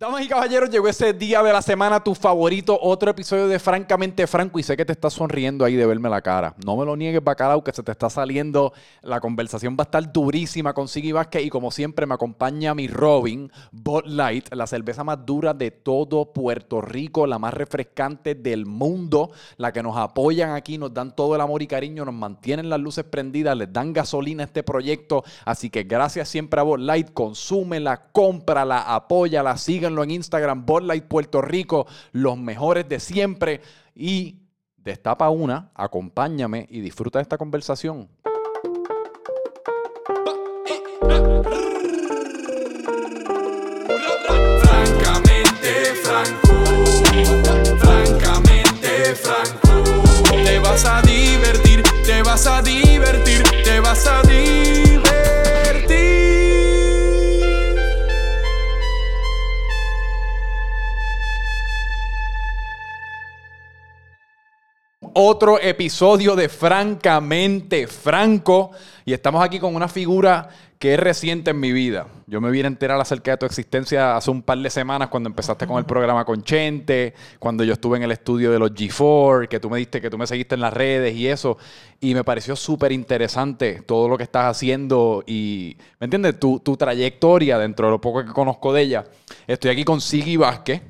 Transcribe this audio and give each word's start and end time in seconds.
Damas 0.00 0.24
y 0.24 0.28
caballeros, 0.28 0.70
llegó 0.70 0.86
ese 0.86 1.12
día 1.12 1.42
de 1.42 1.52
la 1.52 1.60
semana, 1.60 2.04
tu 2.04 2.14
favorito, 2.14 2.78
otro 2.80 3.10
episodio 3.10 3.48
de 3.48 3.58
Francamente 3.58 4.28
Franco. 4.28 4.60
Y 4.60 4.62
sé 4.62 4.76
que 4.76 4.84
te 4.84 4.92
estás 4.92 5.14
sonriendo 5.14 5.64
ahí 5.64 5.74
de 5.74 5.84
verme 5.86 6.08
la 6.08 6.22
cara. 6.22 6.54
No 6.64 6.76
me 6.76 6.84
lo 6.84 6.96
niegues, 6.96 7.24
bacalao, 7.24 7.64
que 7.64 7.72
se 7.72 7.82
te 7.82 7.90
está 7.90 8.08
saliendo. 8.08 8.72
La 9.02 9.18
conversación 9.18 9.74
va 9.74 9.82
a 9.82 9.86
estar 9.86 10.12
durísima 10.12 10.72
con 10.72 10.86
Siggy 10.86 11.10
Vázquez. 11.10 11.46
Y 11.46 11.50
como 11.50 11.72
siempre, 11.72 12.06
me 12.06 12.14
acompaña 12.14 12.76
mi 12.76 12.86
Robin, 12.86 13.50
Bud 13.72 14.04
Light, 14.06 14.54
la 14.54 14.68
cerveza 14.68 15.02
más 15.02 15.26
dura 15.26 15.52
de 15.52 15.72
todo 15.72 16.32
Puerto 16.32 16.80
Rico, 16.80 17.26
la 17.26 17.40
más 17.40 17.52
refrescante 17.52 18.36
del 18.36 18.66
mundo, 18.66 19.32
la 19.56 19.72
que 19.72 19.82
nos 19.82 19.96
apoyan 19.96 20.52
aquí, 20.52 20.78
nos 20.78 20.94
dan 20.94 21.16
todo 21.16 21.34
el 21.34 21.40
amor 21.40 21.60
y 21.60 21.66
cariño, 21.66 22.04
nos 22.04 22.14
mantienen 22.14 22.70
las 22.70 22.78
luces 22.78 23.02
prendidas, 23.02 23.56
les 23.56 23.72
dan 23.72 23.92
gasolina 23.92 24.44
a 24.44 24.46
este 24.46 24.62
proyecto. 24.62 25.24
Así 25.44 25.70
que 25.70 25.82
gracias 25.82 26.28
siempre 26.28 26.60
a 26.60 26.62
Bud 26.62 26.78
Light, 26.78 27.12
consúmela, 27.12 28.12
cómprala, 28.12 28.82
apóyala, 28.94 29.56
síganlo 29.88 30.04
en 30.04 30.10
Instagram, 30.10 30.66
Light 30.82 31.04
Puerto 31.04 31.40
Rico, 31.40 31.86
los 32.12 32.36
mejores 32.36 32.86
de 32.88 33.00
siempre. 33.00 33.62
Y 33.94 34.36
destapa 34.76 35.30
una, 35.30 35.70
acompáñame 35.74 36.66
y 36.68 36.80
disfruta 36.80 37.18
de 37.18 37.22
esta 37.22 37.38
conversación. 37.38 38.08
Francamente 44.60 45.94
Franco, 46.02 46.54
francamente 47.78 49.14
Franco. 49.14 49.82
Te 50.44 50.58
vas 50.58 50.84
a 50.84 51.00
divertir, 51.00 51.82
te 52.04 52.22
vas 52.22 52.46
a 52.46 52.60
divertir, 52.60 53.42
te 53.64 53.80
vas 53.80 54.06
a 54.06 54.20
divertir. 54.22 54.87
Otro 65.20 65.60
episodio 65.60 66.36
de 66.36 66.48
Francamente 66.48 67.88
Franco. 67.88 68.70
Y 69.04 69.12
estamos 69.12 69.44
aquí 69.44 69.58
con 69.58 69.74
una 69.74 69.88
figura 69.88 70.48
que 70.78 70.94
es 70.94 71.00
reciente 71.00 71.50
en 71.50 71.58
mi 71.58 71.72
vida. 71.72 72.06
Yo 72.28 72.40
me 72.40 72.52
vine 72.52 72.66
a 72.66 72.68
enterar 72.68 73.00
acerca 73.00 73.32
de 73.32 73.36
tu 73.36 73.44
existencia 73.44 74.16
hace 74.16 74.30
un 74.30 74.42
par 74.42 74.58
de 74.58 74.70
semanas 74.70 75.08
cuando 75.08 75.28
empezaste 75.28 75.66
con 75.66 75.78
el 75.78 75.86
programa 75.86 76.24
con 76.24 76.44
Chente, 76.44 77.14
cuando 77.40 77.64
yo 77.64 77.72
estuve 77.72 77.96
en 77.96 78.04
el 78.04 78.12
estudio 78.12 78.52
de 78.52 78.60
los 78.60 78.70
G4, 78.70 79.48
que 79.48 79.58
tú 79.58 79.68
me 79.68 79.78
diste, 79.78 80.00
que 80.00 80.08
tú 80.08 80.16
me 80.16 80.26
seguiste 80.28 80.54
en 80.54 80.60
las 80.60 80.72
redes 80.72 81.16
y 81.16 81.26
eso. 81.26 81.58
Y 81.98 82.14
me 82.14 82.22
pareció 82.22 82.54
súper 82.54 82.92
interesante 82.92 83.82
todo 83.84 84.08
lo 84.08 84.16
que 84.16 84.22
estás 84.22 84.44
haciendo 84.44 85.24
y, 85.26 85.76
¿me 85.98 86.04
entiendes? 86.04 86.38
Tu, 86.38 86.60
tu, 86.60 86.76
trayectoria 86.76 87.58
dentro 87.58 87.88
de 87.88 87.90
lo 87.90 88.00
poco 88.00 88.24
que 88.24 88.30
conozco 88.30 88.72
de 88.72 88.82
ella. 88.82 89.04
Estoy 89.48 89.72
aquí 89.72 89.82
con 89.82 90.00
Siggy 90.00 90.36
Vázquez, 90.36 90.80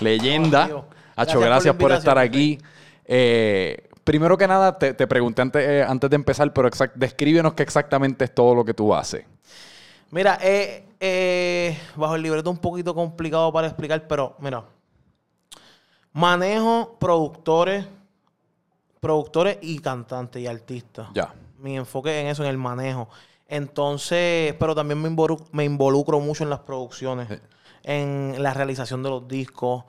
leyenda. 0.00 0.70
Oh, 0.74 0.86
Hacho, 1.16 1.40
gracias, 1.40 1.74
por, 1.74 1.92
estar 1.92 2.16
aquí. 2.16 2.58
Eh, 3.10 3.88
primero 4.04 4.36
que 4.36 4.46
nada, 4.46 4.78
te, 4.78 4.94
pregunté 5.06 5.40
antes, 5.42 5.66
eh, 5.66 5.82
antes, 5.82 6.10
de 6.10 6.16
empezar, 6.16 6.52
pero 6.52 6.68
descríbenos 6.94 7.54
qué 7.54 7.62
exactamente 7.62 8.26
es 8.26 8.34
todo 8.34 8.54
lo 8.54 8.64
que 8.64 8.74
tú 8.74 8.94
haces. 8.94 9.24
Mira, 10.10 10.38
eh, 10.42 11.78
bajo 11.96 12.14
el 12.14 12.22
libreto 12.22 12.50
un 12.50 12.58
poquito 12.58 12.94
complicado 12.94 13.50
para 13.52 13.66
explicar, 13.66 14.06
pero 14.06 14.36
mira, 14.38 14.64
manejo 16.12 16.96
productores, 17.00 17.86
productores 19.00 19.58
y 19.62 19.78
cantantes 19.78 20.42
y 20.42 20.46
artistas. 20.46 21.08
Ya. 21.14 21.32
Mi 21.58 21.76
enfoque 21.76 22.20
en 22.20 22.26
eso, 22.28 22.44
en 22.44 22.50
el 22.50 22.58
manejo. 22.58 23.08
Entonces, 23.46 24.54
pero 24.58 24.74
también 24.74 25.00
me 25.00 25.08
involucro, 25.08 25.46
me 25.52 25.64
involucro 25.64 26.20
mucho 26.20 26.44
en 26.44 26.50
las 26.50 26.60
producciones, 26.60 27.40
en 27.82 28.42
la 28.42 28.52
realización 28.52 29.02
de 29.02 29.08
los 29.08 29.26
discos. 29.26 29.84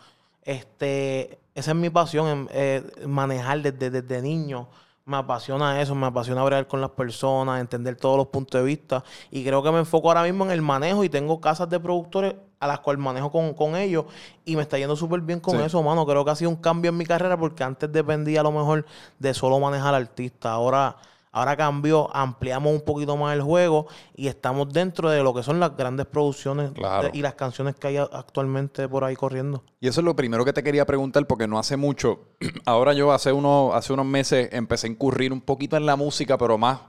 Este, 0.50 1.38
esa 1.54 1.72
es 1.72 1.78
mi 1.78 1.92
pasión, 1.92 2.50
eh, 2.52 2.82
manejar 3.06 3.62
desde, 3.62 3.92
desde 3.92 4.20
niño. 4.20 4.68
Me 5.06 5.18
apasiona 5.18 5.80
eso, 5.80 5.94
me 5.94 6.08
apasiona 6.08 6.42
hablar 6.42 6.66
con 6.68 6.82
las 6.82 6.90
personas, 6.90 7.62
entender 7.62 7.96
todos 7.98 8.18
los 8.18 8.28
puntos 8.30 8.60
de 8.60 8.66
vista. 8.66 9.04
Y 9.30 9.44
creo 9.44 9.62
que 9.62 9.70
me 9.70 9.78
enfoco 9.78 10.08
ahora 10.08 10.24
mismo 10.24 10.46
en 10.46 10.50
el 10.50 10.64
manejo 10.64 11.04
y 11.04 11.10
tengo 11.10 11.40
casas 11.40 11.70
de 11.70 11.80
productores 11.80 12.34
a 12.60 12.66
las 12.66 12.80
cuales 12.80 13.00
manejo 13.00 13.32
con, 13.32 13.76
ellos 13.76 14.06
y 14.44 14.56
me 14.56 14.64
está 14.64 14.80
yendo 14.80 14.96
súper 14.96 15.22
bien 15.22 15.40
con 15.40 15.62
eso, 15.62 15.84
mano. 15.84 16.04
Creo 16.08 16.26
que 16.26 16.32
ha 16.32 16.36
sido 16.36 16.50
un 16.50 16.56
cambio 16.56 16.90
en 16.90 16.98
mi 16.98 17.06
carrera 17.06 17.38
porque 17.38 17.64
antes 17.64 17.92
dependía 17.92 18.40
a 18.40 18.44
lo 18.44 18.52
mejor 18.52 18.88
de 19.20 19.36
solo 19.36 19.60
manejar 19.60 19.94
artistas. 19.94 20.52
Ahora 20.52 20.96
Ahora 21.32 21.56
cambió, 21.56 22.14
ampliamos 22.16 22.74
un 22.74 22.82
poquito 22.82 23.16
más 23.16 23.36
el 23.36 23.42
juego 23.42 23.88
y 24.16 24.28
estamos 24.28 24.70
dentro 24.74 25.10
de 25.10 25.22
lo 25.22 25.34
que 25.34 25.44
son 25.44 25.60
las 25.60 25.78
grandes 25.78 26.08
producciones 26.08 26.72
y 27.14 27.22
las 27.22 27.36
canciones 27.36 27.76
que 27.76 27.88
hay 27.88 27.98
actualmente 27.98 28.88
por 28.90 29.04
ahí 29.04 29.16
corriendo. 29.16 29.64
Y 29.80 29.88
eso 29.88 30.02
es 30.02 30.06
lo 30.06 30.16
primero 30.16 30.44
que 30.44 30.54
te 30.54 30.64
quería 30.64 30.86
preguntar, 30.86 31.28
porque 31.28 31.48
no 31.48 31.60
hace 31.60 31.78
mucho, 31.78 32.22
ahora 32.66 32.94
yo 32.94 33.12
hace, 33.12 33.32
uno, 33.32 33.72
hace 33.74 33.94
unos 33.94 34.06
meses 34.06 34.50
empecé 34.52 34.88
a 34.88 34.90
incurrir 34.90 35.32
un 35.32 35.42
poquito 35.42 35.78
en 35.78 35.86
la 35.86 35.96
música, 35.96 36.38
pero 36.38 36.58
más 36.58 36.80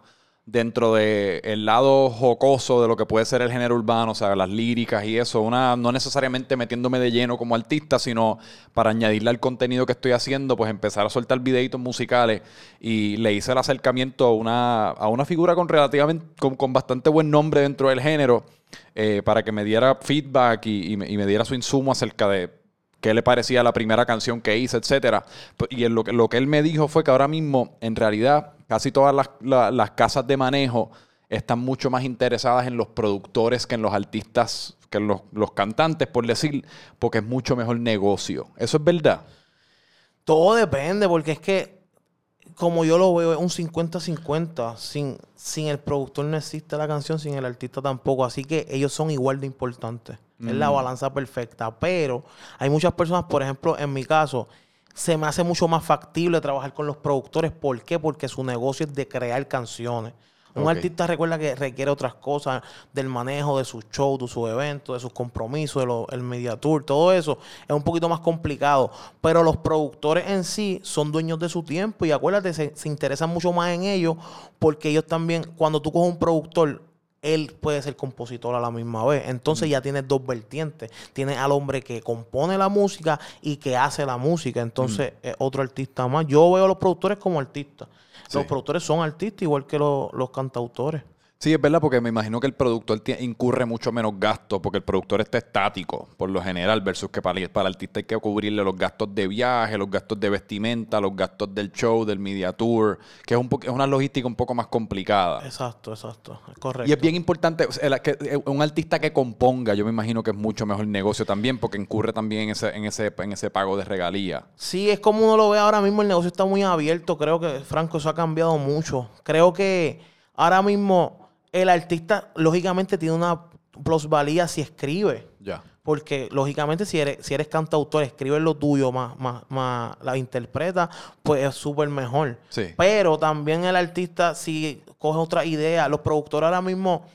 dentro 0.46 0.94
del 0.94 1.64
lado 1.64 2.10
jocoso 2.10 2.82
de 2.82 2.88
lo 2.88 2.96
que 2.96 3.06
puede 3.06 3.24
ser 3.24 3.42
el 3.42 3.52
género 3.52 3.76
urbano, 3.76 4.12
o 4.12 4.14
sea, 4.14 4.34
las 4.34 4.48
líricas 4.48 5.04
y 5.04 5.16
eso, 5.16 5.40
una, 5.42 5.76
no 5.76 5.92
necesariamente 5.92 6.56
metiéndome 6.56 6.98
de 6.98 7.12
lleno 7.12 7.38
como 7.38 7.54
artista, 7.54 7.98
sino 7.98 8.38
para 8.74 8.90
añadirle 8.90 9.30
al 9.30 9.38
contenido 9.38 9.86
que 9.86 9.92
estoy 9.92 10.12
haciendo, 10.12 10.56
pues 10.56 10.70
empezar 10.70 11.06
a 11.06 11.10
soltar 11.10 11.40
videitos 11.40 11.80
musicales. 11.80 12.42
Y 12.80 13.16
le 13.18 13.32
hice 13.32 13.52
el 13.52 13.58
acercamiento 13.58 14.26
a 14.26 14.34
una, 14.34 14.88
a 14.88 15.08
una 15.08 15.24
figura 15.24 15.54
con 15.54 15.68
relativamente, 15.68 16.26
con, 16.38 16.72
bastante 16.72 17.10
buen 17.10 17.30
nombre 17.30 17.60
dentro 17.60 17.88
del 17.88 18.00
género, 18.00 18.44
eh, 18.94 19.22
para 19.24 19.44
que 19.44 19.52
me 19.52 19.64
diera 19.64 19.96
feedback 20.00 20.66
y, 20.66 20.96
me, 20.96 21.26
diera 21.26 21.44
su 21.44 21.54
insumo 21.54 21.92
acerca 21.92 22.28
de 22.28 22.59
qué 23.00 23.14
le 23.14 23.22
parecía 23.22 23.62
la 23.62 23.72
primera 23.72 24.06
canción 24.06 24.40
que 24.40 24.56
hice, 24.58 24.76
etcétera. 24.76 25.24
Y 25.70 25.88
lo 25.88 26.04
que, 26.04 26.12
lo 26.12 26.28
que 26.28 26.36
él 26.36 26.46
me 26.46 26.62
dijo 26.62 26.88
fue 26.88 27.02
que 27.04 27.10
ahora 27.10 27.28
mismo, 27.28 27.76
en 27.80 27.96
realidad, 27.96 28.52
casi 28.70 28.92
todas 28.92 29.14
las, 29.40 29.90
casas 29.92 30.26
de 30.28 30.36
manejo 30.36 30.92
están 31.28 31.58
mucho 31.58 31.90
más 31.90 32.04
interesadas 32.04 32.68
en 32.68 32.76
los 32.76 32.86
productores 32.86 33.66
que 33.66 33.74
en 33.74 33.82
los 33.82 33.92
artistas, 33.92 34.76
que 34.90 34.98
en 34.98 35.08
los, 35.08 35.52
cantantes, 35.52 36.06
por 36.06 36.24
decir, 36.26 36.64
porque 36.98 37.18
es 37.18 37.24
mucho 37.24 37.56
mejor 37.56 37.80
negocio. 37.80 38.48
¿Eso 38.56 38.76
es 38.76 38.84
verdad? 38.84 39.22
Todo 40.24 40.54
depende, 40.54 41.08
porque 41.08 41.32
es 41.32 41.40
que, 41.40 41.79
como 42.60 42.84
yo 42.84 42.98
lo 42.98 43.14
veo, 43.14 43.32
es 43.32 43.38
un 43.38 43.48
50-50. 43.48 44.76
Sin, 44.76 45.18
sin 45.34 45.66
el 45.66 45.78
productor 45.78 46.26
no 46.26 46.36
existe 46.36 46.76
la 46.76 46.86
canción, 46.86 47.18
sin 47.18 47.34
el 47.34 47.44
artista 47.44 47.80
tampoco. 47.80 48.24
Así 48.24 48.44
que 48.44 48.66
ellos 48.70 48.92
son 48.92 49.10
igual 49.10 49.40
de 49.40 49.46
importantes. 49.46 50.18
Es 50.38 50.54
la 50.54 50.70
mm. 50.70 50.74
balanza 50.74 51.12
perfecta. 51.12 51.70
Pero 51.78 52.22
hay 52.58 52.70
muchas 52.70 52.92
personas, 52.92 53.24
por 53.24 53.42
ejemplo, 53.42 53.78
en 53.78 53.92
mi 53.92 54.04
caso, 54.04 54.46
se 54.94 55.16
me 55.16 55.26
hace 55.26 55.42
mucho 55.42 55.66
más 55.68 55.84
factible 55.84 56.40
trabajar 56.40 56.74
con 56.74 56.86
los 56.86 56.98
productores. 56.98 57.50
¿Por 57.50 57.82
qué? 57.82 57.98
Porque 57.98 58.28
su 58.28 58.44
negocio 58.44 58.86
es 58.86 58.94
de 58.94 59.08
crear 59.08 59.48
canciones. 59.48 60.12
Un 60.54 60.68
artista 60.68 61.06
recuerda 61.06 61.38
que 61.38 61.54
requiere 61.54 61.90
otras 61.90 62.14
cosas 62.14 62.62
del 62.92 63.08
manejo 63.08 63.58
de 63.58 63.64
sus 63.64 63.84
shows, 63.90 64.18
de 64.18 64.28
sus 64.28 64.48
eventos, 64.48 64.96
de 64.96 65.00
sus 65.00 65.12
compromisos, 65.12 65.84
del 66.10 66.22
media 66.22 66.56
tour, 66.56 66.84
todo 66.84 67.12
eso 67.12 67.38
es 67.68 67.74
un 67.74 67.82
poquito 67.82 68.08
más 68.08 68.20
complicado. 68.20 68.90
Pero 69.20 69.42
los 69.42 69.56
productores 69.58 70.28
en 70.28 70.44
sí 70.44 70.80
son 70.82 71.12
dueños 71.12 71.38
de 71.38 71.48
su 71.48 71.62
tiempo 71.62 72.04
y 72.04 72.12
acuérdate, 72.12 72.52
se, 72.52 72.72
se 72.74 72.88
interesan 72.88 73.30
mucho 73.30 73.52
más 73.52 73.70
en 73.70 73.84
ellos 73.84 74.16
porque 74.58 74.90
ellos 74.90 75.06
también, 75.06 75.44
cuando 75.56 75.80
tú 75.80 75.92
coges 75.92 76.12
un 76.12 76.18
productor, 76.18 76.89
él 77.22 77.54
puede 77.60 77.82
ser 77.82 77.96
compositor 77.96 78.54
a 78.54 78.60
la 78.60 78.70
misma 78.70 79.04
vez. 79.04 79.28
Entonces 79.28 79.68
ya 79.68 79.82
tienes 79.82 80.08
dos 80.08 80.24
vertientes. 80.26 80.90
Tienes 81.12 81.36
al 81.36 81.52
hombre 81.52 81.82
que 81.82 82.00
compone 82.00 82.56
la 82.56 82.68
música 82.68 83.20
y 83.42 83.56
que 83.56 83.76
hace 83.76 84.06
la 84.06 84.16
música. 84.16 84.60
Entonces 84.60 85.12
es 85.22 85.34
otro 85.38 85.62
artista 85.62 86.06
más. 86.08 86.26
Yo 86.26 86.50
veo 86.52 86.64
a 86.64 86.68
los 86.68 86.78
productores 86.78 87.18
como 87.18 87.38
artistas. 87.38 87.88
Los 88.32 88.46
productores 88.46 88.82
son 88.82 89.00
artistas 89.00 89.42
igual 89.42 89.66
que 89.66 89.78
los 89.78 90.30
cantautores. 90.32 91.02
Sí, 91.42 91.54
es 91.54 91.58
verdad, 91.58 91.80
porque 91.80 92.02
me 92.02 92.10
imagino 92.10 92.38
que 92.38 92.46
el 92.46 92.52
productor 92.52 93.02
incurre 93.18 93.64
mucho 93.64 93.90
menos 93.90 94.12
gastos, 94.18 94.60
porque 94.60 94.76
el 94.76 94.84
productor 94.84 95.22
está 95.22 95.38
estático, 95.38 96.06
por 96.18 96.28
lo 96.28 96.42
general, 96.42 96.82
versus 96.82 97.08
que 97.08 97.22
para, 97.22 97.40
para 97.48 97.66
el 97.66 97.74
artista 97.74 97.98
hay 97.98 98.04
que 98.04 98.14
cubrirle 98.18 98.62
los 98.62 98.76
gastos 98.76 99.14
de 99.14 99.26
viaje, 99.26 99.78
los 99.78 99.90
gastos 99.90 100.20
de 100.20 100.28
vestimenta, 100.28 101.00
los 101.00 101.16
gastos 101.16 101.54
del 101.54 101.72
show, 101.72 102.04
del 102.04 102.18
media 102.18 102.52
tour, 102.52 102.98
que 103.24 103.32
es, 103.32 103.40
un 103.40 103.48
es 103.62 103.70
una 103.70 103.86
logística 103.86 104.26
un 104.26 104.34
poco 104.34 104.52
más 104.52 104.66
complicada. 104.66 105.42
Exacto, 105.42 105.92
exacto, 105.92 106.38
correcto. 106.58 106.90
Y 106.90 106.92
es 106.92 107.00
bien 107.00 107.14
importante, 107.14 107.66
que, 108.02 108.18
eh, 108.20 108.36
un 108.44 108.60
artista 108.60 108.98
que 108.98 109.10
componga, 109.10 109.72
yo 109.72 109.86
me 109.86 109.92
imagino 109.92 110.22
que 110.22 110.32
es 110.32 110.36
mucho 110.36 110.66
mejor 110.66 110.84
el 110.84 110.92
negocio 110.92 111.24
también, 111.24 111.56
porque 111.56 111.78
incurre 111.78 112.12
también 112.12 112.42
en 112.42 112.50
ese, 112.50 112.68
en 112.76 112.84
ese, 112.84 113.14
en 113.16 113.32
ese 113.32 113.48
pago 113.48 113.78
de 113.78 113.84
regalía. 113.84 114.44
Sí, 114.56 114.90
es 114.90 115.00
como 115.00 115.24
uno 115.24 115.38
lo 115.38 115.48
ve 115.48 115.58
ahora 115.58 115.80
mismo, 115.80 116.02
el 116.02 116.08
negocio 116.08 116.28
está 116.28 116.44
muy 116.44 116.62
abierto, 116.62 117.16
creo 117.16 117.40
que, 117.40 117.60
Franco, 117.60 117.96
eso 117.96 118.10
ha 118.10 118.14
cambiado 118.14 118.58
mucho. 118.58 119.08
Creo 119.22 119.54
que 119.54 120.02
ahora 120.34 120.60
mismo 120.60 121.19
el 121.52 121.68
artista, 121.68 122.30
lógicamente, 122.34 122.98
tiene 122.98 123.14
una 123.14 123.46
plusvalía 123.84 124.48
si 124.48 124.60
escribe. 124.60 125.28
Ya. 125.40 125.62
Porque, 125.82 126.28
lógicamente, 126.30 126.84
si 126.84 127.00
eres, 127.00 127.24
si 127.24 127.34
eres 127.34 127.48
cantautor, 127.48 128.02
escribes 128.02 128.42
lo 128.42 128.54
tuyo, 128.54 128.92
más, 128.92 129.18
más, 129.18 129.42
más 129.48 129.96
la 130.02 130.16
interpreta, 130.16 130.90
pues 131.22 131.42
es 131.42 131.54
súper 131.54 131.88
mejor. 131.88 132.38
Sí. 132.50 132.74
Pero 132.76 133.18
también 133.18 133.64
el 133.64 133.76
artista, 133.76 134.34
si 134.34 134.82
coge 134.98 135.18
otra 135.18 135.44
idea, 135.44 135.88
los 135.88 136.00
productores 136.00 136.44
ahora 136.46 136.60
mismo 136.60 137.06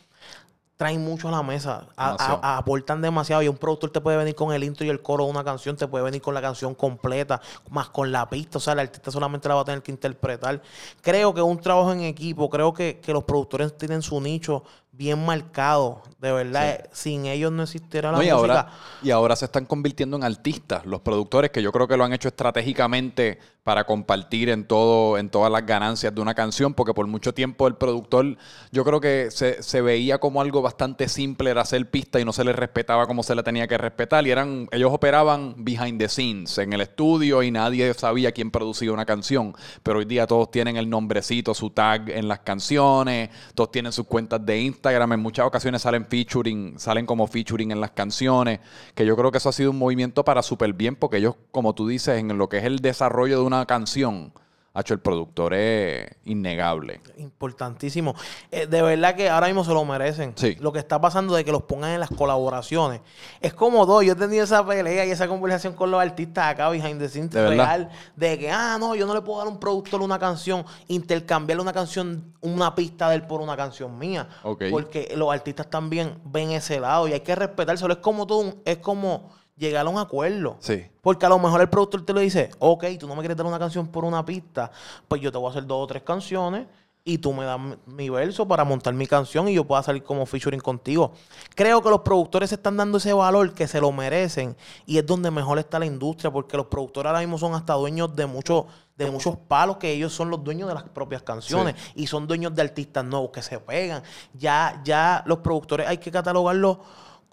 traen 0.78 1.04
mucho 1.06 1.30
a 1.30 1.32
la 1.32 1.42
mesa, 1.42 1.88
a- 1.96 2.08
a- 2.08 2.12
Demasiado. 2.12 2.40
a- 2.44 2.58
aportan 2.58 3.02
demasiado 3.02 3.42
y 3.42 3.48
un 3.48 3.56
productor 3.58 3.92
te 3.92 4.02
puede 4.02 4.18
venir 4.18 4.36
con 4.36 4.54
el 4.54 4.64
intro 4.64 4.86
y 4.86 4.90
el 4.90 5.02
coro 5.02 5.24
de 5.26 5.32
una 5.32 5.44
canción, 5.44 5.78
te 5.78 5.88
puede 5.88 6.04
venir 6.04 6.22
con 6.22 6.34
la 6.34 6.42
canción 6.42 6.76
completa, 6.76 7.40
más 7.70 7.90
con 7.90 8.12
la 8.12 8.30
pista, 8.30 8.58
o 8.58 8.62
sea, 8.62 8.74
el 8.74 8.80
artista 8.80 9.10
solamente 9.10 9.48
la 9.48 9.56
va 9.56 9.62
a 9.62 9.66
tener 9.66 9.82
que 9.82 9.92
interpretar. 9.92 10.62
Creo 11.02 11.34
que 11.34 11.40
es 11.40 11.46
un 11.46 11.60
trabajo 11.60 11.94
en 11.94 12.02
equipo, 12.02 12.50
creo 12.50 12.74
que, 12.74 13.00
que 13.00 13.14
los 13.14 13.24
productores 13.24 13.78
tienen 13.78 14.02
su 14.02 14.20
nicho 14.20 14.64
bien 14.92 15.26
marcado, 15.26 16.02
de 16.20 16.32
verdad, 16.32 16.70
eh, 16.70 16.90
sin 16.94 17.26
ellos 17.26 17.52
no 17.52 17.64
existiera 17.64 18.12
la 18.12 18.18
No, 18.18 18.24
y, 18.24 18.32
música. 18.32 18.38
ahora, 18.60 18.70
y 19.04 19.12
ahora 19.12 19.36
se 19.36 19.46
están 19.46 19.66
convirtiendo 19.66 20.16
en 20.18 20.24
artistas 20.24 20.86
los 20.86 21.02
productores, 21.02 21.52
que 21.52 21.62
yo 21.62 21.72
creo 21.72 21.88
que 21.88 21.98
lo 21.98 22.04
han 22.06 22.14
hecho 22.14 22.30
estratégicamente 22.30 23.40
para 23.66 23.84
compartir 23.84 24.50
en 24.50 24.64
todo, 24.64 25.18
en 25.18 25.32
todas 25.32 25.52
las 25.52 25.66
ganancias 25.66 26.14
de 26.14 26.22
una 26.22 26.36
canción, 26.36 26.76
porque 26.76 26.94
por 26.94 27.08
mucho 27.08 27.34
tiempo 27.34 27.68
el 27.68 27.74
productor, 27.74 28.38
yo 28.72 28.86
creo 28.86 29.02
que 29.02 29.32
se, 29.32 29.64
se 29.64 29.82
veía 29.82 30.20
como 30.20 30.40
algo 30.40 30.62
bastante 30.62 31.08
simple, 31.08 31.50
era 31.50 31.62
hacer 31.62 31.90
pista 31.90 32.20
y 32.20 32.26
no 32.26 32.32
se 32.32 32.44
le 32.44 32.54
respetaba 32.54 33.08
como 33.08 33.24
se 33.24 33.34
le 33.34 33.42
tenía 33.42 33.68
que 33.68 33.80
respetar. 33.80 34.28
Y 34.28 34.30
eran, 34.30 34.68
ellos 34.72 34.92
operaban 34.94 35.56
behind 35.58 35.98
the 35.98 36.08
scenes, 36.08 36.60
en 36.60 36.74
el 36.74 36.82
estudio, 36.82 37.42
y 37.42 37.50
nadie 37.50 37.92
sabía 37.96 38.32
quién 38.34 38.52
producía 38.52 38.92
una 38.92 39.04
canción. 39.04 39.56
Pero 39.82 39.98
hoy 39.98 40.06
día 40.06 40.28
todos 40.28 40.52
tienen 40.52 40.78
el 40.78 40.88
nombrecito, 40.88 41.56
su 41.56 41.72
tag 41.72 42.12
en 42.12 42.28
las 42.28 42.42
canciones, 42.42 43.32
todos 43.56 43.72
tienen 43.72 43.92
sus 43.92 44.06
cuentas 44.06 44.46
de 44.46 44.62
Instagram, 44.62 45.14
en 45.14 45.22
muchas 45.22 45.48
ocasiones 45.48 45.82
salen 45.82 46.06
featuring, 46.06 46.78
salen 46.78 47.08
como 47.08 47.26
featuring 47.26 47.72
en 47.72 47.82
las 47.82 47.90
canciones, 47.90 48.60
que 48.94 49.08
yo 49.08 49.16
creo 49.16 49.32
que 49.32 49.40
eso 49.40 49.50
ha 49.50 49.54
sido 49.54 49.72
un 49.72 49.80
movimiento 49.80 50.24
para 50.24 50.44
súper 50.44 50.72
bien, 50.74 50.96
porque 50.96 51.18
ellos, 51.18 51.34
como 51.50 51.74
tú 51.74 51.88
dices, 51.88 52.20
en 52.20 52.38
lo 52.38 52.48
que 52.48 52.60
es 52.60 52.66
el 52.66 52.78
desarrollo 52.78 53.40
de 53.40 53.44
una 53.44 53.55
canción, 53.66 54.34
hecho 54.78 54.94
el 54.94 55.00
productor 55.00 55.54
es 55.54 56.06
innegable. 56.26 57.00
Importantísimo. 57.18 58.14
Eh, 58.52 58.68
de 58.68 58.82
verdad 58.82 59.16
que 59.16 59.30
ahora 59.30 59.48
mismo 59.48 59.64
se 59.64 59.72
lo 59.72 59.86
merecen. 59.86 60.34
Sí. 60.36 60.58
Lo 60.60 60.74
que 60.74 60.80
está 60.80 61.00
pasando 61.00 61.34
de 61.34 61.46
que 61.46 61.52
los 61.54 61.64
pongan 61.64 61.92
en 61.92 62.00
las 62.02 62.10
colaboraciones. 62.10 63.00
Es 63.40 63.54
como 63.54 63.86
dos. 63.86 64.04
Yo 64.04 64.12
he 64.12 64.16
tenido 64.16 64.44
esa 64.44 64.66
pelea 64.66 65.06
y 65.06 65.12
esa 65.12 65.30
conversación 65.30 65.74
con 65.76 65.92
los 65.92 66.02
artistas 66.02 66.48
acá 66.48 66.68
behind 66.70 67.00
the 67.00 67.08
scenes 67.08 67.30
¿De 67.32 67.42
verdad? 67.42 67.56
real. 67.56 67.90
De 68.18 68.38
que, 68.38 68.52
ah, 68.52 68.76
no, 68.78 68.96
yo 68.96 69.06
no 69.06 69.14
le 69.14 69.22
puedo 69.22 69.38
dar 69.40 69.48
a 69.48 69.50
un 69.50 69.60
productor 69.62 70.02
una 70.02 70.20
canción, 70.20 70.66
intercambiarle 70.90 71.62
una 71.62 71.72
canción, 71.72 72.34
una 72.42 72.76
pista 72.76 73.10
de 73.10 73.16
él 73.16 73.22
por 73.28 73.40
una 73.40 73.56
canción 73.56 73.98
mía. 73.98 74.28
Porque 74.44 75.14
los 75.16 75.32
artistas 75.34 75.70
también 75.70 76.20
ven 76.26 76.52
ese 76.52 76.82
lado 76.82 77.08
y 77.08 77.14
hay 77.14 77.22
que 77.22 77.34
respetárselo. 77.36 77.94
Es 77.94 78.00
como 78.00 78.28
todo 78.28 78.40
un- 78.40 78.62
es 78.66 78.80
como 78.80 79.30
llegar 79.58 79.86
a 79.86 79.90
un 79.90 79.98
acuerdo. 79.98 80.58
Sí. 80.60 80.86
Porque 81.02 81.26
a 81.26 81.30
lo 81.30 81.40
mejor 81.40 81.62
el 81.62 81.70
productor 81.70 82.06
te 82.06 82.14
lo 82.14 82.20
dice, 82.20 82.50
ok, 82.60 82.86
tú 83.00 83.08
no 83.08 83.16
me 83.16 83.22
quieres 83.22 83.38
dar 83.38 83.46
una 83.46 83.60
canción 83.60 83.88
por 83.88 84.04
una 84.06 84.26
pista, 84.26 84.72
pues 85.08 85.22
yo 85.22 85.32
te 85.32 85.38
voy 85.38 85.48
a 85.48 85.52
hacer 85.52 85.66
dos 85.66 85.84
o 85.84 85.88
tres 85.88 86.04
canciones 86.04 86.68
y 87.08 87.20
tú 87.20 87.34
me 87.34 87.46
das 87.46 87.60
mi- 87.86 88.10
verso 88.10 88.48
para 88.48 88.64
montar 88.64 88.92
mi 88.96 89.06
canción 89.06 89.48
y 89.48 89.54
yo 89.54 89.64
pueda 89.64 89.84
salir 89.84 90.02
como 90.04 90.26
featuring 90.26 90.60
contigo. 90.60 91.12
Creo 91.54 91.80
que 91.84 91.90
los 91.92 92.02
productores 92.02 92.50
se 92.50 92.56
están 92.56 92.76
dando 92.78 92.98
ese 92.98 93.14
valor 93.14 93.54
que 93.54 93.68
se 93.68 93.80
lo 93.80 93.92
merecen 93.92 94.58
y 94.88 94.98
es 94.98 95.06
donde 95.06 95.30
mejor 95.30 95.60
está 95.60 95.78
la 95.78 95.86
industria 95.86 96.32
porque 96.32 96.58
los 96.58 96.66
productores 96.66 97.08
ahora 97.12 97.20
mismo 97.20 97.38
son 97.38 97.54
hasta 97.54 97.74
dueños 97.76 98.16
de 98.16 98.26
muchos 98.26 98.66
de 98.98 99.12
muchos 99.12 99.36
palos 99.36 99.76
que 99.78 99.92
ellos 99.92 100.14
son 100.14 100.30
los 100.30 100.42
dueños 100.42 100.70
de 100.70 100.74
las 100.74 100.84
propias 100.84 101.22
canciones 101.22 101.76
y 101.96 102.08
son 102.08 102.28
dueños 102.28 102.56
de 102.56 102.62
artistas 102.62 103.04
nuevos 103.06 103.30
que 103.30 103.42
se 103.44 103.60
pegan. 103.60 104.02
Ya 104.34 104.82
ya 104.86 105.22
los 105.28 105.40
productores 105.40 105.86
hay 105.88 105.98
que 106.00 106.10
catalogarlos 106.12 106.78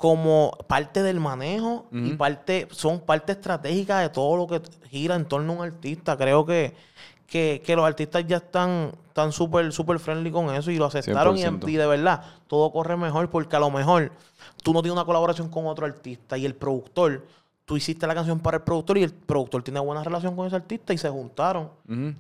como 0.03 0.51
parte 0.67 1.01
del 1.05 1.21
manejo 1.21 1.87
y 1.93 2.15
parte 2.15 2.67
son 2.73 2.99
parte 2.99 3.31
estratégica 3.31 4.01
de 4.01 4.09
todo 4.09 4.37
lo 4.37 4.49
que 4.49 4.61
gira 4.89 5.15
en 5.15 5.27
torno 5.27 5.53
a 5.53 5.57
un 5.59 5.63
artista. 5.63 6.17
Creo 6.17 6.45
que, 6.45 6.75
que, 7.29 7.63
que 7.65 7.77
los 7.77 7.85
artistas 7.85 8.27
ya 8.27 8.39
están 8.39 8.91
tan 9.13 9.31
súper 9.31 9.73
súper 9.73 10.01
friendly 10.01 10.33
con 10.33 10.53
eso 10.53 10.73
y 10.73 10.77
lo 10.77 10.87
aceptaron 10.87 11.39
y, 11.39 11.45
100%. 11.45 11.69
y 11.69 11.77
de 11.77 11.87
verdad 11.87 12.21
todo 12.49 12.73
corre 12.73 12.97
mejor 12.97 13.31
porque 13.31 13.55
a 13.55 13.61
lo 13.61 13.71
mejor 13.71 14.11
tú 14.65 14.73
no 14.73 14.83
tienes 14.83 14.95
una 14.95 15.05
colaboración 15.05 15.49
con 15.49 15.67
otro 15.69 15.87
artista 15.87 16.37
y 16.37 16.47
el 16.47 16.57
productor, 16.57 17.25
tú 17.65 17.77
hiciste 17.77 18.05
la 18.05 18.17
canción 18.17 18.41
para 18.41 18.57
el 18.57 18.65
productor 18.65 18.99
y 18.99 19.05
el 19.05 19.13
productor 19.13 19.63
tiene 19.63 19.79
buena 19.79 20.03
relación 20.03 20.35
con 20.35 20.49
ese 20.49 20.57
artista 20.57 20.93
y 20.93 20.99
se 20.99 21.11
juntaron. 21.11 21.71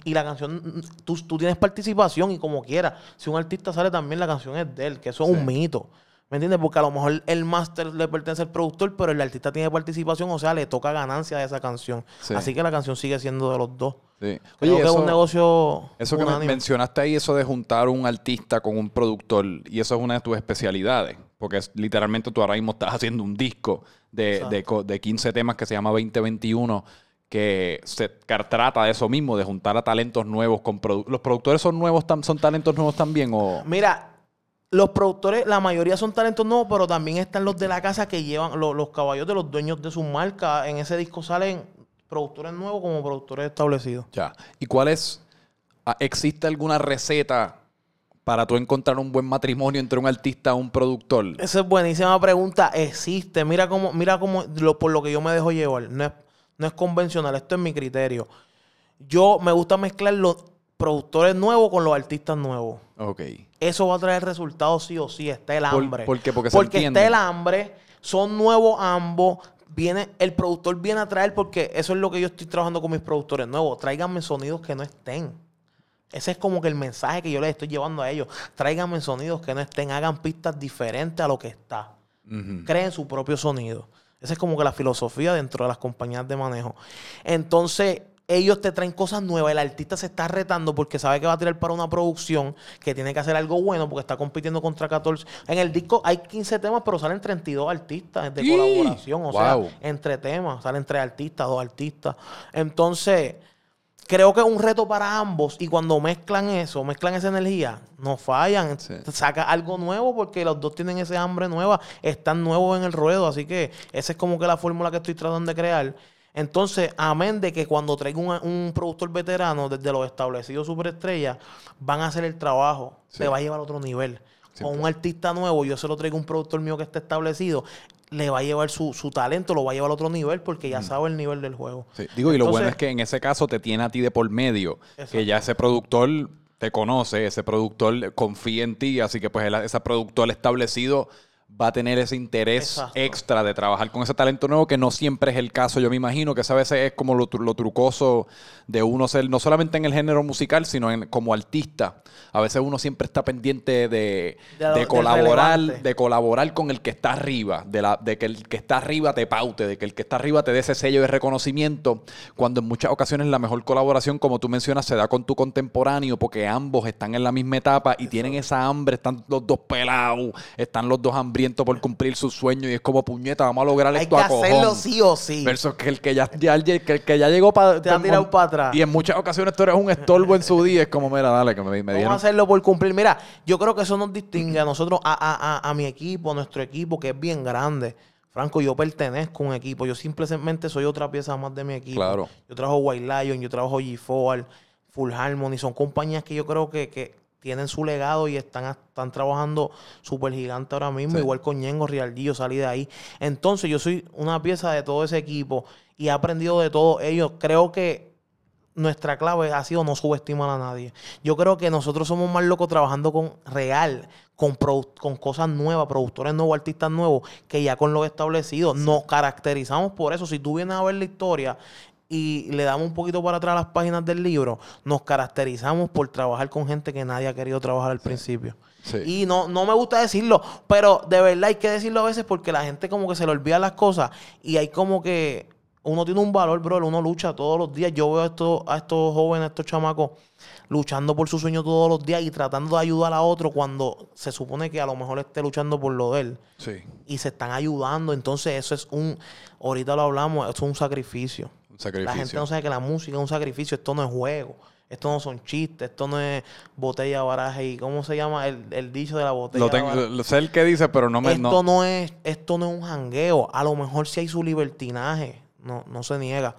Y 0.04 0.14
la 0.14 0.22
canción, 0.22 0.84
tú, 1.04 1.16
tú 1.16 1.36
tienes 1.36 1.56
participación 1.56 2.30
y 2.30 2.38
como 2.38 2.62
quieras, 2.62 2.94
si 3.16 3.28
un 3.28 3.36
artista 3.36 3.72
sale 3.72 3.90
también 3.90 4.20
la 4.20 4.28
canción 4.28 4.56
es 4.56 4.72
de 4.72 4.86
él, 4.86 5.00
que 5.00 5.08
eso 5.08 5.24
es 5.24 5.30
un 5.30 5.44
mito. 5.44 5.88
¿Me 6.32 6.38
entiendes? 6.38 6.58
Porque 6.58 6.78
a 6.78 6.82
lo 6.82 6.90
mejor 6.90 7.22
el 7.26 7.44
máster 7.44 7.88
le 7.88 8.08
pertenece 8.08 8.40
al 8.40 8.50
productor, 8.50 8.96
pero 8.96 9.12
el 9.12 9.20
artista 9.20 9.52
tiene 9.52 9.70
participación, 9.70 10.30
o 10.30 10.38
sea, 10.38 10.54
le 10.54 10.64
toca 10.64 10.90
ganancia 10.90 11.36
de 11.36 11.44
esa 11.44 11.60
canción. 11.60 12.06
Sí. 12.22 12.32
Así 12.32 12.54
que 12.54 12.62
la 12.62 12.70
canción 12.70 12.96
sigue 12.96 13.18
siendo 13.18 13.52
de 13.52 13.58
los 13.58 13.76
dos. 13.76 13.96
Sí. 14.18 14.40
Creo 14.58 14.72
Oye, 14.76 14.82
que 14.82 14.88
es 14.88 14.94
un 14.94 15.04
negocio 15.04 15.90
Eso 15.98 16.16
que 16.16 16.24
mencionaste 16.24 17.02
ahí, 17.02 17.16
eso 17.16 17.34
de 17.34 17.44
juntar 17.44 17.90
un 17.90 18.06
artista 18.06 18.60
con 18.60 18.78
un 18.78 18.88
productor, 18.88 19.44
y 19.68 19.78
eso 19.80 19.94
es 19.94 20.00
una 20.00 20.14
de 20.14 20.20
tus 20.20 20.34
especialidades, 20.34 21.18
porque 21.36 21.58
es, 21.58 21.70
literalmente 21.74 22.30
tú 22.30 22.40
ahora 22.40 22.54
mismo 22.54 22.72
estás 22.72 22.94
haciendo 22.94 23.22
un 23.22 23.34
disco 23.36 23.84
de, 24.10 24.42
de, 24.48 24.64
de 24.86 25.00
15 25.02 25.34
temas 25.34 25.56
que 25.56 25.66
se 25.66 25.74
llama 25.74 25.90
2021, 25.90 26.82
que 27.28 27.80
se 27.84 28.08
trata 28.08 28.84
de 28.84 28.90
eso 28.92 29.08
mismo, 29.08 29.36
de 29.36 29.44
juntar 29.44 29.76
a 29.76 29.82
talentos 29.82 30.24
nuevos 30.24 30.62
con 30.62 30.80
produ- 30.80 31.04
¿Los 31.08 31.20
productores 31.20 31.60
son 31.60 31.78
nuevos, 31.78 32.06
tam- 32.06 32.22
son 32.22 32.38
talentos 32.38 32.74
nuevos 32.74 32.94
también? 32.94 33.32
O... 33.34 33.62
Mira, 33.66 34.11
los 34.72 34.90
productores, 34.90 35.46
la 35.46 35.60
mayoría 35.60 35.96
son 35.96 36.12
talentos 36.12 36.44
nuevos, 36.44 36.66
pero 36.68 36.86
también 36.86 37.18
están 37.18 37.44
los 37.44 37.56
de 37.58 37.68
la 37.68 37.80
casa 37.80 38.08
que 38.08 38.24
llevan, 38.24 38.58
lo- 38.58 38.74
los, 38.74 38.88
caballos 38.88 39.26
de 39.26 39.34
los 39.34 39.48
dueños 39.50 39.80
de 39.80 39.90
sus 39.90 40.02
marcas. 40.04 40.66
En 40.66 40.78
ese 40.78 40.96
disco 40.96 41.22
salen 41.22 41.62
productores 42.08 42.52
nuevos 42.52 42.80
como 42.80 43.02
productores 43.02 43.46
establecidos. 43.46 44.06
Ya. 44.12 44.32
¿Y 44.58 44.66
cuál 44.66 44.88
es? 44.88 45.22
ah, 45.86 45.96
¿Existe 46.00 46.46
alguna 46.46 46.78
receta 46.78 47.56
para 48.24 48.46
tú 48.46 48.56
encontrar 48.56 48.98
un 48.98 49.12
buen 49.12 49.26
matrimonio 49.26 49.78
entre 49.80 49.98
un 49.98 50.06
artista 50.06 50.50
y 50.50 50.54
un 50.54 50.70
productor? 50.70 51.26
Esa 51.38 51.60
es 51.60 51.68
buenísima 51.68 52.18
pregunta. 52.20 52.68
Existe. 52.68 53.44
Mira 53.44 53.68
cómo, 53.68 53.92
mira 53.92 54.18
cómo, 54.18 54.44
lo, 54.56 54.78
por 54.78 54.90
lo 54.90 55.02
que 55.02 55.12
yo 55.12 55.20
me 55.20 55.32
dejo 55.32 55.52
llevar. 55.52 55.90
No 55.90 56.04
es, 56.04 56.12
no 56.56 56.66
es 56.66 56.72
convencional. 56.72 57.34
Esto 57.34 57.56
es 57.56 57.60
mi 57.60 57.74
criterio. 57.74 58.26
Yo 58.98 59.38
me 59.42 59.52
gusta 59.52 59.76
mezclar 59.76 60.14
los 60.14 60.44
productores 60.78 61.34
nuevos 61.34 61.70
con 61.70 61.84
los 61.84 61.94
artistas 61.94 62.36
nuevos. 62.38 62.80
Ok. 62.96 63.20
Eso 63.68 63.86
va 63.88 63.96
a 63.96 63.98
traer 63.98 64.24
resultados 64.24 64.84
sí 64.86 64.98
o 64.98 65.08
sí. 65.08 65.30
Está 65.30 65.56
el 65.56 65.64
¿Por- 65.70 65.82
hambre. 65.84 66.04
por 66.04 66.18
qué? 66.20 66.32
Porque 66.32 66.50
se 66.50 66.56
Porque 66.56 66.86
está 66.86 67.06
el 67.06 67.14
hambre. 67.14 67.74
Son 68.00 68.36
nuevos 68.36 68.76
ambos. 68.80 69.38
Viene, 69.68 70.10
el 70.18 70.34
productor 70.34 70.76
viene 70.80 71.00
a 71.00 71.08
traer 71.08 71.32
porque 71.34 71.70
eso 71.74 71.92
es 71.94 71.98
lo 71.98 72.10
que 72.10 72.20
yo 72.20 72.26
estoy 72.26 72.46
trabajando 72.46 72.82
con 72.82 72.90
mis 72.90 73.00
productores 73.00 73.46
nuevos. 73.48 73.78
Tráiganme 73.78 74.20
sonidos 74.20 74.60
que 74.60 74.74
no 74.74 74.82
estén. 74.82 75.32
Ese 76.10 76.32
es 76.32 76.36
como 76.36 76.60
que 76.60 76.68
el 76.68 76.74
mensaje 76.74 77.22
que 77.22 77.30
yo 77.30 77.40
les 77.40 77.50
estoy 77.50 77.68
llevando 77.68 78.02
a 78.02 78.10
ellos. 78.10 78.28
Tráiganme 78.54 79.00
sonidos 79.00 79.40
que 79.40 79.54
no 79.54 79.60
estén. 79.62 79.90
Hagan 79.90 80.18
pistas 80.18 80.58
diferentes 80.58 81.24
a 81.24 81.28
lo 81.28 81.38
que 81.38 81.48
está 81.48 81.92
creen 82.64 82.92
su 82.92 83.06
propio 83.08 83.36
sonido. 83.36 83.88
Esa 84.20 84.34
es 84.34 84.38
como 84.38 84.56
que 84.56 84.62
la 84.64 84.72
filosofía 84.72 85.34
dentro 85.34 85.64
de 85.64 85.68
las 85.68 85.78
compañías 85.78 86.26
de 86.28 86.36
manejo. 86.36 86.74
Entonces, 87.24 88.02
ellos 88.28 88.60
te 88.60 88.72
traen 88.72 88.92
cosas 88.92 89.22
nuevas. 89.22 89.52
El 89.52 89.58
artista 89.58 89.96
se 89.96 90.06
está 90.06 90.28
retando 90.28 90.74
porque 90.74 90.98
sabe 90.98 91.20
que 91.20 91.26
va 91.26 91.34
a 91.34 91.38
tirar 91.38 91.58
para 91.58 91.74
una 91.74 91.88
producción 91.88 92.54
que 92.80 92.94
tiene 92.94 93.12
que 93.12 93.20
hacer 93.20 93.36
algo 93.36 93.60
bueno 93.60 93.88
porque 93.88 94.00
está 94.00 94.16
compitiendo 94.16 94.62
contra 94.62 94.88
14. 94.88 95.26
En 95.48 95.58
el 95.58 95.72
disco 95.72 96.00
hay 96.04 96.18
15 96.18 96.58
temas, 96.58 96.82
pero 96.84 96.98
salen 96.98 97.20
32 97.20 97.70
artistas 97.70 98.34
de 98.34 98.48
colaboración. 98.48 99.24
O 99.24 99.32
sea, 99.32 99.58
entre 99.80 100.18
temas, 100.18 100.62
salen 100.62 100.84
tres 100.84 101.02
artistas, 101.02 101.46
dos 101.46 101.60
artistas. 101.60 102.16
Entonces, 102.52 103.36
creo 104.06 104.32
que 104.34 104.40
es 104.40 104.46
un 104.46 104.58
reto 104.58 104.86
para 104.86 105.18
ambos 105.18 105.56
y 105.58 105.68
cuando 105.68 105.98
mezclan 106.00 106.48
eso, 106.50 106.84
mezclan 106.84 107.14
esa 107.14 107.28
energía, 107.28 107.80
no 107.98 108.16
fallan. 108.16 108.78
Sí. 108.78 108.94
Saca 109.10 109.44
algo 109.44 109.78
nuevo 109.78 110.14
porque 110.14 110.44
los 110.44 110.60
dos 110.60 110.74
tienen 110.74 110.98
ese 110.98 111.16
hambre 111.16 111.48
nueva, 111.48 111.80
están 112.02 112.42
nuevos 112.42 112.78
en 112.78 112.84
el 112.84 112.92
ruedo, 112.92 113.26
así 113.26 113.46
que 113.46 113.70
esa 113.92 114.12
es 114.12 114.18
como 114.18 114.38
que 114.38 114.46
la 114.46 114.56
fórmula 114.56 114.90
que 114.90 114.98
estoy 114.98 115.14
tratando 115.14 115.50
de 115.50 115.54
crear. 115.54 115.94
Entonces, 116.34 116.94
amén 116.96 117.40
de 117.40 117.52
que 117.52 117.66
cuando 117.66 117.96
traiga 117.96 118.18
un, 118.18 118.28
un 118.48 118.72
productor 118.74 119.12
veterano 119.12 119.68
desde 119.68 119.92
los 119.92 120.06
establecidos 120.06 120.66
superestrellas, 120.66 121.36
van 121.78 122.00
a 122.00 122.06
hacer 122.06 122.24
el 122.24 122.38
trabajo, 122.38 122.98
Sí. 123.08 123.18
se 123.18 123.28
va 123.28 123.36
a 123.36 123.40
llevar 123.40 123.60
a 123.60 123.62
otro 123.62 123.78
nivel. 123.80 124.18
Sí, 124.54 124.64
Con 124.64 124.78
un 124.78 124.86
artista 124.86 125.34
nuevo, 125.34 125.64
yo 125.64 125.76
se 125.76 125.88
lo 125.88 125.96
traigo 125.96 126.16
a 126.16 126.20
un 126.20 126.26
productor 126.26 126.60
mío 126.60 126.76
que 126.78 126.82
esté 126.84 126.98
establecido, 127.00 127.64
le 128.10 128.28
va 128.30 128.38
a 128.38 128.42
llevar 128.42 128.70
su, 128.70 128.92
su 128.94 129.10
talento, 129.10 129.54
lo 129.54 129.64
va 129.64 129.72
a 129.72 129.74
llevar 129.74 129.90
a 129.90 129.94
otro 129.94 130.08
nivel 130.10 130.40
porque 130.42 130.68
ya 130.68 130.82
sabe 130.82 131.08
el 131.08 131.16
nivel 131.16 131.40
del 131.42 131.54
juego. 131.54 131.86
Sí, 131.94 132.06
Digo, 132.16 132.32
y 132.34 132.38
lo 132.38 132.46
bueno 132.46 132.68
es 132.68 132.76
que 132.76 132.88
en 132.88 133.00
ese 133.00 133.20
caso 133.20 133.46
te 133.46 133.58
tiene 133.60 133.84
a 133.84 133.88
ti 133.90 134.00
de 134.00 134.10
por 134.10 134.28
medio, 134.30 134.78
que 135.10 135.24
ya 135.24 135.38
ese 135.38 135.54
productor 135.54 136.30
te 136.58 136.70
conoce, 136.70 137.26
ese 137.26 137.42
productor 137.42 138.14
confía 138.14 138.64
en 138.64 138.76
ti, 138.76 139.00
así 139.00 139.20
que 139.20 139.30
pues 139.30 139.46
el- 139.46 139.54
ese 139.56 139.80
productor 139.80 140.30
establecido 140.30 141.08
va 141.60 141.68
a 141.68 141.72
tener 141.72 141.98
ese 141.98 142.16
interés 142.16 142.78
Exacto. 142.78 142.92
extra 142.94 143.42
de 143.44 143.54
trabajar 143.54 143.90
con 143.92 144.02
ese 144.02 144.14
talento 144.14 144.48
nuevo, 144.48 144.66
que 144.66 144.78
no 144.78 144.90
siempre 144.90 145.30
es 145.32 145.36
el 145.36 145.52
caso. 145.52 145.80
Yo 145.80 145.90
me 145.90 145.96
imagino 145.96 146.34
que 146.34 146.40
esa 146.40 146.54
veces 146.54 146.78
es 146.78 146.92
como 146.92 147.14
lo, 147.14 147.28
lo 147.38 147.54
trucoso 147.54 148.26
de 148.66 148.82
uno 148.82 149.06
ser, 149.06 149.28
no 149.28 149.38
solamente 149.38 149.76
en 149.76 149.84
el 149.84 149.92
género 149.92 150.22
musical, 150.22 150.64
sino 150.66 150.90
en- 150.90 151.06
como 151.06 151.34
artista. 151.34 152.02
A 152.32 152.40
veces 152.40 152.62
uno 152.64 152.78
siempre 152.78 153.04
está 153.04 153.22
pendiente 153.24 153.88
de, 153.88 154.38
De 154.58 154.68
de 154.74 154.86
colaborar, 154.86 155.60
de 155.60 155.94
colaborar 155.94 156.54
con 156.54 156.70
el 156.70 156.80
que 156.80 156.90
está 156.90 157.12
arriba, 157.12 157.64
de, 157.66 157.82
la, 157.82 157.98
de 158.00 158.16
que 158.16 158.26
el 158.26 158.48
que 158.48 158.56
está 158.56 158.78
arriba 158.78 159.12
te 159.12 159.26
paute, 159.26 159.66
de 159.66 159.76
que 159.76 159.84
el 159.84 159.94
que 159.94 160.02
está 160.02 160.16
arriba 160.16 160.42
te 160.42 160.52
dé 160.52 160.60
ese 160.60 160.74
sello 160.74 161.02
de 161.02 161.06
reconocimiento, 161.08 162.04
cuando 162.34 162.60
en 162.60 162.68
muchas 162.68 162.90
ocasiones 162.90 163.26
la 163.26 163.38
mejor 163.38 163.62
colaboración, 163.64 164.18
como 164.18 164.38
tú 164.38 164.48
mencionas, 164.48 164.86
se 164.86 164.96
da 164.96 165.08
con 165.08 165.24
tu 165.24 165.34
contemporáneo, 165.36 166.16
porque 166.16 166.46
ambos 166.48 166.86
están 166.86 167.14
en 167.14 167.24
la 167.24 167.32
misma 167.32 167.58
etapa 167.58 167.94
y 167.98 168.06
tienen 168.08 168.34
esa 168.34 168.64
hambre, 168.66 168.94
están 168.94 169.22
los 169.28 169.46
dos 169.46 169.58
pelados, 169.68 170.30
están 170.56 170.88
los 170.88 171.00
dos 171.02 171.14
hambrientos 171.14 171.41
por 171.50 171.80
cumplir 171.80 172.14
sus 172.16 172.34
sueños 172.34 172.70
y 172.70 172.74
es 172.74 172.80
como 172.80 173.04
puñeta, 173.04 173.44
vamos 173.44 173.62
a 173.62 173.64
lograr 173.66 173.94
Hay 173.94 174.02
esto 174.04 174.16
que 174.16 174.22
a 174.22 174.28
cojón. 174.28 174.44
hacerlo 174.44 174.74
sí 174.74 175.00
o 175.00 175.16
sí. 175.16 175.44
Versus 175.44 175.74
que 175.74 175.88
el 175.88 176.00
que 176.00 176.14
ya, 176.14 176.30
ya- 176.38 176.62
que 176.62 176.92
el 176.92 177.04
que 177.04 177.18
ya 177.18 177.28
llegó 177.28 177.52
para... 177.52 177.80
Te 177.82 177.90
ha 177.90 178.00
tirado 178.00 178.30
para 178.30 178.44
atrás. 178.44 178.74
Y 178.74 178.82
en 178.82 178.88
muchas 178.88 179.16
ocasiones 179.16 179.54
tú 179.56 179.62
eres 179.64 179.74
un 179.74 179.90
estorbo 179.90 180.34
en 180.36 180.42
su 180.42 180.62
día. 180.62 180.82
Es 180.82 180.88
como, 180.88 181.10
mira, 181.10 181.30
dale, 181.30 181.54
que 181.54 181.62
me, 181.62 181.82
me 181.82 181.94
Vamos 181.94 182.10
a 182.12 182.14
hacerlo 182.14 182.46
por 182.46 182.60
cumplir. 182.62 182.94
Mira, 182.94 183.18
yo 183.46 183.58
creo 183.58 183.74
que 183.74 183.82
eso 183.82 183.96
nos 183.96 184.12
distingue 184.12 184.58
a 184.60 184.64
nosotros, 184.64 185.00
a, 185.04 185.12
a- 185.12 185.56
a- 185.58 185.70
a 185.70 185.74
mi 185.74 185.84
equipo, 185.86 186.30
a 186.30 186.34
nuestro 186.34 186.62
equipo, 186.62 186.98
que 187.00 187.08
es 187.10 187.18
bien 187.18 187.42
grande. 187.44 187.94
Franco, 188.30 188.60
yo 188.62 188.74
pertenezco 188.74 189.44
a 189.44 189.46
un 189.48 189.54
equipo. 189.54 189.84
Yo 189.84 189.94
simplemente 189.94 190.68
soy 190.70 190.84
otra 190.86 191.10
pieza 191.10 191.36
más 191.36 191.54
de 191.54 191.64
mi 191.64 191.74
equipo. 191.74 191.96
Claro. 192.00 192.28
Yo 192.48 192.54
trabajo 192.54 192.78
White 192.78 193.04
Lion, 193.06 193.40
yo 193.42 193.50
trabajo 193.50 193.78
G4, 193.80 194.46
Full 194.90 195.12
Harmony. 195.12 195.58
Son 195.58 195.72
compañías 195.74 196.22
que 196.24 196.34
yo 196.34 196.46
creo 196.46 196.70
que, 196.70 196.88
que 196.88 197.14
tienen 197.42 197.68
su 197.68 197.84
legado 197.84 198.28
y 198.28 198.36
están, 198.36 198.64
están 198.64 199.10
trabajando 199.10 199.72
súper 200.00 200.32
gigante 200.32 200.74
ahora 200.74 200.92
mismo. 200.92 201.14
Sí. 201.14 201.18
Igual 201.18 201.40
con 201.40 201.60
Ñengo, 201.60 201.88
yo 201.88 202.34
salí 202.34 202.56
de 202.56 202.66
ahí. 202.66 202.88
Entonces, 203.18 203.68
yo 203.68 203.78
soy 203.78 204.08
una 204.12 204.40
pieza 204.40 204.70
de 204.70 204.82
todo 204.82 205.04
ese 205.04 205.18
equipo 205.18 205.64
y 205.98 206.06
he 206.06 206.10
aprendido 206.12 206.60
de 206.60 206.70
todos 206.70 207.02
ellos. 207.02 207.32
Creo 207.38 207.72
que 207.72 208.12
nuestra 208.74 209.18
clave 209.18 209.52
ha 209.52 209.62
sido 209.64 209.84
no 209.84 209.96
subestimar 209.96 210.48
a 210.48 210.56
nadie. 210.56 210.94
Yo 211.22 211.36
creo 211.36 211.56
que 211.56 211.68
nosotros 211.68 212.08
somos 212.08 212.30
más 212.30 212.44
locos 212.44 212.68
trabajando 212.68 213.12
con 213.12 213.34
real, 213.44 214.08
con, 214.36 214.56
con 214.56 215.16
cosas 215.16 215.48
nuevas, 215.48 215.86
productores 215.88 216.32
nuevos, 216.34 216.56
artistas 216.56 216.90
nuevos, 216.90 217.28
que 217.48 217.62
ya 217.62 217.76
con 217.76 217.92
lo 217.92 218.04
establecido. 218.04 218.72
Nos 218.72 219.02
caracterizamos 219.02 219.92
por 219.92 220.12
eso. 220.12 220.26
Si 220.26 220.38
tú 220.38 220.54
vienes 220.54 220.76
a 220.76 220.82
ver 220.82 220.94
la 220.94 221.04
historia 221.04 221.58
y 222.12 222.52
le 222.52 222.64
damos 222.64 222.86
un 222.86 222.92
poquito 222.92 223.22
para 223.22 223.38
atrás 223.38 223.52
a 223.52 223.54
las 223.56 223.66
páginas 223.68 224.04
del 224.04 224.22
libro, 224.22 224.58
nos 224.84 225.00
caracterizamos 225.00 225.88
por 225.88 226.08
trabajar 226.08 226.50
con 226.50 226.68
gente 226.68 226.92
que 226.92 227.06
nadie 227.06 227.26
ha 227.26 227.32
querido 227.32 227.58
trabajar 227.58 227.90
al 227.90 228.00
principio. 228.00 228.54
Sí. 228.82 228.98
Y 229.22 229.26
no, 229.26 229.48
no 229.48 229.64
me 229.64 229.72
gusta 229.72 229.98
decirlo, 229.98 230.42
pero 230.66 231.06
de 231.08 231.22
verdad 231.22 231.44
hay 231.44 231.54
que 231.54 231.70
decirlo 231.70 232.00
a 232.00 232.04
veces 232.04 232.24
porque 232.24 232.52
la 232.52 232.64
gente 232.64 232.90
como 232.90 233.08
que 233.08 233.14
se 233.14 233.24
le 233.24 233.32
olvida 233.32 233.58
las 233.58 233.72
cosas 233.72 234.10
y 234.42 234.58
hay 234.58 234.68
como 234.68 235.02
que 235.02 235.48
uno 235.84 236.04
tiene 236.04 236.20
un 236.20 236.32
valor, 236.32 236.60
bro, 236.60 236.86
uno 236.86 237.00
lucha 237.00 237.34
todos 237.34 237.58
los 237.58 237.72
días. 237.72 237.92
Yo 237.92 238.12
veo 238.12 238.22
a 238.22 238.26
estos, 238.26 238.62
a 238.66 238.76
estos 238.76 239.14
jóvenes, 239.14 239.44
a 239.44 239.48
estos 239.48 239.66
chamacos 239.66 240.10
luchando 240.68 241.16
por 241.16 241.28
su 241.28 241.38
sueño 241.38 241.62
todos 241.62 241.88
los 241.88 242.04
días 242.04 242.22
y 242.22 242.30
tratando 242.30 242.76
de 242.76 242.82
ayudar 242.82 243.12
a 243.12 243.22
otro 243.22 243.50
cuando 243.50 244.10
se 244.14 244.32
supone 244.32 244.70
que 244.70 244.80
a 244.80 244.86
lo 244.86 244.96
mejor 244.96 245.18
esté 245.18 245.42
luchando 245.42 245.78
por 245.78 245.92
lo 245.92 246.12
de 246.12 246.20
él 246.20 246.38
Sí, 246.56 246.82
y 247.06 247.18
se 247.18 247.28
están 247.28 247.50
ayudando. 247.50 248.12
Entonces 248.12 248.54
eso 248.54 248.74
es 248.74 248.86
un, 248.90 249.18
ahorita 249.60 249.96
lo 249.96 250.02
hablamos, 250.02 250.44
eso 250.44 250.64
es 250.64 250.70
un 250.70 250.74
sacrificio. 250.74 251.50
Un 251.72 251.78
sacrificio. 251.80 252.04
La 252.14 252.14
gente 252.16 252.36
no 252.36 252.46
sabe 252.46 252.62
que 252.62 252.68
la 252.70 252.78
música 252.80 253.16
es 253.16 253.20
un 253.20 253.28
sacrificio, 253.28 253.74
esto 253.74 253.94
no 253.94 254.04
es 254.04 254.10
juego. 254.10 254.56
Esto 254.88 255.10
no 255.10 255.20
son 255.20 255.42
chistes, 255.42 255.88
esto 255.88 256.06
no 256.06 256.20
es 256.20 256.42
botella, 256.76 257.22
baraje 257.22 257.66
y 257.66 257.76
¿cómo 257.78 258.04
se 258.04 258.14
llama 258.14 258.46
el, 258.46 258.66
el 258.72 258.92
dicho 258.92 259.16
de 259.16 259.24
la 259.24 259.30
botella? 259.30 259.64
Lo 259.64 259.70
tengo, 259.70 259.86
baraja? 259.86 260.06
lo- 260.08 260.22
sé 260.22 260.36
el 260.36 260.50
que 260.50 260.64
dice, 260.64 260.86
pero 260.90 261.08
no 261.08 261.22
me... 261.22 261.32
esto 261.32 261.40
no- 261.50 261.62
no. 261.62 261.84
es, 261.84 262.12
esto 262.24 262.58
no 262.58 262.68
es 262.70 262.74
un 262.78 262.82
jangueo. 262.82 263.48
A 263.54 263.64
lo 263.64 263.74
mejor 263.74 264.06
si 264.06 264.20
hay 264.20 264.28
su 264.28 264.42
libertinaje, 264.42 265.40
no, 265.62 265.84
no 265.88 266.02
se 266.02 266.18
niega. 266.18 266.56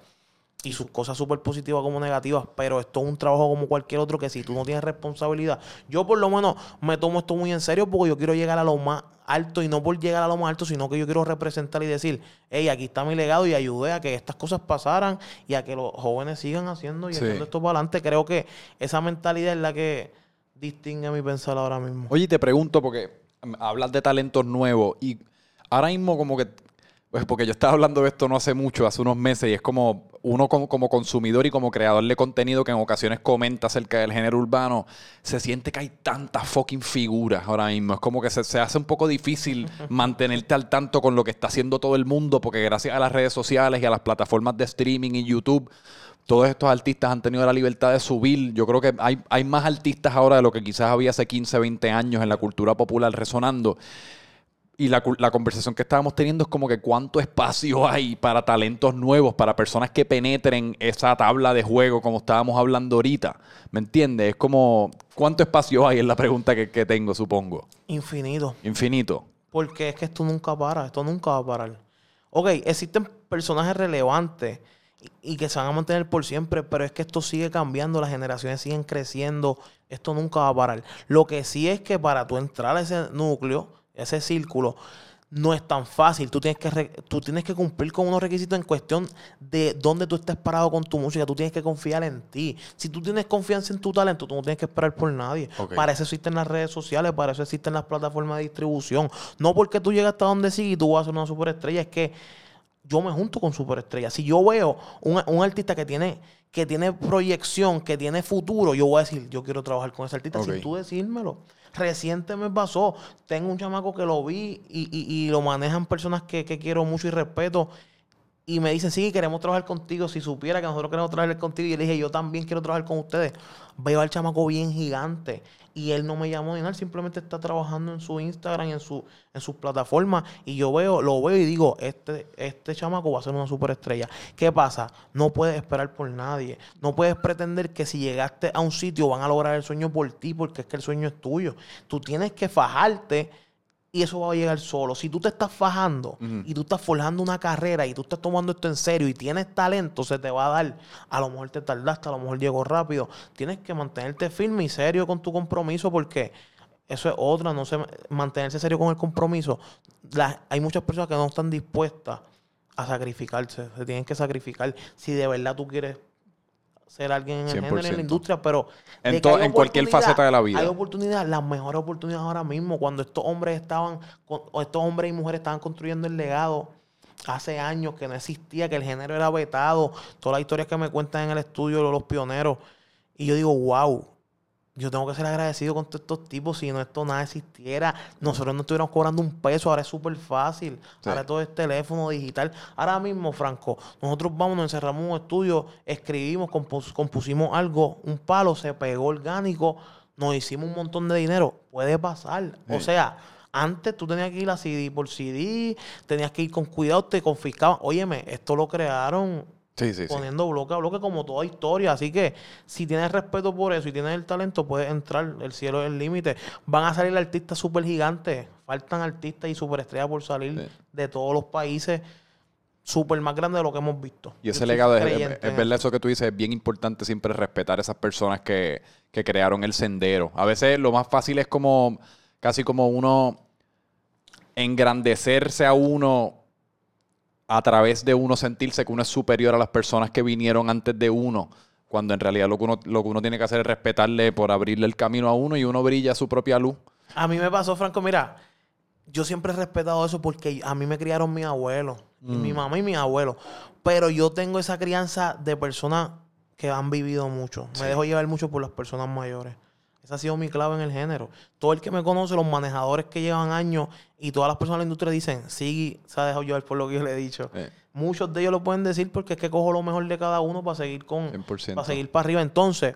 Y 0.66 0.72
sus 0.72 0.88
cosas 0.92 1.18
súper 1.18 1.40
positivas 1.40 1.82
como 1.84 2.00
negativas, 2.00 2.46
pero 2.56 2.80
esto 2.80 3.02
es 3.02 3.06
un 3.10 3.18
trabajo 3.18 3.50
como 3.50 3.68
cualquier 3.68 4.00
otro 4.00 4.18
que 4.18 4.30
si 4.30 4.44
tú 4.44 4.54
no 4.54 4.64
tienes 4.64 4.82
responsabilidad, 4.82 5.60
yo 5.90 6.08
por 6.08 6.18
lo 6.18 6.30
menos 6.30 6.56
me 6.80 6.98
tomo 6.98 7.20
esto 7.20 7.36
muy 7.36 7.52
en 7.52 7.60
serio 7.60 7.86
porque 7.86 8.08
yo 8.10 8.18
quiero 8.18 8.34
llegar 8.34 8.58
a 8.58 8.64
lo 8.64 8.78
más 8.78 9.04
alto 9.26 9.62
y 9.62 9.68
no 9.68 9.84
por 9.84 10.00
llegar 10.00 10.24
a 10.24 10.28
lo 10.30 10.38
más 10.38 10.50
alto, 10.50 10.64
sino 10.66 10.90
que 10.90 10.98
yo 10.98 11.06
quiero 11.06 11.26
representar 11.26 11.84
y 11.84 11.88
decir, 11.88 12.22
hey, 12.50 12.70
aquí 12.70 12.86
está 12.86 13.04
mi 13.04 13.14
legado 13.14 13.46
y 13.46 13.54
ayudé 13.54 13.92
a 13.92 14.00
que 14.00 14.14
estas 14.16 14.38
cosas 14.38 14.62
pasaran 14.62 15.20
y 15.50 15.56
a 15.56 15.66
que 15.66 15.76
los 15.76 15.92
jóvenes 15.96 16.40
sigan 16.40 16.70
haciendo 16.70 17.10
y 17.10 17.14
Sí. 17.14 17.20
haciendo 17.20 17.44
esto 17.44 17.62
para 17.62 17.80
adelante. 17.80 18.02
Creo 18.02 18.24
que 18.24 18.46
esa 18.80 19.02
mentalidad 19.02 19.52
es 19.54 19.60
la 19.60 19.74
que 19.74 20.14
distingue 20.56 21.12
mi 21.12 21.22
pensar 21.22 21.58
ahora 21.58 21.78
mismo. 21.80 22.08
Oye, 22.10 22.26
te 22.26 22.40
pregunto, 22.40 22.82
porque 22.82 23.12
hablas 23.60 23.92
de 23.92 24.02
talentos 24.02 24.46
nuevos 24.46 24.96
y 25.02 25.18
ahora 25.70 25.88
mismo 25.90 26.18
como 26.18 26.38
que, 26.38 26.48
pues 27.14 27.26
porque 27.26 27.46
yo 27.46 27.52
estaba 27.52 27.74
hablando 27.74 28.02
de 28.02 28.08
esto 28.08 28.28
no 28.28 28.36
hace 28.36 28.56
mucho, 28.56 28.88
hace 28.88 29.00
unos 29.00 29.16
meses, 29.16 29.48
y 29.48 29.54
es 29.54 29.62
como 29.62 30.10
uno 30.24 30.48
como, 30.48 30.68
como 30.68 30.90
consumidor 30.90 31.46
y 31.46 31.52
como 31.52 31.70
creador 31.70 32.04
de 32.04 32.16
contenido 32.16 32.64
que 32.64 32.72
en 32.72 32.80
ocasiones 32.80 33.20
comenta 33.20 33.68
acerca 33.68 34.00
del 34.00 34.12
género 34.12 34.40
urbano, 34.40 34.88
se 35.22 35.40
siente 35.40 35.72
que 35.72 35.80
hay 35.80 35.92
tantas 36.02 36.48
fucking 36.48 36.82
figuras 36.82 37.44
ahora 37.46 37.68
mismo. 37.68 37.94
Es 37.94 38.00
como 38.00 38.20
que 38.20 38.32
se, 38.32 38.44
se 38.44 38.60
hace 38.60 38.80
un 38.80 38.86
poco 38.86 39.08
difícil 39.08 39.70
mantenerte 39.90 40.56
al 40.56 40.70
tanto 40.70 41.02
con 41.02 41.14
lo 41.14 41.24
que 41.24 41.30
está 41.30 41.50
haciendo 41.50 41.78
todo 41.78 41.96
el 41.96 42.06
mundo, 42.06 42.42
porque 42.42 42.64
gracias 42.64 42.96
a 42.96 43.00
las 43.00 43.12
redes 43.12 43.32
sociales 43.32 43.80
y 43.80 43.86
a 43.86 43.92
las 43.92 44.00
plataformas 44.00 44.58
de 44.58 44.64
streaming 44.64 45.12
y 45.14 45.24
YouTube, 45.24 45.70
todos 46.26 46.50
estos 46.50 46.68
artistas 46.68 47.12
han 47.12 47.22
tenido 47.22 47.46
la 47.46 47.54
libertad 47.54 47.92
de 47.92 48.00
subir. 48.00 48.56
Yo 48.56 48.66
creo 48.66 48.82
que 48.82 48.96
hay, 48.98 49.22
hay 49.30 49.44
más 49.44 49.66
artistas 49.66 50.16
ahora 50.16 50.38
de 50.38 50.42
lo 50.42 50.52
que 50.52 50.64
quizás 50.64 50.90
había 50.90 51.12
hace 51.12 51.28
15, 51.28 51.60
20 51.60 51.92
años 51.92 52.24
en 52.24 52.30
la 52.30 52.38
cultura 52.38 52.76
popular 52.76 53.12
resonando. 53.14 53.78
Y 54.76 54.88
la, 54.88 55.04
la 55.20 55.30
conversación 55.30 55.76
que 55.76 55.84
estábamos 55.84 56.16
teniendo 56.16 56.44
es 56.44 56.48
como 56.48 56.68
que 56.68 56.82
cuánto 56.82 57.20
espacio 57.20 57.88
hay 57.88 58.16
para 58.16 58.44
talentos 58.44 58.96
nuevos, 58.96 59.36
para 59.36 59.56
personas 59.56 59.92
que 59.92 60.04
penetren 60.04 60.76
esa 60.80 61.16
tabla 61.16 61.54
de 61.54 61.62
juego 61.62 62.02
como 62.02 62.18
estábamos 62.18 62.58
hablando 62.58 62.96
ahorita. 62.96 63.40
¿Me 63.70 63.80
entiendes? 63.80 64.30
Es 64.30 64.36
como 64.36 64.90
cuánto 65.14 65.44
espacio 65.44 65.88
hay 65.88 66.00
en 66.00 66.08
la 66.08 66.16
pregunta 66.16 66.56
que, 66.56 66.72
que 66.72 66.88
tengo, 66.88 67.14
supongo. 67.14 67.68
Infinito. 67.88 68.56
Infinito. 68.64 69.26
Porque 69.52 69.90
es 69.90 69.96
que 69.96 70.06
esto 70.06 70.24
nunca 70.24 70.58
para, 70.58 70.88
esto 70.88 71.04
nunca 71.04 71.32
va 71.32 71.38
a 71.38 71.46
parar. 71.46 71.80
Ok, 72.32 72.48
existen 72.66 73.08
personajes 73.30 73.78
relevantes 73.78 74.60
y, 75.00 75.34
y 75.34 75.38
que 75.38 75.50
se 75.50 75.60
van 75.60 75.68
a 75.68 75.72
mantener 75.72 76.10
por 76.10 76.26
siempre, 76.26 76.64
pero 76.64 76.84
es 76.84 76.92
que 76.92 77.04
esto 77.04 77.22
sigue 77.22 77.52
cambiando, 77.52 78.02
las 78.02 78.10
generaciones 78.10 78.62
siguen 78.62 78.84
creciendo, 78.84 79.60
esto 79.90 80.16
nunca 80.16 80.40
va 80.40 80.48
a 80.48 80.56
parar. 80.56 80.84
Lo 81.08 81.28
que 81.28 81.44
sí 81.44 81.70
es 81.70 81.82
que 81.82 82.00
para 82.00 82.26
tú 82.26 82.38
entrar 82.38 82.76
a 82.76 82.82
ese 82.82 83.12
núcleo, 83.12 83.83
ese 83.94 84.22
círculo, 84.22 84.76
no 85.30 85.52
es 85.54 85.68
tan 85.68 85.88
fácil. 85.88 86.30
Tú 86.30 86.40
tienes 86.40 86.60
que 86.60 86.70
re- 86.70 86.92
tú 87.08 87.20
tienes 87.20 87.44
que 87.44 87.56
cumplir 87.56 87.92
con 87.92 88.08
unos 88.08 88.22
requisitos 88.22 88.56
en 88.58 88.64
cuestión 88.64 89.10
de 89.40 89.74
dónde 89.74 90.06
tú 90.06 90.16
estés 90.16 90.36
parado 90.36 90.70
con 90.70 90.84
tu 90.84 91.00
música. 91.00 91.26
Tú 91.26 91.34
tienes 91.34 91.52
que 91.52 91.64
confiar 91.64 92.04
en 92.04 92.22
ti. 92.22 92.56
Si 92.76 92.88
tú 92.88 93.02
tienes 93.02 93.26
confianza 93.26 93.74
en 93.74 93.80
tu 93.80 93.92
talento, 93.92 94.28
tú 94.28 94.36
no 94.36 94.42
tienes 94.44 94.58
que 94.60 94.66
esperar 94.66 94.94
por 94.94 95.12
nadie. 95.12 95.50
Para 95.76 95.92
eso 95.92 96.04
existen 96.04 96.36
las 96.36 96.46
redes 96.46 96.70
sociales, 96.70 97.14
para 97.14 97.32
eso 97.32 97.42
existen 97.42 97.74
las 97.74 97.86
plataformas 97.86 98.38
de 98.38 98.44
distribución. 98.44 99.10
No 99.40 99.56
porque 99.56 99.80
tú 99.80 99.92
llegas 99.92 100.14
hasta 100.14 100.26
donde 100.26 100.52
sí 100.52 100.74
y 100.74 100.78
tú 100.78 100.92
vas 100.92 101.02
a 101.02 101.06
ser 101.06 101.14
una 101.16 101.26
superestrella, 101.26 101.82
es 101.82 101.88
que 101.88 102.14
yo 102.84 103.02
me 103.02 103.12
junto 103.12 103.40
con 103.40 103.54
superestrellas. 103.54 104.14
Si 104.14 104.24
yo 104.24 104.44
veo 104.44 104.78
un, 105.02 105.22
un 105.26 105.44
artista 105.44 105.74
que 105.74 105.86
tiene, 105.86 106.20
que 106.54 106.66
tiene 106.68 106.94
proyección, 106.94 107.82
que 107.82 107.98
tiene 107.98 108.22
futuro, 108.24 108.76
yo 108.76 108.86
voy 108.86 109.00
a 109.02 109.04
decir, 109.04 109.28
yo 109.30 109.44
quiero 109.44 109.64
trabajar 109.64 109.92
con 109.92 110.06
ese 110.06 110.16
artista 110.16 110.40
sin 110.54 110.62
tú 110.62 110.76
decírmelo. 110.76 111.38
Reciente 111.74 112.36
me 112.36 112.50
pasó, 112.52 112.94
tengo 113.26 113.52
un 113.52 113.58
chamaco 113.58 113.94
que 113.96 114.06
lo 114.06 114.24
vi 114.24 114.62
y, 114.70 114.88
y- 114.92 115.06
y 115.26 115.30
lo 115.30 115.42
manejan 115.42 115.88
personas 115.88 116.22
que, 116.24 116.46
que 116.46 116.60
quiero 116.60 116.86
mucho 116.86 117.08
y 117.08 117.10
respeto. 117.12 117.70
Y 118.46 118.60
me 118.60 118.72
dicen, 118.72 118.92
sí, 118.92 119.12
queremos 119.12 119.40
trabajar 119.40 119.66
contigo. 119.66 120.08
Si 120.08 120.22
supiera 120.22 120.60
que 120.62 120.68
nosotros 120.68 120.92
queremos 120.92 121.10
trabajar 121.10 121.40
contigo. 121.40 121.66
Y 121.68 121.72
yo 121.72 121.78
le 121.78 121.84
dije, 121.86 121.98
yo 121.98 122.12
también 122.12 122.46
quiero 122.46 122.62
trabajar 122.62 122.86
con 122.86 123.00
ustedes. 123.00 123.34
Veo 123.78 124.00
al 124.02 124.10
chamaco 124.12 124.46
bien 124.46 124.72
gigante. 124.72 125.42
Y 125.74 125.92
él 125.92 126.06
no 126.06 126.16
me 126.16 126.30
llamó 126.30 126.56
ni 126.56 126.62
nada. 126.62 126.74
Simplemente 126.74 127.20
está 127.20 127.40
trabajando 127.40 127.94
en 127.94 128.00
su 128.00 128.20
Instagram, 128.20 128.70
en, 128.70 128.80
su, 128.80 129.04
en 129.34 129.42
sus 129.42 129.56
plataformas. 129.56 130.24
Y 130.46 130.56
yo 130.56 130.72
veo, 130.72 131.02
lo 131.02 131.22
veo 131.22 131.38
y 131.38 131.46
digo, 131.46 131.76
este, 131.80 132.28
este 132.38 132.76
chamaco 132.76 133.12
va 133.12 133.20
a 133.20 133.24
ser 133.24 133.34
una 133.34 133.48
superestrella. 133.48 134.08
¿Qué 134.36 134.52
pasa? 134.52 134.92
No 135.14 135.32
puedes 135.32 135.56
esperar 135.56 135.94
por 135.94 136.10
nadie. 136.10 136.58
No 136.82 136.96
puedes 136.96 137.16
pretender 137.16 137.74
que 137.74 137.86
si 137.86 138.00
llegaste 138.00 138.52
a 138.54 138.60
un 138.60 138.72
sitio 138.72 139.08
van 139.08 139.22
a 139.22 139.28
lograr 139.28 139.56
el 139.56 139.64
sueño 139.64 139.92
por 139.92 140.12
ti, 140.14 140.34
porque 140.34 140.62
es 140.62 140.68
que 140.68 140.76
el 140.76 140.82
sueño 140.82 141.08
es 141.08 141.20
tuyo. 141.20 141.56
Tú 141.88 142.00
tienes 142.00 142.34
que 142.34 142.50
fajarte 142.50 143.30
y 143.96 144.02
eso 144.02 144.20
va 144.22 144.34
a 144.34 144.36
llegar 144.36 144.60
solo. 144.60 144.96
Si 144.96 145.08
tú 145.08 145.20
te 145.20 145.28
estás 145.28 145.52
fajando 145.52 146.18
y 146.48 146.54
tú 146.56 146.62
estás 146.62 146.82
forjando 146.82 147.22
una 147.22 147.40
carrera 147.40 147.86
y 147.86 147.94
tú 147.94 148.02
estás 148.02 148.20
tomando 148.20 148.52
esto 148.52 148.68
en 148.68 148.76
serio 148.76 149.08
y 149.08 149.14
tienes 149.14 149.54
talento, 149.54 150.04
se 150.04 150.18
te 150.18 150.32
va 150.32 150.48
a 150.48 150.50
dar. 150.64 150.78
A 151.12 151.20
lo 151.20 151.30
mejor 151.30 151.52
te 151.52 151.62
tardaste, 151.62 152.10
a 152.10 152.12
lo 152.14 152.18
mejor 152.18 152.40
llegó 152.40 152.64
rápido. 152.64 153.08
Tienes 153.36 153.60
que 153.60 153.76
mantenerte 153.76 154.32
firme 154.32 154.64
y 154.64 154.70
serio 154.70 155.06
con 155.06 155.22
tu 155.22 155.32
compromiso 155.32 155.92
porque 155.92 156.34
eso 156.88 157.08
es 157.08 157.16
otra, 157.20 157.54
no 157.54 157.66
sé, 157.66 157.78
mantenerse 158.10 158.60
serio 158.60 158.80
con 158.80 158.90
el 158.90 158.98
compromiso. 158.98 159.60
La- 160.12 160.42
hay 160.50 160.60
muchas 160.60 160.82
personas 160.82 161.08
que 161.08 161.14
no 161.14 161.28
están 161.28 161.52
dispuestas 161.52 162.20
a 162.76 162.88
sacrificarse, 162.88 163.70
se 163.78 163.86
tienen 163.86 164.04
que 164.06 164.16
sacrificar 164.16 164.74
si 164.96 165.12
de 165.12 165.28
verdad 165.28 165.56
tú 165.56 165.68
quieres 165.68 165.98
ser 166.94 167.12
alguien 167.12 167.40
en 167.40 167.48
el 167.48 167.54
género 167.56 167.78
y 167.78 167.80
en 167.80 167.86
100%. 167.86 167.96
la 167.96 168.02
industria, 168.02 168.42
pero 168.42 168.68
En 169.02 169.16
en 169.16 169.52
cualquier 169.52 169.88
faceta 169.88 170.24
de 170.24 170.30
la 170.30 170.42
vida. 170.42 170.60
Hay 170.60 170.68
oportunidades, 170.68 171.28
las 171.28 171.44
mejores 171.44 171.82
oportunidades 171.82 172.24
ahora 172.24 172.44
mismo, 172.44 172.78
cuando 172.78 173.02
estos 173.02 173.24
hombres 173.26 173.60
estaban, 173.60 174.00
o 174.28 174.62
estos 174.62 174.84
hombres 174.84 175.10
y 175.10 175.14
mujeres 175.14 175.40
estaban 175.40 175.60
construyendo 175.60 176.08
el 176.08 176.16
legado 176.16 176.70
hace 177.26 177.60
años 177.60 177.96
que 177.96 178.08
no 178.08 178.14
existía, 178.14 178.70
que 178.70 178.76
el 178.76 178.84
género 178.84 179.16
era 179.16 179.32
vetado, 179.32 179.92
todas 180.20 180.34
las 180.34 180.42
historias 180.42 180.68
que 180.68 180.78
me 180.78 180.90
cuentan 180.90 181.24
en 181.24 181.32
el 181.32 181.40
estudio 181.40 181.78
de 181.78 181.92
los 181.92 182.04
pioneros, 182.04 182.60
y 183.18 183.26
yo 183.26 183.34
digo, 183.34 183.58
wow, 183.58 184.06
yo 184.76 184.90
tengo 184.90 185.06
que 185.06 185.14
ser 185.14 185.26
agradecido 185.26 185.76
con 185.76 185.86
todos 185.86 186.02
estos 186.02 186.28
tipos. 186.28 186.58
Si 186.58 186.72
no 186.72 186.82
esto 186.82 187.06
nada 187.06 187.22
existiera, 187.22 187.94
nosotros 188.20 188.56
no 188.56 188.62
estuviéramos 188.62 188.92
cobrando 188.92 189.22
un 189.22 189.32
peso. 189.32 189.70
Ahora 189.70 189.84
es 189.84 189.88
súper 189.88 190.16
fácil. 190.16 190.80
Sí. 191.02 191.10
Ahora 191.10 191.24
todo 191.26 191.42
es 191.42 191.54
teléfono 191.54 192.10
digital. 192.10 192.52
Ahora 192.76 193.00
mismo, 193.00 193.32
Franco, 193.32 193.78
nosotros 194.02 194.32
vamos, 194.36 194.58
nos 194.58 194.66
encerramos 194.66 195.04
en 195.04 195.12
un 195.12 195.18
estudio, 195.18 195.66
escribimos, 195.86 196.50
compus- 196.50 196.92
compusimos 196.92 197.56
algo, 197.56 198.00
un 198.04 198.18
palo, 198.18 198.56
se 198.56 198.74
pegó 198.74 199.06
orgánico, 199.06 199.78
nos 200.18 200.34
hicimos 200.36 200.68
un 200.70 200.76
montón 200.76 201.08
de 201.08 201.16
dinero. 201.18 201.54
Puede 201.70 202.00
pasar. 202.00 202.58
O 202.68 202.80
sea, 202.80 203.18
antes 203.52 203.96
tú 203.96 204.08
tenías 204.08 204.32
que 204.32 204.38
ir 204.40 204.50
a 204.50 204.58
CD 204.58 204.90
por 204.90 205.08
CD, 205.08 205.78
tenías 206.08 206.32
que 206.32 206.42
ir 206.42 206.50
con 206.52 206.66
cuidado, 206.66 207.06
te 207.06 207.22
confiscaban. 207.22 207.78
Óyeme, 207.82 208.24
esto 208.26 208.56
lo 208.56 208.68
crearon 208.68 209.46
Sí, 209.76 209.94
sí, 209.94 210.04
sí. 210.08 210.14
poniendo 210.14 210.48
bloque 210.48 210.74
a 210.74 210.78
bloque 210.78 211.00
como 211.00 211.26
toda 211.26 211.44
historia. 211.46 211.94
Así 211.94 212.12
que 212.12 212.34
si 212.66 212.86
tienes 212.86 213.12
respeto 213.12 213.56
por 213.56 213.74
eso 213.74 213.90
y 213.90 213.92
tienes 213.92 214.14
el 214.14 214.24
talento, 214.26 214.68
puedes 214.68 214.90
entrar. 214.92 215.36
El 215.42 215.52
cielo 215.52 215.82
es 215.82 215.88
el 215.88 215.98
límite. 215.98 216.36
Van 216.66 216.84
a 216.86 216.94
salir 216.94 217.18
artistas 217.18 217.58
súper 217.58 217.84
gigantes. 217.84 218.48
Faltan 218.66 219.02
artistas 219.02 219.50
y 219.50 219.56
superestrellas 219.56 220.08
por 220.08 220.22
salir 220.24 220.60
Sí. 220.60 220.68
de 220.92 221.08
todos 221.08 221.34
los 221.34 221.46
países 221.46 222.02
súper 222.84 223.20
más 223.22 223.34
grandes 223.34 223.60
de 223.60 223.64
lo 223.64 223.72
que 223.72 223.78
hemos 223.80 224.00
visto. 224.00 224.34
Y 224.44 224.50
ese 224.50 224.66
legado, 224.66 224.96
es, 224.98 225.06
es, 225.06 225.22
es 225.22 225.42
verdad 225.42 225.64
eso. 225.66 225.76
eso 225.88 225.92
que 225.92 226.00
tú 226.00 226.08
dices, 226.10 226.28
es 226.28 226.36
bien 226.36 226.52
importante 226.54 227.06
siempre 227.06 227.34
respetar 227.34 227.80
a 227.80 227.82
esas 227.82 227.96
personas 227.96 228.42
que, 228.42 228.82
que 229.10 229.24
crearon 229.24 229.64
el 229.64 229.74
sendero. 229.74 230.32
A 230.36 230.46
veces 230.46 230.78
lo 230.80 230.92
más 230.92 231.08
fácil 231.08 231.40
es 231.40 231.48
como, 231.48 232.00
casi 232.42 232.64
como 232.64 232.90
uno 232.90 233.40
engrandecerse 234.56 235.66
a 235.66 235.74
uno 235.74 236.43
a 237.56 237.62
través 237.62 238.04
de 238.04 238.16
uno 238.16 238.36
sentirse 238.36 238.84
que 238.84 238.92
uno 238.92 239.04
es 239.04 239.08
superior 239.08 239.54
a 239.54 239.60
las 239.60 239.68
personas 239.68 240.10
que 240.10 240.24
vinieron 240.24 240.72
antes 240.72 240.98
de 240.98 241.12
uno, 241.12 241.52
cuando 241.88 242.16
en 242.16 242.20
realidad 242.20 242.50
lo 242.50 242.58
que 242.58 242.64
uno, 242.64 242.80
lo 242.84 243.04
que 243.04 243.10
uno 243.10 243.22
tiene 243.22 243.38
que 243.38 243.44
hacer 243.44 243.60
es 243.60 243.68
respetarle 243.68 244.32
por 244.32 244.52
abrirle 244.52 244.88
el 244.88 244.96
camino 244.96 245.30
a 245.30 245.36
uno 245.36 245.56
y 245.56 245.64
uno 245.64 245.84
brilla 245.84 246.16
su 246.16 246.28
propia 246.28 246.58
luz. 246.58 246.76
A 247.14 247.28
mí 247.28 247.38
me 247.38 247.52
pasó, 247.52 247.76
Franco, 247.76 248.02
mira, 248.02 248.38
yo 249.06 249.24
siempre 249.24 249.54
he 249.54 249.56
respetado 249.56 250.04
eso 250.04 250.20
porque 250.20 250.62
a 250.64 250.74
mí 250.74 250.88
me 250.88 250.98
criaron 250.98 251.32
mis 251.32 251.46
abuelos, 251.46 252.04
y 252.26 252.32
mi 252.32 252.54
mamá 252.54 252.80
y 252.80 252.82
mis 252.82 252.98
abuelos. 252.98 253.36
Pero 253.84 254.10
yo 254.10 254.32
tengo 254.32 254.58
esa 254.58 254.80
crianza 254.80 255.38
de 255.44 255.56
personas 255.56 256.10
que 256.58 256.72
han 256.72 256.90
vivido 256.90 257.30
mucho. 257.30 257.70
Me 257.80 257.86
dejo 257.86 258.04
llevar 258.04 258.26
mucho 258.26 258.50
por 258.50 258.64
las 258.64 258.72
personas 258.72 259.08
mayores. 259.10 259.54
Esa 260.04 260.16
ha 260.16 260.18
sido 260.18 260.36
mi 260.36 260.50
clave 260.50 260.76
en 260.76 260.82
el 260.82 260.92
género. 260.92 261.30
Todo 261.60 261.72
el 261.72 261.80
que 261.80 261.90
me 261.90 262.04
conoce, 262.04 262.36
los 262.36 262.46
manejadores 262.46 263.06
que 263.06 263.22
llevan 263.22 263.52
años 263.52 263.88
y 264.20 264.34
todas 264.34 264.50
las 264.50 264.58
personas 264.58 264.80
de 264.80 264.80
la 264.80 264.84
industria 264.84 265.12
dicen, 265.12 265.44
sí, 265.48 266.02
se 266.06 266.20
ha 266.20 266.26
dejado 266.26 266.44
llevar 266.44 266.66
por 266.66 266.78
lo 266.78 266.90
que 266.90 266.96
yo 266.96 267.04
le 267.04 267.12
he 267.12 267.16
dicho. 267.16 267.50
Eh. 267.54 267.72
Muchos 267.94 268.34
de 268.34 268.42
ellos 268.42 268.52
lo 268.52 268.64
pueden 268.64 268.84
decir 268.84 269.12
porque 269.12 269.34
es 269.34 269.40
que 269.40 269.50
cojo 269.50 269.72
lo 269.72 269.82
mejor 269.82 270.06
de 270.06 270.18
cada 270.18 270.42
uno 270.42 270.62
para 270.62 270.76
seguir 270.76 271.06
con, 271.06 271.32
100%. 271.32 271.76
para 271.76 271.88
seguir 271.88 272.12
para 272.12 272.26
arriba. 272.26 272.42
Entonces, 272.42 272.96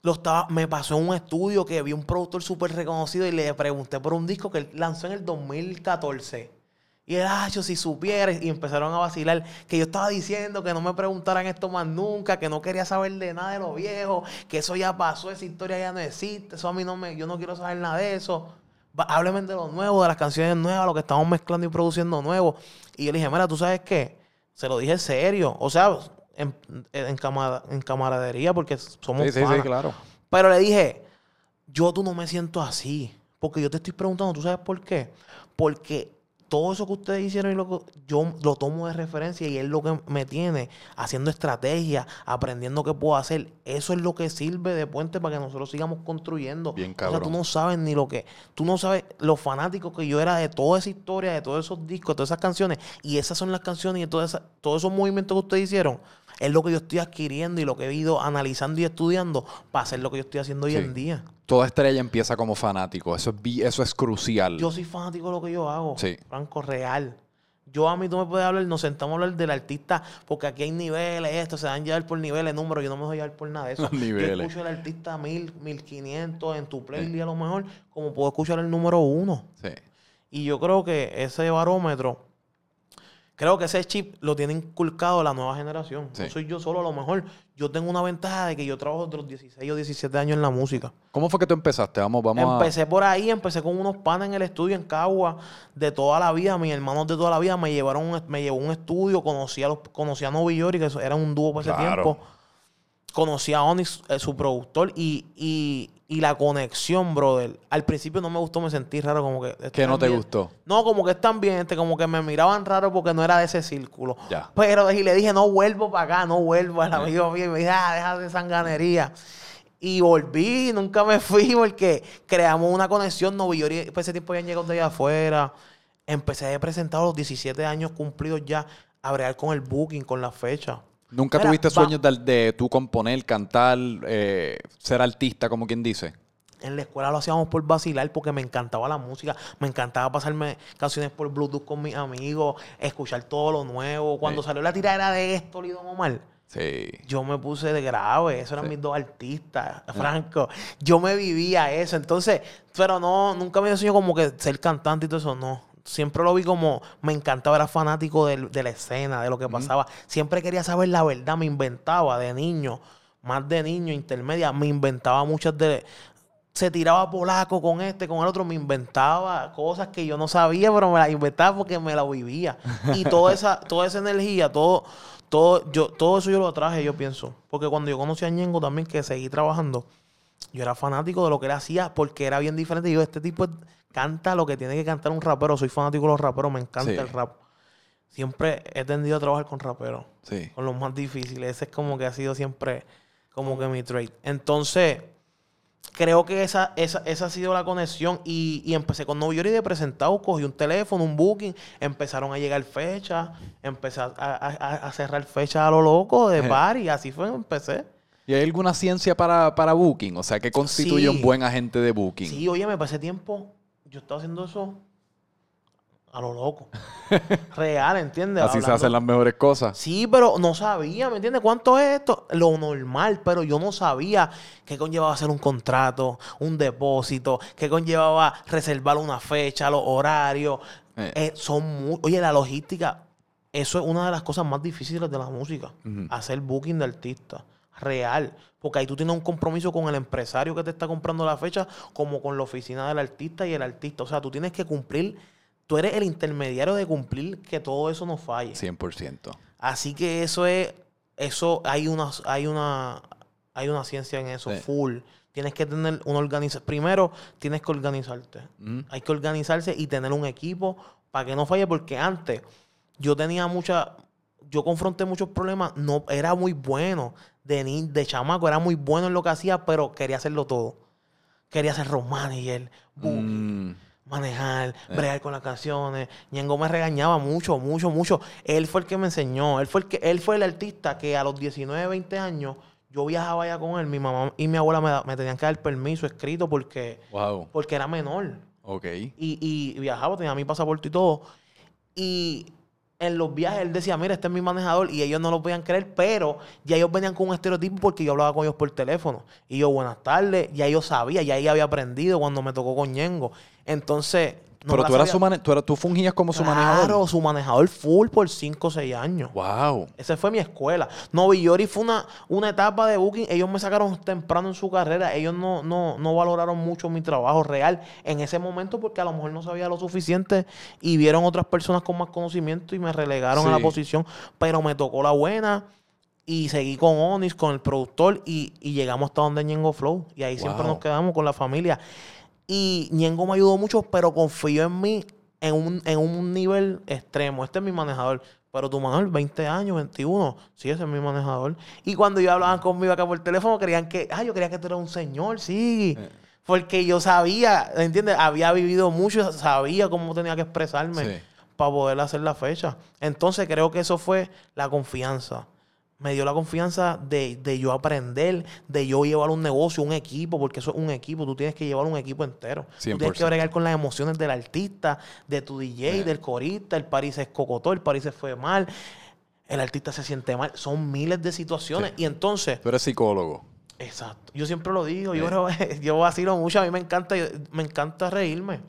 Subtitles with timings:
[0.00, 3.52] lo estaba, me pasó en un estudio que vi un productor súper reconocido y le
[3.52, 6.61] pregunté por un disco que él lanzó en el 2014.
[7.04, 10.72] Y él, ah, yo si supieras, y empezaron a vacilar, que yo estaba diciendo que
[10.72, 14.22] no me preguntaran esto más nunca, que no quería saber de nada de lo viejo,
[14.48, 17.26] que eso ya pasó, esa historia ya no existe, eso a mí no me, yo
[17.26, 18.48] no quiero saber nada de eso.
[18.96, 22.54] Hábleme de lo nuevo, de las canciones nuevas, lo que estamos mezclando y produciendo nuevo.
[22.96, 24.18] Y yo le dije, mira, ¿tú sabes qué?
[24.54, 25.96] Se lo dije serio, o sea,
[26.36, 26.54] en,
[26.92, 29.92] en, camada- en camaradería, porque somos Sí, sí, sí, claro.
[30.30, 31.02] Pero le dije,
[31.66, 33.12] yo tú no me siento así.
[33.38, 35.10] Porque yo te estoy preguntando, ¿tú sabes por qué?
[35.56, 36.12] Porque
[36.52, 39.64] todo eso que ustedes hicieron y lo que- yo lo tomo de referencia y es
[39.66, 43.50] lo que me tiene haciendo estrategia, aprendiendo qué puedo hacer.
[43.64, 46.74] Eso es lo que sirve de puente para que nosotros sigamos construyendo.
[46.74, 47.22] Bien O sea, cabrón.
[47.22, 50.50] tú no sabes ni lo que, tú no sabes los fanáticos que yo era de
[50.50, 52.76] toda esa historia, de todos esos discos, de todas esas canciones.
[53.02, 56.00] Y esas son las canciones y todas esas- todos esos movimientos que ustedes hicieron.
[56.40, 59.84] Es lo que yo estoy adquiriendo y lo que he ido analizando y estudiando para
[59.84, 60.78] hacer lo que yo estoy haciendo hoy Sí.
[60.78, 61.24] en día.
[61.46, 63.14] Toda estrella empieza como fanático.
[63.14, 64.58] Eso es, eso es crucial.
[64.58, 65.96] Yo soy fanático de lo que yo hago.
[65.98, 66.16] Sí.
[66.28, 67.16] Franco, real.
[67.72, 70.62] Yo a mí tú me puedes hablar, nos sentamos a hablar del artista, porque aquí
[70.62, 73.48] hay niveles, esto, se dan llevar por niveles, números, yo no me dejo llevar por
[73.48, 73.90] nada de eso.
[73.92, 78.28] Yo escucho al artista mil, mil quinientos en tu playlist a lo mejor, como puedo
[78.28, 79.44] escuchar el número uno.
[79.62, 79.70] Sí.
[80.30, 82.26] Y yo creo que ese barómetro,
[83.42, 86.10] creo que ese chip lo tiene inculcado la nueva generación.
[86.12, 86.22] Sí.
[86.22, 87.24] No soy yo solo, a lo mejor
[87.56, 90.42] yo tengo una ventaja de que yo trabajo desde los 16 o 17 años en
[90.42, 90.92] la música.
[91.10, 92.00] ¿Cómo fue que tú empezaste?
[92.00, 92.52] Vamos, vamos a...
[92.52, 95.38] Empecé por ahí, empecé con unos panas en el estudio en Cagua
[95.74, 96.56] de toda la vida.
[96.56, 99.68] Mis hermanos de toda la vida me llevaron, me llevó a un estudio, conocí a,
[99.68, 102.18] los, conocí a Novi Yori, que eso era un dúo por ese tiempo.
[103.12, 107.58] Conocí a Onyx, eh, su productor, y, y, y la conexión, brother.
[107.70, 109.54] Al principio no me gustó, me sentí raro, como que...
[109.70, 110.50] ¿Qué no te gustó?
[110.66, 114.16] No, como que este, como que me miraban raro porque no era de ese círculo.
[114.28, 114.50] Ya.
[114.54, 117.46] Pero y le dije, no vuelvo para acá, no vuelvo al amigo mío.
[117.46, 119.12] Y me dije, ah, deja de sanganería.
[119.80, 123.36] Y volví, nunca me fui porque creamos una conexión.
[123.36, 125.54] Novillori, por ese tiempo habían llegado de allá afuera.
[126.06, 128.66] Empecé a presentar a los 17 años cumplidos ya,
[129.00, 130.82] a bregar con el booking, con la fecha.
[131.12, 136.14] ¿Nunca Mira, tuviste sueños de, de tú componer, cantar, eh, ser artista, como quien dice?
[136.62, 140.56] En la escuela lo hacíamos por vacilar porque me encantaba la música, me encantaba pasarme
[140.78, 144.18] canciones por Bluetooth con mis amigos, escuchar todo lo nuevo.
[144.18, 144.46] Cuando Sí.
[144.46, 146.88] salió la tiradera de esto, Don Omar, Sí.
[147.06, 148.70] yo me puse de grave, esos eran Sí.
[148.70, 150.48] mis dos artistas, Franco.
[150.78, 152.40] Yo me vivía eso, entonces,
[152.76, 155.62] pero no, nunca me enseñó como que ser cantante y todo eso, no.
[155.84, 159.48] Siempre lo vi como, me encantaba, era fanático del- de, la escena, de lo que
[159.48, 159.86] pasaba.
[160.06, 162.80] Siempre quería saber la verdad, me inventaba de niño,
[163.22, 165.84] más de niño, intermedia, me inventaba muchas de...
[166.54, 170.70] Se tiraba polaco con este, con el otro, me inventaba cosas que yo no sabía,
[170.72, 172.58] pero me las inventaba porque me las vivía.
[172.94, 174.84] Y toda esa, toda esa energía, todo,
[175.30, 177.34] todo, yo, todo eso yo lo traje, yo pienso.
[177.48, 179.86] Porque cuando yo conocí a Ñengo también, que seguí trabajando,
[180.52, 182.90] yo era fanático de lo que él hacía porque era bien diferente.
[182.90, 183.46] Y yo, este tipo
[183.92, 185.56] canta lo que tiene que cantar un rapero.
[185.56, 186.98] Soy fanático de los raperos, me encanta Sí.
[186.98, 187.36] el rap.
[188.08, 190.04] siempre he tendido a trabajar con raperos.
[190.22, 190.50] Sí.
[190.54, 191.50] Con los más difíciles.
[191.56, 192.84] Ese es como que ha sido siempre
[193.32, 194.10] como que mi trade.
[194.22, 195.02] Entonces,
[195.92, 198.20] creo que esa, esa, esa ha sido la conexión.
[198.24, 202.32] Y, y empecé con Nueva York y de presentado, cogí un teléfono, un booking, empezaron
[202.34, 203.30] a llegar fechas,
[203.62, 207.86] empecé a, a- cerrar fechas a lo loco de par y así fue, empecé.
[208.26, 210.16] ¿Y hay alguna ciencia para, para Booking?
[210.16, 211.08] O sea, ¿qué constituye Sí.
[211.08, 212.28] un buen agente de Booking?
[212.28, 213.52] Sí, oye, me pasé tiempo,
[213.92, 214.74] yo estaba haciendo eso
[216.12, 216.68] a lo loco.
[217.56, 218.42] Real, ¿entiendes?
[218.42, 219.76] Así se hacen las mejores cosas.
[219.76, 221.42] Sí, pero no sabía, ¿me entiendes?
[221.42, 222.26] ¿Cuánto es esto?
[222.30, 224.30] Lo normal, pero yo no sabía
[224.64, 230.60] qué conllevaba hacer un contrato, un depósito, qué conllevaba reservar una fecha, los horarios.
[230.96, 231.12] Eh.
[231.14, 231.98] Eh, son muy...
[232.02, 233.02] Oye, la logística,
[233.52, 235.70] eso es una de las cosas más difíciles de la música.
[236.08, 237.44] Hacer booking de artista.
[237.82, 238.32] Real.
[238.58, 241.66] Porque ahí tú tienes un compromiso con el empresario que te está comprando la fecha,
[241.92, 244.04] como con la oficina del artista y el artista.
[244.04, 245.18] O sea, tú tienes que cumplir,
[245.66, 248.52] tú eres el intermediario de cumplir que todo eso no falle.
[248.54, 249.30] 100%.
[249.58, 250.74] Así que eso es,
[251.16, 253.02] eso hay una, hay una,
[253.54, 254.58] hay una ciencia en eso, Sí.
[254.60, 254.98] full.
[255.32, 256.64] Tienes que tener una organización.
[256.66, 258.40] Primero, tienes que organizarte.
[258.58, 258.80] Mm.
[258.90, 260.76] Hay que organizarse y tener un equipo
[261.10, 262.42] para que no falle, porque antes
[262.98, 263.96] yo tenía mucha,
[264.50, 267.14] yo confronté muchos problemas, no, era muy bueno
[267.44, 270.76] de, ni- de chamaco, era muy bueno en lo que hacía, pero quería hacerlo todo.
[271.50, 273.76] Quería ser road manager, booking, Mm.
[274.06, 276.08] manejar, bregar con las canciones.
[276.30, 278.20] Ñengo me regañaba mucho, mucho, mucho.
[278.44, 279.60] Él fue el que me enseñó.
[279.60, 282.56] Él fue el que, él fue el artista que a los 19, 20 años
[282.90, 283.86] yo viajaba allá con él.
[283.86, 287.48] Mi mamá y mi abuela me, me tenían que dar permiso escrito porque, Wow.
[287.52, 288.36] porque era menor.
[288.62, 288.84] Ok.
[288.84, 291.22] Y, y viajaba, tenía mi pasaporte y todo.
[291.94, 292.46] Y
[293.02, 294.90] en los viajes él decía, mira, este es mi manejador.
[294.90, 298.12] Y ellos no lo podían creer, pero ya ellos venían con un estereotipo porque yo
[298.12, 299.24] hablaba con ellos por teléfono.
[299.48, 302.92] Y yo, buenas tardes, ya yo sabía, ya ahí había aprendido cuando me tocó con
[302.92, 303.32] Ñengo.
[303.66, 304.36] Entonces...
[304.64, 307.08] no Pero tú, eras su mane- tú, eras- tú fungías como su Claro, manejador.
[307.08, 309.32] su manejador full por 5 o 6 años.
[309.34, 309.88] Wow.
[309.96, 310.88] Esa fue mi escuela.
[311.12, 313.26] Novi Yori fue una, una etapa de booking.
[313.28, 315.14] Ellos me sacaron temprano en su carrera.
[315.14, 319.12] Ellos no, no, no valoraron mucho mi trabajo real en ese momento porque a lo
[319.12, 320.46] mejor no sabía lo suficiente
[320.80, 324.06] y vieron otras personas con más conocimiento y me relegaron a la posición.
[324.38, 325.64] Pero me tocó la buena
[326.24, 330.06] y seguí con Onis, con el productor y, y llegamos hasta donde Ñengo Flow.
[330.14, 331.80] Y ahí siempre nos quedamos con la familia.
[332.46, 335.04] Y Ñengo me ayudó mucho, pero confió en mí
[335.40, 337.44] en un, en un nivel extremo.
[337.44, 338.22] Este es mi manejador.
[338.50, 340.36] Pero tu manejador, 20 años, 21.
[340.54, 341.56] Sí, ese es mi manejador.
[341.84, 344.66] Y cuando yo hablaban conmigo acá por teléfono, creían que, ah, yo creía que tú
[344.66, 345.96] eras un señor, sí.
[345.98, 346.08] Eh.
[346.44, 348.16] Porque yo sabía, ¿entiendes?
[348.18, 351.22] Había vivido mucho, sabía cómo tenía que expresarme Sí.
[351.56, 352.76] para poder hacer la fecha.
[353.00, 355.46] Entonces creo que eso fue la confianza.
[356.02, 360.38] Me dio la confianza de, de yo aprender, de yo llevar un negocio, un equipo,
[360.38, 361.24] porque eso es un equipo.
[361.24, 362.66] Tú tienes que llevar un equipo entero.
[362.78, 363.12] Tú tienes 100%.
[363.12, 366.76] que bregar con las emociones del artista, de tu DJ, del corista.
[366.76, 368.66] El París se escocotó, el París se fue mal,
[369.48, 370.50] el artista se siente mal.
[370.54, 371.92] Son miles de situaciones.
[371.96, 373.44] Y entonces, Tú eres psicólogo.
[373.78, 374.32] exacto.
[374.34, 375.78] Yo siempre lo digo, yo, Eh.
[375.82, 376.60] yo vacilo mucho.
[376.60, 377.14] A mí me encanta,
[377.52, 378.60] me encanta reírme.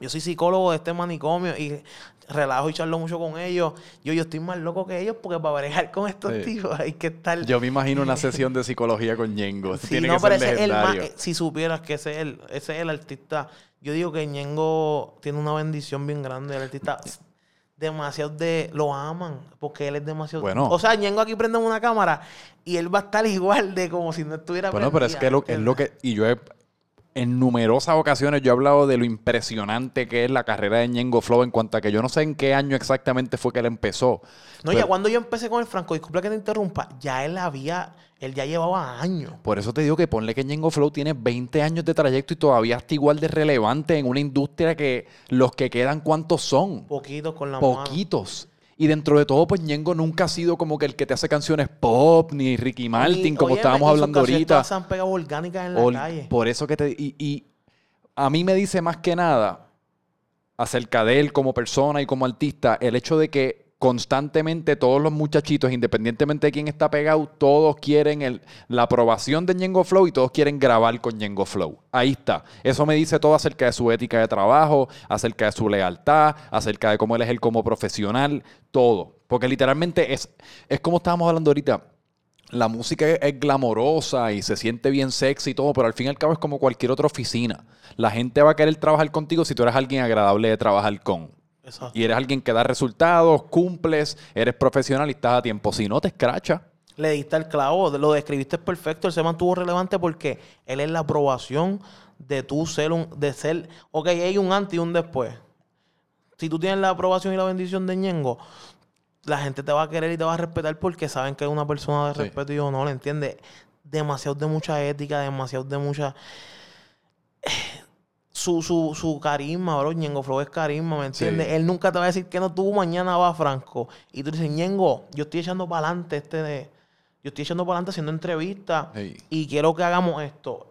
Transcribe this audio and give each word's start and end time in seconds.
Yo 0.00 0.08
soy 0.08 0.20
psicólogo 0.20 0.70
de 0.72 0.78
este 0.78 0.92
manicomio 0.92 1.56
y 1.56 1.82
relajo 2.28 2.70
y 2.70 2.72
charlo 2.72 2.98
mucho 2.98 3.18
con 3.18 3.38
ellos. 3.38 3.74
Yo, 4.02 4.12
yo 4.12 4.22
estoy 4.22 4.40
más 4.40 4.58
loco 4.58 4.86
que 4.86 4.98
ellos 4.98 5.16
porque 5.22 5.38
para 5.38 5.54
bregar 5.54 5.90
con 5.92 6.08
estos 6.08 6.42
tipos 6.42 6.78
hay 6.78 6.94
que 6.94 7.08
estar... 7.08 7.44
Yo 7.46 7.60
me 7.60 7.68
imagino 7.68 8.02
una 8.02 8.16
sesión 8.18 8.52
de 8.52 8.64
psicología 8.64 9.16
con 9.16 9.34
Ñengo. 9.34 9.76
Sí, 9.76 9.88
Tiene 9.88 10.08
no, 10.08 10.16
que 10.16 10.20
pero 10.22 10.38
ser 10.38 10.54
ese 10.54 10.64
el 10.64 10.72
más... 10.72 10.96
eh, 10.96 11.12
Si 11.16 11.34
supieras 11.34 11.80
que 11.82 11.94
ese 11.94 12.12
es 12.12 12.18
el, 12.18 12.40
ese 12.50 12.74
es 12.76 12.82
el 12.82 12.90
artista... 12.90 13.48
Yo 13.80 13.92
digo 13.92 14.10
que 14.12 14.26
Ñengo 14.26 15.18
tiene 15.20 15.38
una 15.38 15.52
bendición 15.52 16.06
bien 16.06 16.22
grande. 16.22 16.56
El 16.56 16.62
artista 16.62 16.98
demasiado 17.76 18.30
de... 18.30 18.70
Lo 18.72 18.94
aman 18.94 19.40
porque 19.58 19.88
él 19.88 19.96
es 19.96 20.06
demasiado... 20.06 20.40
Bueno. 20.42 20.68
O 20.70 20.78
sea, 20.78 20.94
Ñengo 20.94 21.20
aquí 21.20 21.34
prende 21.36 21.58
una 21.58 21.80
cámara 21.80 22.22
y 22.64 22.78
él 22.78 22.92
va 22.92 23.00
a 23.00 23.02
estar 23.02 23.26
igual 23.28 23.74
de 23.74 23.90
como 23.90 24.12
si 24.12 24.24
no 24.24 24.36
estuviera 24.36 24.70
Bueno, 24.70 24.90
pero 24.90 25.06
es 25.06 25.16
que 25.16 25.30
lo, 25.30 25.44
es 25.46 25.58
lo 25.58 25.76
que. 25.76 25.92
Y 26.02 26.14
yo 26.14 26.26
he. 26.28 26.38
En 27.16 27.38
numerosas 27.38 27.94
ocasiones 27.94 28.42
yo 28.42 28.50
he 28.50 28.52
hablado 28.52 28.88
de 28.88 28.96
lo 28.96 29.04
impresionante 29.04 30.08
que 30.08 30.24
es 30.24 30.30
la 30.32 30.42
carrera 30.42 30.78
de 30.78 30.88
Ñengo 30.88 31.20
Flow 31.20 31.44
en 31.44 31.52
cuanto 31.52 31.76
a 31.76 31.80
que 31.80 31.92
yo 31.92 32.02
no 32.02 32.08
sé 32.08 32.22
en 32.22 32.34
qué 32.34 32.54
año 32.54 32.74
exactamente 32.74 33.36
fue 33.36 33.52
que 33.52 33.60
él 33.60 33.66
empezó. 33.66 34.20
No, 34.64 34.70
Pero- 34.72 34.78
ya 34.80 34.86
cuando 34.86 35.08
yo 35.08 35.18
empecé 35.18 35.48
con 35.48 35.60
el 35.60 35.66
Franco, 35.66 35.94
disculpa 35.94 36.20
que 36.20 36.28
te 36.28 36.34
interrumpa, 36.34 36.88
ya 37.00 37.24
él 37.24 37.38
había... 37.38 37.94
Él 38.20 38.32
ya 38.32 38.46
llevaba 38.46 39.00
años. 39.02 39.34
Por 39.42 39.58
eso 39.58 39.74
te 39.74 39.82
digo 39.82 39.96
que 39.96 40.06
ponle 40.08 40.34
que 40.34 40.44
Ñengo 40.44 40.70
Flow 40.70 40.90
tiene 40.90 41.12
20 41.12 41.60
años 41.60 41.84
de 41.84 41.92
trayecto 41.92 42.32
y 42.32 42.36
todavía 42.36 42.76
está 42.78 42.94
igual 42.94 43.20
de 43.20 43.28
relevante 43.28 43.98
en 43.98 44.06
una 44.06 44.18
industria 44.18 44.74
que 44.76 45.06
los 45.28 45.52
que 45.54 45.68
quedan, 45.68 46.00
¿cuántos 46.00 46.40
son? 46.40 46.84
Poquitos 46.86 47.34
con 47.34 47.52
la 47.52 47.60
mano. 47.60 47.84
Y 48.76 48.86
dentro 48.88 49.18
de 49.18 49.24
todo, 49.24 49.46
pues 49.46 49.60
Ñengo 49.60 49.94
nunca 49.94 50.24
ha 50.24 50.28
sido 50.28 50.56
como 50.56 50.78
que 50.78 50.86
el 50.86 50.96
que 50.96 51.06
te 51.06 51.14
hace 51.14 51.28
canciones 51.28 51.68
pop, 51.68 52.32
ni 52.32 52.56
Ricky 52.56 52.88
Martin, 52.88 53.34
Y, 53.34 53.36
como 53.36 53.54
estábamos 53.56 53.88
hablando 53.88 54.20
ahorita. 54.20 54.54
todas 54.54 54.66
se 54.66 54.74
han 54.74 54.88
pegado 54.88 55.08
orgánicas 55.10 55.66
en 55.66 55.74
la 55.74 55.80
Ol- 55.80 55.94
calle. 55.94 56.26
Por 56.28 56.48
eso 56.48 56.66
que 56.66 56.76
te... 56.76 56.90
Y, 56.90 57.14
y 57.18 57.44
a 58.16 58.30
mí 58.30 58.42
me 58.44 58.54
dice 58.54 58.80
más 58.82 58.96
que 58.98 59.14
nada 59.14 59.68
acerca 60.56 61.04
de 61.04 61.20
él 61.20 61.32
como 61.32 61.54
persona 61.54 62.00
y 62.02 62.06
como 62.06 62.24
artista, 62.24 62.76
el 62.80 62.96
hecho 62.96 63.16
de 63.18 63.28
que 63.30 63.63
constantemente 63.84 64.76
todos 64.76 64.98
los 64.98 65.12
muchachitos, 65.12 65.70
independientemente 65.70 66.46
de 66.46 66.52
quién 66.52 66.68
está 66.68 66.90
pegado, 66.90 67.26
todos 67.26 67.76
quieren 67.76 68.22
el- 68.22 68.40
la 68.66 68.84
aprobación 68.84 69.44
de 69.44 69.54
Ñengo 69.54 69.84
Flow 69.84 70.06
y 70.06 70.12
todos 70.12 70.30
quieren 70.30 70.58
grabar 70.58 70.98
con 71.02 71.18
Ñengo 71.18 71.44
Flow. 71.44 71.76
Ahí 71.92 72.12
está. 72.12 72.44
Eso 72.62 72.86
me 72.86 72.94
dice 72.94 73.18
todo 73.20 73.34
acerca 73.34 73.66
de 73.66 73.72
su 73.74 73.92
ética 73.92 74.18
de 74.20 74.26
trabajo, 74.26 74.88
acerca 75.06 75.44
de 75.44 75.52
su 75.52 75.68
lealtad, 75.68 76.34
acerca 76.50 76.92
de 76.92 76.96
cómo 76.96 77.14
él 77.14 77.20
es 77.20 77.28
él 77.28 77.40
como 77.40 77.62
profesional, 77.62 78.42
todo. 78.70 79.18
Porque 79.26 79.48
literalmente 79.48 80.14
es, 80.14 80.30
es 80.66 80.80
como 80.80 80.96
estábamos 80.96 81.28
hablando 81.28 81.50
ahorita 81.50 81.84
la 82.52 82.68
música 82.68 83.06
es, 83.06 83.18
es 83.20 83.38
glamorosa 83.38 84.32
y 84.32 84.40
se 84.40 84.56
siente 84.56 84.88
bien 84.88 85.10
sexy 85.10 85.50
y 85.50 85.54
todo, 85.54 85.74
pero 85.74 85.88
al 85.88 85.92
fin 85.92 86.06
y 86.06 86.08
al 86.08 86.16
cabo 86.16 86.32
es 86.32 86.38
como 86.38 86.58
cualquier 86.58 86.90
otra 86.90 87.04
oficina. 87.04 87.66
La 87.96 88.10
gente 88.10 88.40
va 88.40 88.52
a 88.52 88.56
querer 88.56 88.76
trabajar 88.76 89.10
contigo 89.10 89.44
si 89.44 89.54
tú 89.54 89.62
eres 89.62 89.74
alguien 89.76 90.02
agradable 90.02 90.48
de 90.48 90.56
trabajar 90.56 91.02
con. 91.02 91.32
Exacto. 91.64 91.98
Y 91.98 92.04
eres 92.04 92.16
alguien 92.16 92.42
que 92.42 92.52
da 92.52 92.62
resultados, 92.62 93.44
cumples, 93.44 94.18
eres 94.34 94.54
profesional 94.54 95.08
y 95.08 95.12
estás 95.12 95.38
a 95.38 95.42
tiempo. 95.42 95.72
Si 95.72 95.88
no, 95.88 96.00
te 96.00 96.08
escracha. 96.08 96.62
Le 96.96 97.10
diste 97.10 97.36
el 97.36 97.48
clavo, 97.48 97.90
lo 97.96 98.12
describiste 98.12 98.58
perfecto. 98.58 99.08
Él 99.08 99.12
se 99.12 99.22
mantuvo 99.22 99.54
relevante 99.56 99.98
porque 99.98 100.38
él 100.66 100.80
es 100.80 100.90
la 100.90 101.00
aprobación 101.00 101.80
de 102.18 102.42
tú 102.42 102.66
ser 102.66 102.92
un, 102.92 103.08
de 103.18 103.32
ser, 103.32 103.68
ok, 103.90 104.06
hay 104.08 104.38
un 104.38 104.52
antes 104.52 104.74
y 104.74 104.78
un 104.78 104.92
después. 104.92 105.34
si 106.38 106.48
tú 106.48 106.58
tienes 106.58 106.78
la 106.78 106.90
aprobación 106.90 107.32
y 107.34 107.36
la 107.36 107.44
bendición 107.44 107.86
de 107.86 107.96
Ñengo, 107.96 108.38
la 109.24 109.38
gente 109.38 109.62
te 109.62 109.72
va 109.72 109.82
a 109.82 109.88
querer 109.88 110.12
y 110.12 110.18
te 110.18 110.24
va 110.24 110.34
a 110.34 110.36
respetar 110.36 110.78
porque 110.78 111.08
saben 111.08 111.34
que 111.34 111.44
es 111.44 111.50
una 111.50 111.66
persona 111.66 112.08
de 112.08 112.14
Sí. 112.14 112.20
respeto 112.20 112.52
y 112.52 112.58
honor, 112.58 112.88
¿entiendes? 112.88 113.36
Demasiado 113.82 114.34
de 114.34 114.46
mucha 114.46 114.82
ética, 114.84 115.20
demasiado 115.20 115.64
de 115.64 115.78
mucha... 115.78 116.14
Su, 118.36 118.62
su, 118.62 118.96
su 118.96 119.20
carisma, 119.20 119.78
bro. 119.78 119.92
Ñengo 119.92 120.20
Flow 120.24 120.40
es 120.40 120.50
carisma, 120.50 120.98
¿me 120.98 121.06
entiendes? 121.06 121.46
Sí. 121.46 121.52
Él 121.52 121.64
nunca 121.64 121.92
te 121.92 121.98
va 121.98 122.04
a 122.04 122.08
decir 122.08 122.26
que 122.26 122.40
no 122.40 122.52
tuvo 122.52 122.72
mañana 122.72 123.16
va 123.16 123.32
Franco. 123.32 123.88
Y 124.10 124.24
tú 124.24 124.32
dices, 124.32 124.50
Ñengo, 124.50 125.04
yo 125.14 125.22
estoy 125.22 125.38
echando 125.40 125.68
para 125.68 125.86
adelante 125.86 126.16
este 126.16 126.42
de... 126.42 126.70
Yo 127.22 127.28
estoy 127.28 127.42
echando 127.42 127.64
para 127.64 127.76
adelante 127.76 127.90
haciendo 127.90 128.10
entrevistas 128.10 128.88
y 129.30 129.46
quiero 129.46 129.72
que 129.72 129.84
hagamos 129.84 130.20
esto. 130.20 130.66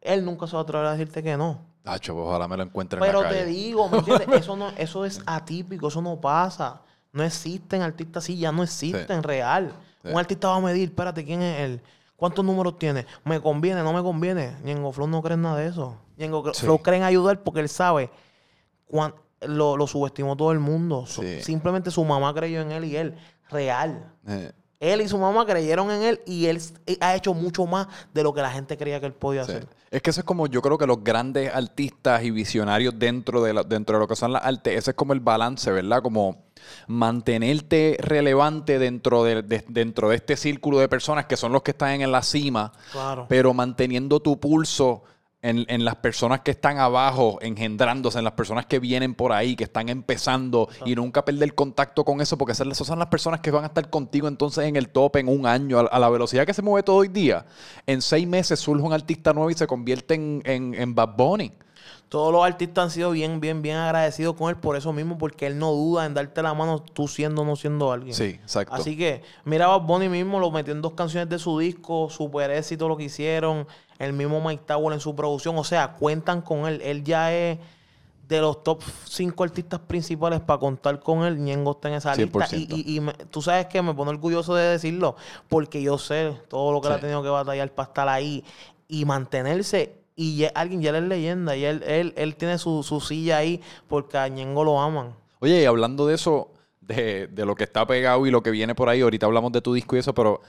Él 0.00 0.24
nunca 0.24 0.48
se 0.48 0.54
va 0.54 0.60
a 0.60 0.62
atrever 0.64 0.86
a 0.86 0.92
decirte 0.96 1.22
que 1.22 1.36
no. 1.36 1.60
Tacho, 1.84 2.14
pues 2.14 2.26
ojalá 2.26 2.48
me 2.48 2.56
lo 2.56 2.64
encuentre 2.64 2.98
en 2.98 3.04
Pero 3.06 3.22
la 3.22 3.28
te 3.28 3.34
calle. 3.36 3.46
digo, 3.46 3.88
¿me 3.88 3.98
entiendes? 3.98 4.28
Eso, 4.40 4.56
no, 4.56 4.70
eso 4.76 5.04
es 5.04 5.22
atípico, 5.24 5.86
eso 5.88 6.02
no 6.02 6.20
pasa. 6.20 6.80
No 7.12 7.22
existen 7.22 7.80
artistas 7.82 8.24
así, 8.24 8.36
ya 8.36 8.50
no 8.50 8.64
existen 8.64 9.22
real. 9.22 9.72
Sí. 10.02 10.08
Un 10.10 10.18
artista 10.18 10.48
va 10.48 10.56
a 10.56 10.60
medir, 10.60 10.88
espérate, 10.88 11.24
¿quién 11.24 11.40
es 11.42 11.60
él? 11.60 11.80
¿Cuántos 12.16 12.44
números 12.44 12.78
tiene? 12.78 13.06
¿Me 13.24 13.40
conviene? 13.40 13.82
¿No 13.82 13.92
me 13.92 14.02
conviene? 14.02 14.56
Ñengo 14.64 14.92
Flow 14.92 15.06
no 15.08 15.20
cree 15.22 15.34
en 15.34 15.42
nada 15.42 15.58
de 15.58 15.66
eso. 15.68 15.96
Ñengo 16.16 16.52
Sí. 16.54 16.62
Flow 16.64 16.78
cree 16.78 16.98
en 16.98 17.02
ayudar 17.04 17.42
porque 17.42 17.60
él 17.60 17.68
sabe 17.68 18.10
cuán- 18.86 19.14
lo, 19.42 19.76
lo 19.76 19.86
subestimó 19.86 20.36
todo 20.36 20.52
el 20.52 20.58
mundo. 20.60 21.04
Sí. 21.06 21.42
Simplemente 21.42 21.90
su 21.90 22.04
mamá 22.04 22.32
creyó 22.32 22.60
en 22.62 22.72
él 22.72 22.84
y 22.84 22.96
él, 22.96 23.14
real. 23.50 24.12
Eh, 24.26 24.52
Él 24.80 25.00
y 25.00 25.08
su 25.08 25.16
mamá 25.18 25.46
creyeron 25.46 25.90
en 25.90 26.02
él 26.02 26.20
y 26.26 26.46
él 26.46 26.56
s- 26.58 26.74
ha 27.00 27.14
hecho 27.14 27.32
mucho 27.34 27.64
más 27.66 27.86
de 28.12 28.22
lo 28.22 28.34
que 28.34 28.42
la 28.42 28.50
gente 28.50 28.76
creía 28.76 29.00
que 29.00 29.06
él 29.06 29.12
podía 29.14 29.44
sí. 29.44 29.52
hacer. 29.52 29.68
Es 29.94 30.02
que 30.02 30.10
eso 30.10 30.20
es 30.22 30.24
como, 30.26 30.48
yo 30.48 30.60
creo 30.60 30.76
que 30.76 30.86
los 30.88 31.04
grandes 31.04 31.54
artistas 31.54 32.24
y 32.24 32.32
visionarios 32.32 32.98
dentro 32.98 33.42
de, 33.44 33.52
la- 33.54 33.62
dentro 33.62 33.96
de 33.96 34.00
lo 34.00 34.08
que 34.08 34.16
son 34.16 34.32
las 34.32 34.44
artes, 34.44 34.76
ese 34.76 34.90
es 34.90 34.96
como 34.96 35.12
el 35.12 35.20
balance, 35.20 35.70
¿verdad? 35.70 36.02
Como 36.02 36.44
mantenerte 36.88 37.96
relevante 38.00 38.78
dentro 38.78 39.22
de, 39.22 39.42
de- 39.42 39.64
dentro 39.68 40.08
de 40.08 40.16
este 40.16 40.36
círculo 40.36 40.78
de 40.78 40.88
personas 40.88 41.26
que 41.26 41.36
son 41.36 41.52
los 41.52 41.62
que 41.62 41.70
están 41.72 42.00
en 42.00 42.10
la 42.10 42.22
cima, 42.22 42.72
Claro. 42.90 43.26
pero 43.28 43.54
manteniendo 43.54 44.18
tu 44.20 44.40
pulso 44.40 45.04
en, 45.44 45.64
en 45.68 45.84
las 45.84 45.96
personas 45.96 46.40
que 46.40 46.50
están 46.50 46.78
abajo, 46.78 47.38
engendrándose, 47.42 48.18
en 48.18 48.24
las 48.24 48.32
personas 48.32 48.66
que 48.66 48.78
vienen 48.78 49.14
por 49.14 49.32
ahí, 49.32 49.54
que 49.54 49.64
están 49.64 49.88
empezando, 49.90 50.68
y 50.84 50.94
nunca 50.94 51.24
perder 51.24 51.54
contacto 51.54 52.04
con 52.04 52.20
eso, 52.20 52.36
porque 52.38 52.52
esas, 52.52 52.76
son 52.76 52.98
las 52.98 53.08
personas 53.08 53.40
que 53.40 53.50
van 53.50 53.64
a 53.64 53.66
estar 53.66 53.88
contigo 53.90 54.26
entonces 54.26 54.64
en 54.64 54.76
el 54.76 54.88
top 54.88 55.16
en 55.16 55.28
un 55.28 55.46
año, 55.46 55.78
a, 55.78 55.82
a 55.82 55.98
la 55.98 56.08
velocidad 56.08 56.46
que 56.46 56.54
se 56.54 56.62
mueve 56.62 56.82
todo 56.82 56.96
hoy 56.96 57.08
día. 57.08 57.44
En 57.86 58.00
seis 58.00 58.26
meses 58.26 58.58
surge 58.58 58.82
un 58.82 58.92
artista 58.92 59.32
nuevo 59.32 59.50
y 59.50 59.54
se 59.54 59.66
convierte 59.66 60.14
en, 60.14 60.42
en, 60.46 60.74
en 60.74 60.94
Bad 60.94 61.14
Bunny. 61.16 61.52
Todos 62.08 62.32
los 62.32 62.44
artistas 62.44 62.84
han 62.84 62.90
sido 62.90 63.10
bien, 63.10 63.40
bien, 63.40 63.60
bien 63.60 63.76
agradecidos 63.76 64.36
con 64.36 64.48
él 64.48 64.56
por 64.56 64.76
eso 64.76 64.92
mismo, 64.92 65.18
porque 65.18 65.46
él 65.46 65.58
no 65.58 65.72
duda 65.72 66.06
en 66.06 66.14
darte 66.14 66.42
la 66.42 66.54
mano 66.54 66.80
tú 66.80 67.08
siendo 67.08 67.42
o 67.42 67.44
no 67.44 67.56
siendo 67.56 67.90
alguien. 67.90 68.14
Sí, 68.14 68.38
exacto. 68.40 68.72
Así 68.72 68.96
que, 68.96 69.22
mira, 69.44 69.66
Bad 69.66 69.80
Bunny 69.80 70.08
mismo 70.08 70.38
lo 70.38 70.50
metió 70.52 70.72
en 70.72 70.80
dos 70.80 70.92
canciones 70.92 71.28
de 71.28 71.38
su 71.38 71.58
disco, 71.58 72.08
super 72.10 72.52
éxito 72.52 72.88
lo 72.88 72.96
que 72.96 73.04
hicieron, 73.04 73.66
el 73.98 74.12
mismo 74.12 74.40
Mike 74.40 74.64
Tower 74.66 74.92
en 74.94 75.00
su 75.00 75.14
producción, 75.14 75.56
o 75.58 75.64
sea, 75.64 75.92
cuentan 75.94 76.42
con 76.42 76.66
él. 76.66 76.80
Él 76.82 77.04
ya 77.04 77.32
es 77.34 77.58
de 78.28 78.40
los 78.40 78.62
top 78.64 78.82
5 79.04 79.44
artistas 79.44 79.80
principales 79.80 80.40
para 80.40 80.58
contar 80.58 80.98
con 81.00 81.24
él. 81.24 81.38
Ñengo 81.38 81.72
está 81.72 81.88
en 81.88 81.94
esa 81.94 82.14
lista. 82.16 82.46
Y, 82.52 82.66
100%. 82.66 82.74
y, 82.76 82.96
y 82.96 83.00
me- 83.00 83.12
tú 83.12 83.42
sabes 83.42 83.66
que 83.66 83.82
me 83.82 83.92
pone 83.94 84.10
orgulloso 84.10 84.54
de 84.54 84.64
decirlo, 84.64 85.16
porque 85.48 85.82
yo 85.82 85.98
sé 85.98 86.34
todo 86.48 86.72
lo 86.72 86.80
que 86.80 86.88
él 86.88 86.94
ha 86.94 87.00
tenido 87.00 87.22
que 87.22 87.28
batallar 87.28 87.70
para 87.72 87.88
estar 87.88 88.08
ahí 88.08 88.42
y 88.88 89.04
mantenerse. 89.04 89.98
Y 90.16 90.36
ya- 90.36 90.52
alguien 90.54 90.80
ya 90.80 90.96
es 90.96 91.02
leyenda, 91.02 91.56
y 91.56 91.64
él, 91.64 91.82
él, 91.86 92.14
él 92.16 92.36
tiene 92.36 92.56
su, 92.58 92.82
su 92.82 93.00
silla 93.00 93.38
ahí 93.38 93.60
porque 93.88 94.16
a 94.16 94.28
Ñengo 94.28 94.64
lo 94.64 94.80
aman. 94.80 95.14
Oye, 95.40 95.60
y 95.60 95.64
hablando 95.66 96.06
de 96.06 96.14
eso, 96.14 96.50
de, 96.80 97.26
de 97.26 97.44
lo 97.44 97.54
que 97.54 97.64
está 97.64 97.86
pegado 97.86 98.24
y 98.26 98.30
lo 98.30 98.42
que 98.42 98.50
viene 98.50 98.74
por 98.74 98.88
ahí, 98.88 99.00
ahorita 99.02 99.26
hablamos 99.26 99.52
de 99.52 99.60
tu 99.60 99.74
disco 99.74 99.96
y 99.96 99.98
eso, 99.98 100.14
pero 100.14 100.40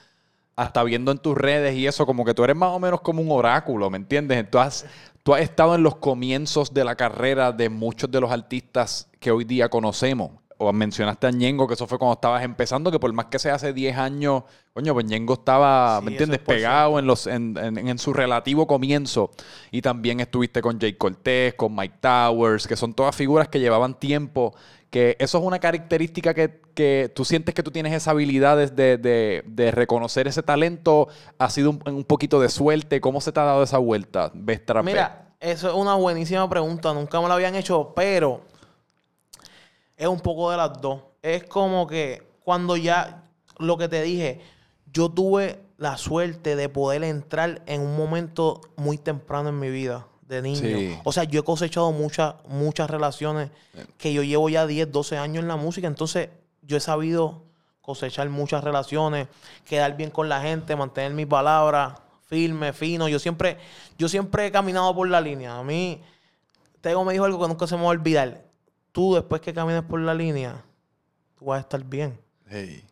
hasta 0.56 0.84
viendo 0.84 1.12
en 1.12 1.18
tus 1.18 1.38
redes 1.38 1.76
y 1.76 1.86
eso, 1.88 2.06
como 2.06 2.24
que 2.26 2.34
tú 2.34 2.44
eres 2.44 2.56
más 2.56 2.70
o 2.70 2.80
menos 2.80 3.02
como 3.02 3.22
un 3.22 3.32
oráculo, 3.32 3.89
¿me 3.89 3.98
entiendes? 3.98 4.50
Tú 4.50 4.58
has, 4.60 4.86
tú 5.24 5.34
has 5.34 5.41
estado 5.41 5.76
en 5.76 5.84
los 5.84 5.96
comienzos 5.98 6.74
de 6.74 6.84
la 6.86 6.96
carrera 6.96 7.52
de 7.52 7.70
muchos 7.70 8.10
de 8.10 8.22
los 8.22 8.32
artistas 8.32 9.10
que 9.20 9.32
hoy 9.32 9.44
día 9.44 9.70
conocemos. 9.70 10.32
O 10.58 10.72
mencionaste 10.72 11.28
a 11.28 11.32
Ñengo, 11.32 11.68
que 11.68 11.74
eso 11.74 11.86
fue 11.86 11.98
cuando 12.00 12.13
estabas 12.13 12.41
empezando, 12.41 12.89
que 12.89 12.98
por 12.98 13.12
más 13.12 13.26
que 13.26 13.39
sea 13.39 13.56
hace 13.56 13.74
10 13.74 13.98
años, 13.98 14.44
coño, 14.72 14.94
pues 14.94 15.06
Ñengo 15.06 15.34
estaba, 15.34 16.00
Sí, 16.00 16.06
¿me 16.06 16.12
entiendes? 16.12 16.39
es 16.39 16.46
Pegado 16.46 16.98
en, 16.98 17.06
los, 17.06 17.28
en, 17.28 17.58
en- 17.58 17.78
en 17.89 17.98
su 18.00 18.13
relativo 18.13 18.65
comienzo. 18.65 19.32
Y 19.70 19.82
también 19.82 20.22
estuviste 20.22 20.62
con 20.62 20.80
Jay 20.80 20.94
Cortés, 20.94 21.56
con 21.56 21.76
Mike 21.76 21.96
Towers, 22.00 22.68
que 22.68 22.78
son 22.78 22.94
todas 22.94 23.13
figuras 23.13 23.50
que 23.50 23.60
llevaban 23.60 24.00
tiempo. 24.00 24.56
Que 24.95 25.17
eso 25.19 25.39
es 25.39 25.43
una 25.43 25.60
característica 25.60 26.34
que, 26.34 26.62
que 26.73 27.12
tú 27.13 27.25
sientes 27.25 27.53
que 27.53 27.62
tú 27.63 27.69
tienes 27.69 27.91
esa 27.91 28.12
habilidad 28.12 28.55
de, 28.71 28.97
de- 28.97 29.71
reconocer 29.71 30.25
ese 30.25 30.41
talento. 30.41 31.10
Ha 31.38 31.49
sido 31.49 31.71
un, 31.71 31.81
un 31.86 32.05
poquito 32.05 32.39
de 32.39 32.47
suerte. 32.47 33.01
¿Cómo 33.01 33.19
se 33.19 33.34
te 33.34 33.41
ha 33.41 33.43
dado 33.43 33.62
esa 33.63 33.77
vuelta? 33.77 34.31
Mira, 34.81 35.36
eso 35.41 35.67
es 35.67 35.73
una 35.75 35.95
buenísima 35.95 36.49
pregunta. 36.49 36.93
Nunca 36.93 37.19
me 37.19 37.27
la 37.27 37.34
habían 37.34 37.55
hecho, 37.55 37.91
pero 37.93 38.39
es 39.97 40.08
un 40.08 40.21
poco 40.21 40.49
de 40.51 40.55
las 40.55 40.79
dos. 40.79 41.01
Es 41.21 41.43
como 41.43 41.88
que 41.88 42.23
cuando 42.45 42.77
ya, 42.77 43.25
lo 43.60 43.77
que 43.77 43.89
te 43.89 44.01
dije, 44.01 44.39
yo 44.93 45.10
tuve 45.10 45.60
la 45.77 45.97
suerte 45.97 46.55
de 46.55 46.69
poder 46.69 47.03
entrar 47.03 47.63
en 47.65 47.81
un 47.81 47.97
momento 47.97 48.62
muy 48.77 48.97
temprano 48.97 49.49
en 49.49 49.60
mi 49.60 49.69
vida, 49.69 50.08
de 50.27 50.41
niño. 50.41 50.59
Sí. 50.59 50.99
O 51.03 51.11
sea, 51.11 51.23
yo 51.23 51.41
he 51.41 51.43
cosechado 51.43 51.91
muchas, 51.91 52.35
muchas 52.47 52.89
relaciones 52.89 53.51
que 53.97 54.13
yo 54.13 54.23
llevo 54.23 54.49
ya 54.49 54.65
10, 54.67 54.91
12 54.91 55.17
años 55.17 55.43
en 55.43 55.47
la 55.47 55.55
música. 55.55 55.88
Entonces, 55.88 56.29
yo 56.61 56.77
he 56.77 56.79
sabido 56.79 57.43
cosechar 57.81 58.29
muchas 58.29 58.63
relaciones, 58.63 59.27
quedar 59.65 59.95
bien 59.95 60.09
con 60.09 60.27
la 60.27 60.41
gente, 60.41 60.75
mantener 60.75 61.13
mi 61.13 61.25
palabra 61.25 62.01
firme, 62.27 62.73
fino. 62.73 63.07
Yo 63.07 63.19
siempre, 63.19 63.57
yo 63.97 64.09
siempre 64.09 64.47
he 64.47 64.51
caminado 64.51 64.93
por 64.95 65.07
la 65.07 65.21
línea. 65.21 65.57
A 65.57 65.63
mí, 65.63 66.01
Tego 66.81 67.05
me 67.05 67.13
dijo 67.13 67.25
algo 67.25 67.39
que 67.39 67.47
nunca 67.47 67.67
se 67.67 67.75
me 67.75 67.83
va 67.83 67.89
a 67.89 67.91
olvidar. 67.91 68.43
Tú, 68.91 69.15
después 69.15 69.41
que 69.41 69.53
camines 69.53 69.83
por 69.83 69.99
la 69.99 70.13
línea, 70.13 70.63
tú 71.38 71.45
vas 71.45 71.57
a 71.57 71.61
estar 71.61 71.83
bien. 71.83 72.19
Hey. 72.47 72.83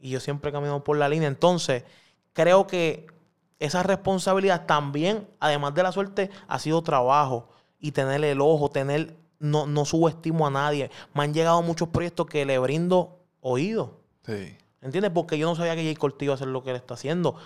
Y 0.00 0.10
yo 0.10 0.20
siempre 0.20 0.50
he 0.50 0.52
caminado 0.52 0.84
por 0.84 0.96
la 0.96 1.08
línea. 1.08 1.28
Entonces, 1.28 1.84
creo 2.32 2.66
que 2.66 3.06
esa 3.58 3.82
responsabilidad 3.82 4.66
también, 4.66 5.28
además 5.40 5.74
de 5.74 5.82
la 5.82 5.92
suerte, 5.92 6.30
ha 6.48 6.58
sido 6.58 6.82
trabajo. 6.82 7.48
Y 7.78 7.92
tener 7.92 8.24
el 8.24 8.40
ojo, 8.40 8.70
tener, 8.70 9.16
no, 9.38 9.66
no 9.66 9.84
subestimo 9.84 10.46
a 10.46 10.50
nadie. 10.50 10.90
Me 11.14 11.24
han 11.24 11.34
llegado 11.34 11.62
muchos 11.62 11.88
proyectos 11.88 12.26
que 12.26 12.44
le 12.44 12.58
brindo 12.58 13.18
oído. 13.40 14.00
Sí. 14.24 14.56
¿Entiendes? 14.80 15.12
Porque 15.12 15.38
yo 15.38 15.48
no 15.48 15.56
sabía 15.56 15.74
que 15.76 15.82
Jay 15.82 15.94
Cortés 15.94 16.26
iba 16.26 16.34
a 16.34 16.36
hacer 16.36 16.48
lo 16.48 16.62
que 16.62 16.70
él 16.70 16.76
está 16.76 16.94
haciendo. 16.94 17.36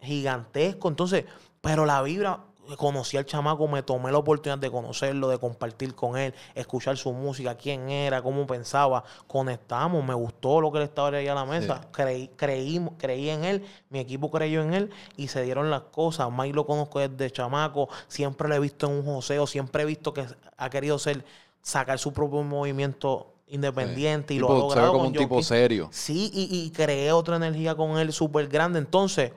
Gigantesco. 0.00 0.88
Entonces, 0.88 1.24
pero 1.60 1.86
la 1.86 2.00
vibra, 2.02 2.44
conocí 2.76 3.16
al 3.16 3.24
chamaco, 3.24 3.66
me 3.68 3.82
tomé 3.82 4.12
la 4.12 4.18
oportunidad 4.18 4.58
de 4.58 4.70
conocerlo, 4.70 5.28
de 5.28 5.38
compartir 5.38 5.94
con 5.94 6.16
él, 6.16 6.34
escuchar 6.54 6.96
su 6.96 7.12
música, 7.12 7.54
quién 7.54 7.88
era, 7.88 8.22
cómo 8.22 8.46
pensaba. 8.46 9.04
Conectamos, 9.26 10.04
me 10.04 10.14
gustó 10.14 10.60
lo 10.60 10.70
que 10.70 10.78
él 10.78 10.84
estaba 10.84 11.08
ahí 11.16 11.28
a 11.28 11.34
la 11.34 11.44
mesa. 11.44 11.80
Creí, 11.92 12.28
creí, 12.36 12.80
creí 12.98 13.30
en 13.30 13.44
él, 13.44 13.64
mi 13.90 14.00
equipo 14.00 14.30
creyó 14.30 14.62
en 14.62 14.74
él 14.74 14.90
y 15.16 15.28
se 15.28 15.42
dieron 15.42 15.70
las 15.70 15.82
cosas. 15.82 16.28
Mike 16.30 16.54
lo 16.54 16.66
conozco 16.66 16.98
desde 17.00 17.30
chamaco, 17.30 17.88
siempre 18.08 18.48
lo 18.48 18.54
he 18.54 18.60
visto 18.60 18.86
en 18.86 18.92
un 18.92 19.04
joseo, 19.04 19.46
siempre 19.46 19.82
he 19.82 19.86
visto 19.86 20.12
que 20.12 20.26
ha 20.56 20.70
querido 20.70 20.98
ser, 20.98 21.24
sacar 21.62 21.98
su 21.98 22.12
propio 22.12 22.42
movimiento 22.42 23.32
independiente 23.48 24.34
y 24.34 24.38
lo 24.38 24.52
ha 24.52 24.58
logrado 24.58 24.92
como 24.92 25.04
con 25.04 25.06
un 25.08 25.12
tipo 25.14 25.42
serio. 25.42 25.88
Sí, 25.90 26.30
y, 26.34 26.66
y 26.66 26.70
creé 26.70 27.12
otra 27.12 27.36
energía 27.36 27.74
con 27.74 27.98
él 27.98 28.12
súper 28.12 28.46
grande. 28.46 28.78
Entonces, 28.78 29.32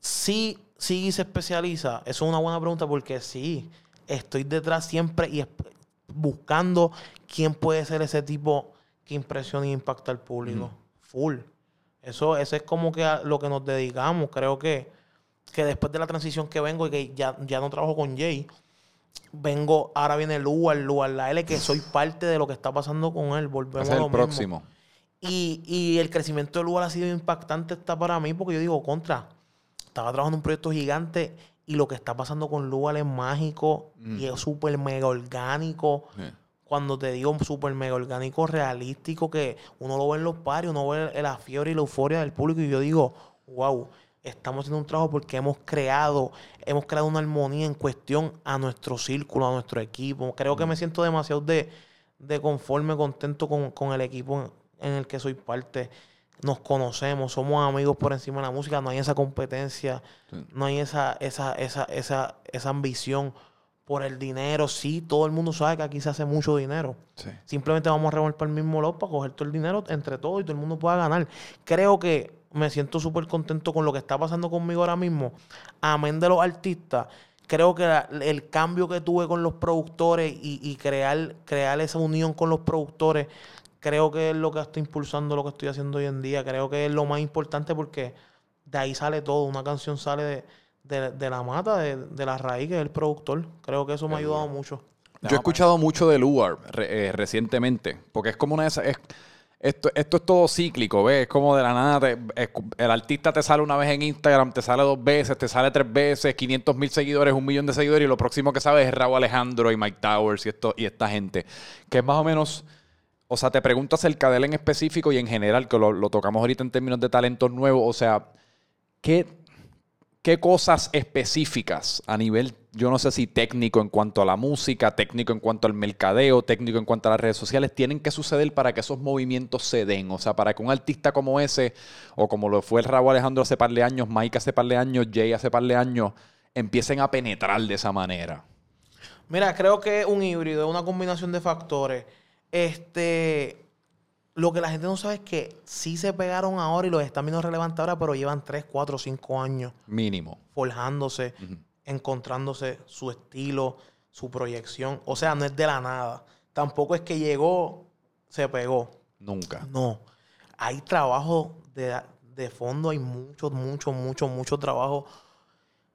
sí, 0.00 0.58
sí 0.80 1.12
se 1.12 1.22
especializa. 1.22 2.02
Eso 2.06 2.24
es 2.24 2.28
una 2.28 2.38
buena 2.38 2.58
pregunta 2.58 2.86
porque 2.86 3.20
sí, 3.20 3.70
estoy 4.08 4.44
detrás 4.44 4.86
siempre 4.86 5.28
y 5.28 5.44
buscando 6.08 6.90
quién 7.32 7.54
puede 7.54 7.84
ser 7.84 8.02
ese 8.02 8.22
tipo 8.22 8.72
que 9.04 9.14
impresiona 9.14 9.66
y 9.66 9.72
impacta 9.72 10.10
al 10.10 10.20
público. 10.20 10.70
Full. 11.00 11.36
Eso, 12.02 12.36
eso 12.38 12.56
es 12.56 12.62
como 12.62 12.92
que 12.92 13.04
a 13.04 13.22
lo 13.22 13.38
que 13.38 13.48
nos 13.48 13.64
dedicamos. 13.64 14.30
Creo 14.30 14.58
que, 14.58 14.90
que 15.52 15.64
después 15.64 15.92
de 15.92 15.98
la 15.98 16.06
transición 16.06 16.48
que 16.48 16.60
vengo 16.60 16.86
y 16.86 16.90
que 16.90 17.14
ya, 17.14 17.36
ya 17.46 17.60
no 17.60 17.68
trabajo 17.68 17.94
con 17.94 18.16
Jay, 18.16 18.46
vengo, 19.32 19.92
ahora 19.94 20.16
viene 20.16 20.38
Luar, 20.38 20.78
Luar 20.78 21.10
la 21.10 21.30
L, 21.30 21.44
que 21.44 21.58
soy 21.58 21.80
parte 21.92 22.24
de 22.24 22.38
lo 22.38 22.46
que 22.46 22.54
está 22.54 22.72
pasando 22.72 23.12
con 23.12 23.38
él. 23.38 23.48
Volvemos 23.48 23.90
a 23.90 23.92
es 23.92 23.98
lo 23.98 24.06
el 24.06 24.10
mismo. 24.10 24.24
próximo. 24.24 24.62
Y, 25.20 25.62
y 25.66 25.98
el 25.98 26.08
crecimiento 26.08 26.60
de 26.60 26.64
lugar 26.64 26.84
ha 26.84 26.90
sido 26.90 27.06
impactante 27.06 27.74
está 27.74 27.98
para 27.98 28.18
mí 28.18 28.32
porque 28.32 28.54
yo 28.54 28.60
digo, 28.60 28.82
contra, 28.82 29.28
estaba 29.90 30.12
trabajando 30.12 30.36
en 30.36 30.38
un 30.38 30.42
proyecto 30.42 30.70
gigante 30.70 31.36
y 31.66 31.74
lo 31.74 31.86
que 31.86 31.94
está 31.94 32.16
pasando 32.16 32.48
con 32.48 32.70
Lugar 32.70 32.96
es 32.96 33.04
mágico 33.04 33.92
y 34.18 34.26
es 34.26 34.40
súper 34.40 34.78
mega 34.78 35.06
orgánico. 35.06 36.04
Cuando 36.64 36.98
te 36.98 37.10
digo 37.10 37.36
súper 37.40 37.74
mega 37.74 37.94
orgánico, 37.94 38.46
realístico, 38.46 39.28
que 39.30 39.56
uno 39.80 39.98
lo 39.98 40.08
ve 40.08 40.18
en 40.18 40.24
los 40.24 40.36
parios, 40.38 40.70
uno 40.70 40.88
ve 40.88 41.20
la 41.20 41.36
fiebre 41.36 41.72
y 41.72 41.74
la 41.74 41.80
euforia 41.80 42.20
del 42.20 42.32
público 42.32 42.60
y 42.60 42.68
yo 42.68 42.78
digo, 42.80 43.12
wow, 43.48 43.88
estamos 44.22 44.64
haciendo 44.64 44.78
un 44.78 44.86
trabajo 44.86 45.10
porque 45.10 45.36
hemos 45.36 45.58
creado, 45.64 46.30
hemos 46.64 46.86
creado 46.86 47.06
una 47.06 47.18
armonía 47.18 47.66
en 47.66 47.74
cuestión 47.74 48.32
a 48.44 48.56
nuestro 48.58 48.98
círculo, 48.98 49.48
a 49.48 49.52
nuestro 49.52 49.80
equipo. 49.80 50.34
Creo 50.36 50.54
que 50.56 50.66
me 50.66 50.76
siento 50.76 51.02
demasiado 51.02 51.40
de, 51.40 51.68
de 52.18 52.40
conforme, 52.40 52.96
contento 52.96 53.48
con, 53.48 53.70
con 53.72 53.92
el 53.92 54.00
equipo 54.00 54.40
en, 54.40 54.88
en 54.88 54.92
el 54.94 55.06
que 55.06 55.18
soy 55.18 55.34
parte. 55.34 55.90
Nos 56.42 56.60
conocemos, 56.60 57.32
somos 57.32 57.66
amigos 57.68 57.96
por 57.96 58.12
encima 58.12 58.36
de 58.38 58.42
la 58.42 58.50
música, 58.50 58.80
no 58.80 58.90
hay 58.90 58.98
esa 58.98 59.14
competencia, 59.14 60.02
Sí. 60.30 60.44
no 60.52 60.64
hay 60.66 60.78
esa, 60.78 61.12
esa, 61.20 61.52
esa, 61.54 61.84
esa, 61.84 62.36
esa 62.52 62.68
ambición 62.70 63.34
por 63.84 64.02
el 64.04 64.18
dinero. 64.18 64.68
Sí, 64.68 65.02
todo 65.02 65.26
el 65.26 65.32
mundo 65.32 65.52
sabe 65.52 65.76
que 65.76 65.82
aquí 65.82 66.00
se 66.00 66.08
hace 66.08 66.24
mucho 66.24 66.56
dinero. 66.56 66.94
Sí. 67.16 67.30
Simplemente 67.44 67.90
vamos 67.90 68.14
a 68.14 68.32
para 68.32 68.48
el 68.48 68.54
mismo 68.54 68.80
lado 68.80 68.98
para 68.98 69.10
coger 69.10 69.32
todo 69.32 69.46
el 69.46 69.52
dinero 69.52 69.84
entre 69.88 70.16
todos 70.16 70.40
y 70.40 70.44
todo 70.44 70.52
el 70.52 70.58
mundo 70.58 70.78
pueda 70.78 70.96
ganar. 70.96 71.26
Creo 71.64 71.98
que 71.98 72.40
me 72.52 72.70
siento 72.70 73.00
súper 73.00 73.26
contento 73.26 73.72
con 73.72 73.84
lo 73.84 73.92
que 73.92 73.98
está 73.98 74.16
pasando 74.16 74.48
conmigo 74.50 74.80
ahora 74.82 74.96
mismo. 74.96 75.32
Amén 75.80 76.20
de 76.20 76.28
los 76.28 76.40
artistas. 76.40 77.06
Creo 77.46 77.74
que 77.74 77.82
la- 77.82 78.08
el 78.22 78.48
cambio 78.48 78.86
que 78.88 79.00
tuve 79.00 79.26
con 79.26 79.42
los 79.42 79.54
productores 79.54 80.32
y, 80.32 80.60
y 80.62 80.76
crear, 80.76 81.34
crear 81.44 81.80
esa 81.80 81.98
unión 81.98 82.32
con 82.32 82.48
los 82.48 82.60
productores, 82.60 83.26
creo 83.80 84.10
que 84.10 84.30
es 84.30 84.36
lo 84.36 84.50
que 84.52 84.60
está 84.60 84.78
impulsando 84.80 85.34
lo 85.36 85.42
que 85.42 85.50
estoy 85.50 85.68
haciendo 85.68 85.98
hoy 85.98 86.06
en 86.06 86.22
día. 86.22 86.44
Creo 86.44 86.70
que 86.70 86.86
es 86.86 86.92
lo 86.92 87.04
más 87.06 87.20
importante 87.20 87.74
porque 87.74 88.14
de 88.64 88.78
ahí 88.78 88.94
sale 88.94 89.22
todo. 89.22 89.44
Una 89.44 89.64
canción 89.64 89.98
sale 89.98 90.22
de, 90.22 90.44
de- 90.84 91.10
de 91.12 91.30
la 91.30 91.42
mata, 91.42 91.78
de, 91.78 91.96
de 91.96 92.26
la 92.26 92.38
raíz, 92.38 92.68
que 92.68 92.76
es 92.76 92.82
el 92.82 92.90
productor. 92.90 93.46
Creo 93.62 93.86
que 93.86 93.94
eso 93.94 94.08
me 94.08 94.14
ha 94.14 94.18
ayudado 94.18 94.48
mucho. 94.48 94.82
Yo 95.22 95.30
he 95.32 95.34
escuchado 95.34 95.76
mucho 95.78 96.08
de 96.08 96.18
Luar 96.18 96.56
re- 96.70 97.08
eh, 97.08 97.12
recientemente, 97.12 97.98
porque 98.12 98.30
es 98.30 98.36
como 98.36 98.54
una 98.54 98.62
de 98.64 98.68
esas... 98.68 98.86
es- 98.86 98.96
esto, 99.62 99.90
esto 99.94 100.16
es 100.16 100.24
todo 100.24 100.48
cíclico, 100.48 101.04
¿ves? 101.04 101.24
Es 101.24 101.28
como 101.28 101.54
de 101.54 101.62
la 101.62 101.74
nada. 101.74 102.00
te- 102.00 102.18
el 102.78 102.90
artista 102.90 103.30
te 103.30 103.42
sale 103.42 103.62
una 103.62 103.76
vez 103.76 103.90
en 103.90 104.00
Instagram, 104.00 104.52
te 104.52 104.62
sale 104.62 104.82
dos 104.82 105.02
veces, 105.04 105.36
te 105.36 105.48
sale 105.48 105.70
tres 105.70 105.92
veces, 105.92 106.34
500 106.34 106.74
mil 106.76 106.88
seguidores, 106.88 107.34
un 107.34 107.44
millón 107.44 107.66
de 107.66 107.74
seguidores, 107.74 108.06
y 108.06 108.08
lo 108.08 108.16
próximo 108.16 108.54
que 108.54 108.60
sabes 108.60 108.86
es 108.88 108.94
Raúl 108.94 109.16
Alejandro 109.18 109.70
y 109.70 109.76
Mike 109.76 109.98
Towers 110.00 110.46
y, 110.46 110.48
esto, 110.48 110.72
y 110.78 110.86
esta 110.86 111.08
gente. 111.10 111.44
Que 111.90 111.98
es 111.98 112.04
más 112.04 112.16
o 112.16 112.24
menos. 112.24 112.64
O 113.32 113.36
sea, 113.36 113.52
te 113.52 113.62
pregunto 113.62 113.94
acerca 113.94 114.28
de 114.28 114.38
él 114.38 114.44
en 114.44 114.54
específico 114.54 115.12
y 115.12 115.18
en 115.18 115.28
general, 115.28 115.68
que 115.68 115.78
lo, 115.78 116.10
tocamos 116.10 116.40
ahorita 116.40 116.64
en 116.64 116.72
términos 116.72 116.98
de 116.98 117.08
talentos 117.08 117.48
nuevos. 117.48 117.84
O 117.86 117.92
sea, 117.92 118.32
¿qué, 119.00 119.24
¿Qué 120.20 120.40
cosas 120.40 120.90
específicas 120.92 122.02
a 122.08 122.18
nivel, 122.18 122.56
yo 122.72 122.90
no 122.90 122.98
sé 122.98 123.12
si 123.12 123.28
técnico 123.28 123.80
en 123.80 123.88
cuanto 123.88 124.20
a 124.20 124.24
la 124.24 124.34
música, 124.34 124.96
técnico 124.96 125.32
en 125.32 125.38
cuanto 125.38 125.68
al 125.68 125.74
mercadeo, 125.74 126.42
técnico 126.42 126.78
en 126.78 126.84
cuanto 126.84 127.08
a 127.08 127.12
las 127.12 127.20
redes 127.20 127.36
sociales, 127.36 127.72
tienen 127.72 128.00
que 128.00 128.10
suceder 128.10 128.52
para 128.52 128.74
que 128.74 128.80
esos 128.80 128.98
movimientos 128.98 129.62
se 129.62 129.86
den? 129.86 130.10
O 130.10 130.18
sea, 130.18 130.34
para 130.34 130.52
que 130.52 130.64
un 130.64 130.72
artista 130.72 131.12
como 131.12 131.38
ese, 131.38 131.72
o 132.16 132.26
como 132.26 132.48
lo 132.48 132.62
fue 132.62 132.80
el 132.80 132.84
Raúl 132.84 133.12
Alejandro 133.12 133.42
hace 133.42 133.56
par 133.56 133.70
de 133.70 133.84
años, 133.84 134.08
Mike 134.10 134.38
hace 134.38 134.52
par 134.52 134.66
de 134.66 134.76
años, 134.76 135.06
Jay 135.14 135.32
hace 135.32 135.52
par 135.52 135.62
de 135.62 135.76
años, 135.76 136.14
empiecen 136.52 136.98
a 136.98 137.12
penetrar 137.12 137.60
de 137.62 137.74
esa 137.74 137.92
manera. 137.92 138.44
Mira, 139.28 139.54
creo 139.54 139.78
que 139.78 140.04
un 140.04 140.20
híbrido, 140.20 140.68
una 140.68 140.82
combinación 140.82 141.30
de 141.30 141.40
factores. 141.40 142.04
Este, 142.52 143.64
lo 144.34 144.52
que 144.52 144.60
la 144.60 144.70
gente 144.70 144.86
no 144.86 144.96
sabe 144.96 145.14
es 145.14 145.20
que 145.20 145.60
sí 145.64 145.96
se 145.96 146.12
pegaron 146.12 146.58
ahora 146.58 146.86
y 146.88 146.90
los 146.90 147.02
están 147.02 147.26
viendo 147.26 147.42
relevantes 147.42 147.80
ahora, 147.80 147.98
pero 147.98 148.14
llevan 148.14 148.44
3, 148.44 148.64
4, 148.64 148.98
5 148.98 149.40
años 149.42 149.72
Mínimo. 149.86 150.38
forjándose, 150.54 151.34
encontrándose 151.84 152.78
su 152.86 153.10
estilo, 153.10 153.76
su 154.10 154.30
proyección. 154.30 155.00
O 155.04 155.16
sea, 155.16 155.34
no 155.34 155.44
es 155.44 155.54
de 155.54 155.66
la 155.66 155.80
nada. 155.80 156.24
Tampoco 156.52 156.94
es 156.94 157.02
que 157.02 157.18
llegó, 157.18 157.86
se 158.28 158.48
pegó. 158.48 158.90
Nunca. 159.18 159.66
No. 159.70 160.00
Hay 160.56 160.80
trabajo 160.80 161.56
de, 161.74 162.00
de 162.34 162.50
fondo, 162.50 162.90
hay 162.90 162.98
mucho, 162.98 163.50
mucho, 163.50 163.92
mucho, 163.92 164.28
mucho 164.28 164.58
trabajo. 164.58 165.06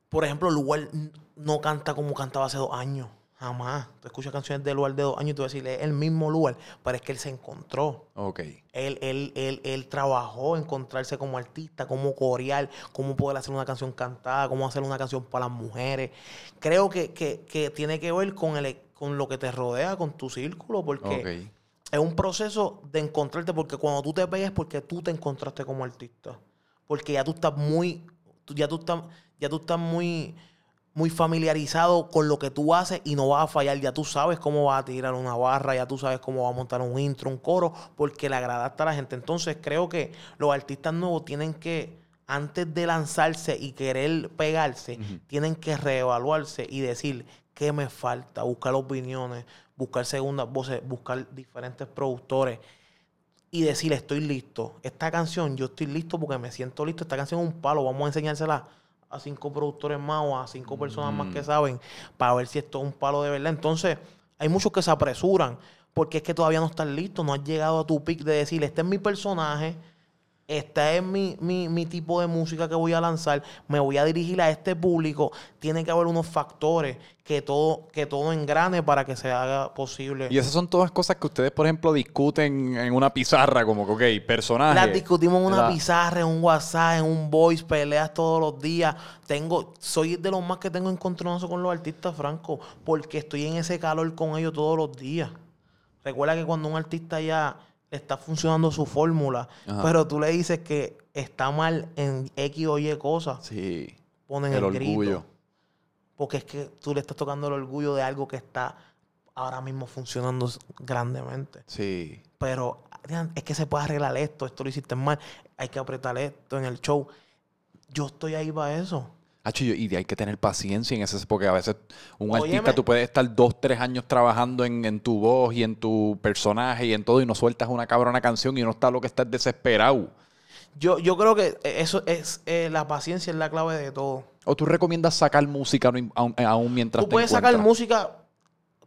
Por 0.09 0.23
ejemplo, 0.23 0.49
Lugar 0.49 0.87
no 1.35 1.59
canta 1.61 1.93
como 1.93 2.13
cantaba 2.13 2.45
hace 2.45 2.57
dos 2.57 2.69
años. 2.71 3.09
Jamás. 3.37 3.87
Tú 3.99 4.07
escuchas 4.07 4.31
canciones 4.31 4.63
de 4.63 4.73
Lugar 4.73 4.95
de 4.95 5.03
dos 5.03 5.17
años 5.17 5.31
y 5.31 5.33
tú 5.33 5.41
vas 5.41 5.51
a 5.51 5.53
decirle, 5.53 5.75
es 5.75 5.81
el 5.81 5.91
mismo 5.93 6.31
Lugar, 6.31 6.57
pero 6.83 6.95
es 6.95 7.01
que 7.01 7.11
él 7.11 7.17
se 7.17 7.29
encontró. 7.29 8.07
Ok. 8.15 8.39
Él, 8.71 8.97
él, 9.01 9.33
él, 9.35 9.61
él 9.63 9.87
trabajó 9.87 10.55
encontrarse 10.55 11.17
como 11.17 11.37
artista, 11.37 11.85
cómo 11.85 12.15
corear, 12.15 12.69
cómo 12.93 13.15
poder 13.15 13.37
hacer 13.37 13.53
una 13.53 13.65
canción 13.65 13.91
cantada, 13.91 14.47
cómo 14.47 14.65
hacer 14.65 14.83
una 14.83 14.97
canción 14.97 15.23
para 15.25 15.47
las 15.47 15.53
mujeres. 15.53 16.11
Creo 16.59 16.89
que, 16.89 17.11
que, 17.11 17.41
que 17.41 17.69
tiene 17.69 17.99
que 17.99 18.11
ver 18.13 18.33
con, 18.33 18.55
el, 18.55 18.77
con 18.93 19.17
lo 19.17 19.27
que 19.27 19.37
te 19.37 19.51
rodea, 19.51 19.97
con 19.97 20.13
tu 20.15 20.29
círculo, 20.29 20.85
porque 20.85 21.49
es 21.91 21.99
un 21.99 22.15
proceso 22.15 22.81
de 22.91 22.99
encontrarte, 22.99 23.53
porque 23.53 23.77
cuando 23.77 24.01
tú 24.01 24.13
te 24.13 24.25
pegas 24.27 24.47
es 24.47 24.51
porque 24.51 24.81
tú 24.81 25.01
te 25.01 25.11
encontraste 25.11 25.65
como 25.65 25.83
artista. 25.83 26.39
Porque 26.87 27.13
ya 27.13 27.23
tú 27.23 27.31
estás 27.31 27.55
muy, 27.55 28.05
ya 28.47 28.67
tú 28.67 28.75
estás, 28.75 29.01
ya 29.39 29.49
tú 29.49 29.57
estás 29.57 29.79
muy, 29.79 30.35
muy 30.95 31.09
familiarizado 31.09 32.09
con 32.09 32.29
lo 32.29 32.39
que 32.39 32.49
tú 32.49 32.73
haces 32.73 33.01
y 33.03 33.15
no 33.15 33.27
vas 33.27 33.43
a 33.43 33.47
fallar. 33.47 33.79
Ya 33.79 33.93
tú 33.93 34.05
sabes 34.05 34.39
cómo 34.39 34.65
vas 34.65 34.81
a 34.81 34.85
tirar 34.85 35.13
una 35.13 35.35
barra, 35.35 35.75
ya 35.75 35.85
tú 35.85 35.97
sabes 35.97 36.19
cómo 36.19 36.43
vas 36.43 36.53
a 36.53 36.55
montar 36.55 36.81
un 36.81 36.97
intro, 36.97 37.29
un 37.29 37.37
coro, 37.37 37.73
porque 37.95 38.29
le 38.29 38.37
agradaste 38.37 38.81
a 38.81 38.85
la 38.87 38.93
gente. 38.95 39.15
Entonces 39.15 39.57
creo 39.61 39.89
que 39.89 40.13
los 40.37 40.53
artistas 40.53 40.93
nuevos 40.93 41.25
tienen 41.25 41.53
que, 41.53 41.99
antes 42.27 42.73
de 42.73 42.87
lanzarse 42.87 43.57
y 43.59 43.73
querer 43.73 44.29
pegarse, 44.29 44.97
tienen 45.27 45.55
que 45.55 45.75
reevaluarse 45.75 46.65
y 46.67 46.79
decir 46.79 47.25
qué 47.53 47.73
me 47.73 47.89
falta, 47.89 48.43
buscar 48.43 48.73
opiniones, 48.73 49.45
buscar 49.75 50.05
segundas 50.05 50.49
voces, 50.49 50.81
buscar 50.87 51.27
diferentes 51.35 51.87
productores 51.87 52.59
y 53.51 53.63
decir 53.63 53.91
estoy 53.91 54.21
listo. 54.21 54.75
Esta 54.81 55.11
canción 55.11 55.57
yo 55.57 55.65
estoy 55.65 55.87
listo 55.87 56.17
porque 56.17 56.37
me 56.37 56.51
siento 56.51 56.85
listo. 56.85 57.03
Esta 57.03 57.17
canción 57.17 57.41
es 57.41 57.47
un 57.47 57.61
palo. 57.61 57.83
Vamos 57.83 58.03
a 58.03 58.07
enseñársela 58.07 58.65
a 59.15 59.19
cinco 59.19 59.51
productores 59.51 59.99
más 59.99 60.21
o 60.23 60.37
a 60.37 60.47
cinco 60.47 60.77
personas 60.77 61.13
más 61.13 61.33
que 61.33 61.43
saben 61.43 61.79
para 62.17 62.33
ver 62.33 62.47
si 62.47 62.59
esto 62.59 62.79
es 62.79 62.85
un 62.85 62.91
palo 62.91 63.23
de 63.23 63.29
verdad. 63.29 63.51
Entonces, 63.51 63.97
hay 64.37 64.49
muchos 64.49 64.71
que 64.71 64.81
se 64.81 64.91
apresuran 64.91 65.57
porque 65.93 66.17
es 66.17 66.23
que 66.23 66.33
todavía 66.33 66.59
no 66.59 66.67
están 66.67 66.95
listos. 66.95 67.25
No 67.25 67.33
has 67.33 67.43
llegado 67.43 67.79
a 67.79 67.87
tu 67.87 68.03
pick 68.03 68.23
de 68.23 68.33
decir, 68.33 68.63
este 68.63 68.81
es 68.81 68.87
mi 68.87 68.97
personaje. 68.97 69.75
Este 70.47 70.97
es 70.97 71.03
mi, 71.03 71.35
mi, 71.39 71.67
mi 71.69 71.87
tipo 71.87 72.21
de 72.21 72.27
música 72.27 72.69
que 72.69 72.75
voy 72.75 72.93
a 72.93 73.01
lanzar. 73.01 73.41
Me 73.67 73.79
voy 73.79 73.97
a 73.97 74.05
dirigir 74.05 74.39
a 74.39 74.51
este 74.51 74.75
público. 74.75 75.31
Tiene 75.57 75.83
que 75.83 75.89
haber 75.89 76.05
unos 76.05 76.27
factores 76.27 76.97
que 77.23 77.41
todo, 77.41 77.87
que 77.91 78.05
todo 78.05 78.31
engrane 78.31 78.83
para 78.83 79.03
que 79.03 79.15
se 79.15 79.31
haga 79.31 79.73
posible. 79.73 80.27
Y 80.29 80.37
esas 80.37 80.51
son 80.51 80.67
todas 80.67 80.91
cosas 80.91 81.15
que 81.15 81.25
ustedes, 81.25 81.49
por 81.49 81.65
ejemplo, 81.65 81.91
discuten 81.91 82.77
en 82.77 82.93
una 82.93 83.11
pizarra, 83.11 83.65
como 83.65 83.87
que, 83.87 84.19
ok, 84.19 84.25
personaje. 84.27 84.75
Las 84.75 84.93
discutimos 84.93 85.39
en 85.39 85.47
una 85.47 85.55
¿verdad? 85.55 85.71
pizarra, 85.71 86.19
en 86.19 86.27
un 86.27 86.43
WhatsApp, 86.43 86.99
en 86.99 87.05
un 87.05 87.31
voice, 87.31 87.63
peleas 87.63 88.13
todos 88.13 88.39
los 88.39 88.61
días. 88.61 88.95
Tengo, 89.25 89.73
soy 89.79 90.17
de 90.17 90.29
los 90.29 90.43
más 90.43 90.59
que 90.59 90.69
tengo 90.69 90.91
encontronazo 90.91 91.49
con 91.49 91.63
los 91.63 91.71
artistas, 91.71 92.15
Franco, 92.15 92.59
porque 92.83 93.17
estoy 93.17 93.47
en 93.47 93.55
ese 93.55 93.79
calor 93.79 94.13
con 94.13 94.37
ellos 94.37 94.53
todos 94.53 94.77
los 94.77 94.95
días. 94.95 95.31
Recuerda 96.03 96.35
que 96.35 96.45
cuando 96.45 96.69
un 96.69 96.75
artista 96.75 97.19
ya 97.19 97.57
está 97.91 98.17
funcionando 98.17 98.71
su 98.71 98.85
fórmula, 98.85 99.47
Ajá. 99.67 99.81
pero 99.83 100.07
tú 100.07 100.19
le 100.19 100.29
dices 100.29 100.59
que 100.59 100.97
está 101.13 101.51
mal 101.51 101.87
en 101.95 102.29
X 102.35 102.67
o 102.67 102.77
Y 102.79 102.95
cosas, 102.97 103.45
Sí. 103.45 103.95
ponen 104.27 104.51
El 104.51 104.57
el, 104.59 104.63
orgullo. 104.65 104.99
grito. 104.99 105.25
Porque 106.17 106.37
es 106.37 106.43
que 106.45 106.65
tú 106.81 106.93
le 106.93 107.01
estás 107.01 107.17
tocando 107.17 107.47
el 107.47 107.53
orgullo 107.53 107.93
de 107.95 108.01
algo 108.01 108.27
que 108.27 108.37
está 108.37 108.75
ahora 109.33 109.59
mismo 109.61 109.85
funcionando 109.85 110.49
grandemente. 110.79 111.63
Sí. 111.67 112.21
Pero 112.37 112.83
es 113.35 113.43
que 113.43 113.53
se 113.53 113.65
puede 113.67 113.83
arreglar 113.85 114.15
esto, 114.17 114.45
esto 114.45 114.63
lo 114.63 114.69
hiciste 114.69 114.95
mal, 114.95 115.19
hay 115.57 115.69
que 115.69 115.77
apretar 115.79 116.17
esto 116.17 116.57
en 116.57 116.65
el 116.65 116.79
show. 116.79 117.07
Yo 117.89 118.07
estoy 118.07 118.35
ahí 118.35 118.51
para 118.51 118.75
eso. 118.77 119.09
Y 119.59 119.95
hay 119.95 120.05
que 120.05 120.15
tener 120.15 120.37
paciencia 120.37 120.95
en 120.95 121.03
ese, 121.03 121.23
porque 121.27 121.47
a 121.47 121.51
veces 121.51 121.75
un 122.17 122.31
Óyeme. 122.31 122.57
artista 122.57 122.73
tú 122.73 122.83
puedes 122.83 123.03
estar 123.03 123.35
dos, 123.35 123.59
tres 123.61 123.79
años 123.79 124.05
trabajando 124.07 124.65
en, 124.65 124.83
en 124.85 124.99
tu 124.99 125.19
voz 125.19 125.53
y 125.53 125.63
en 125.63 125.75
tu 125.75 126.17
personaje 126.21 126.87
y 126.87 126.93
en 126.93 127.03
todo 127.03 127.21
y 127.21 127.25
no 127.25 127.35
sueltas 127.35 127.69
una 127.69 127.85
cabrona 127.85 128.21
canción 128.21 128.57
y 128.57 128.63
no 128.63 128.71
está 128.71 128.89
lo 128.89 128.99
que 129.01 129.07
estás 129.07 129.29
desesperado. 129.29 130.09
Yo, 130.79 130.99
yo 130.99 131.15
creo 131.15 131.35
que 131.35 131.57
eso 131.63 132.03
es 132.05 132.41
eh, 132.45 132.69
la 132.71 132.87
paciencia 132.87 133.31
es 133.31 133.37
la 133.37 133.49
clave 133.49 133.77
de 133.77 133.91
todo. 133.91 134.23
O 134.45 134.55
tú 134.55 134.65
recomiendas 134.65 135.15
sacar 135.15 135.47
música 135.47 135.91
no 135.91 135.99
im- 135.99 136.11
aún, 136.15 136.33
aún 136.37 136.73
mientras 136.73 137.03
Tú 137.05 137.09
te 137.09 137.13
puedes 137.13 137.31
sacar 137.31 137.57
música, 137.57 138.11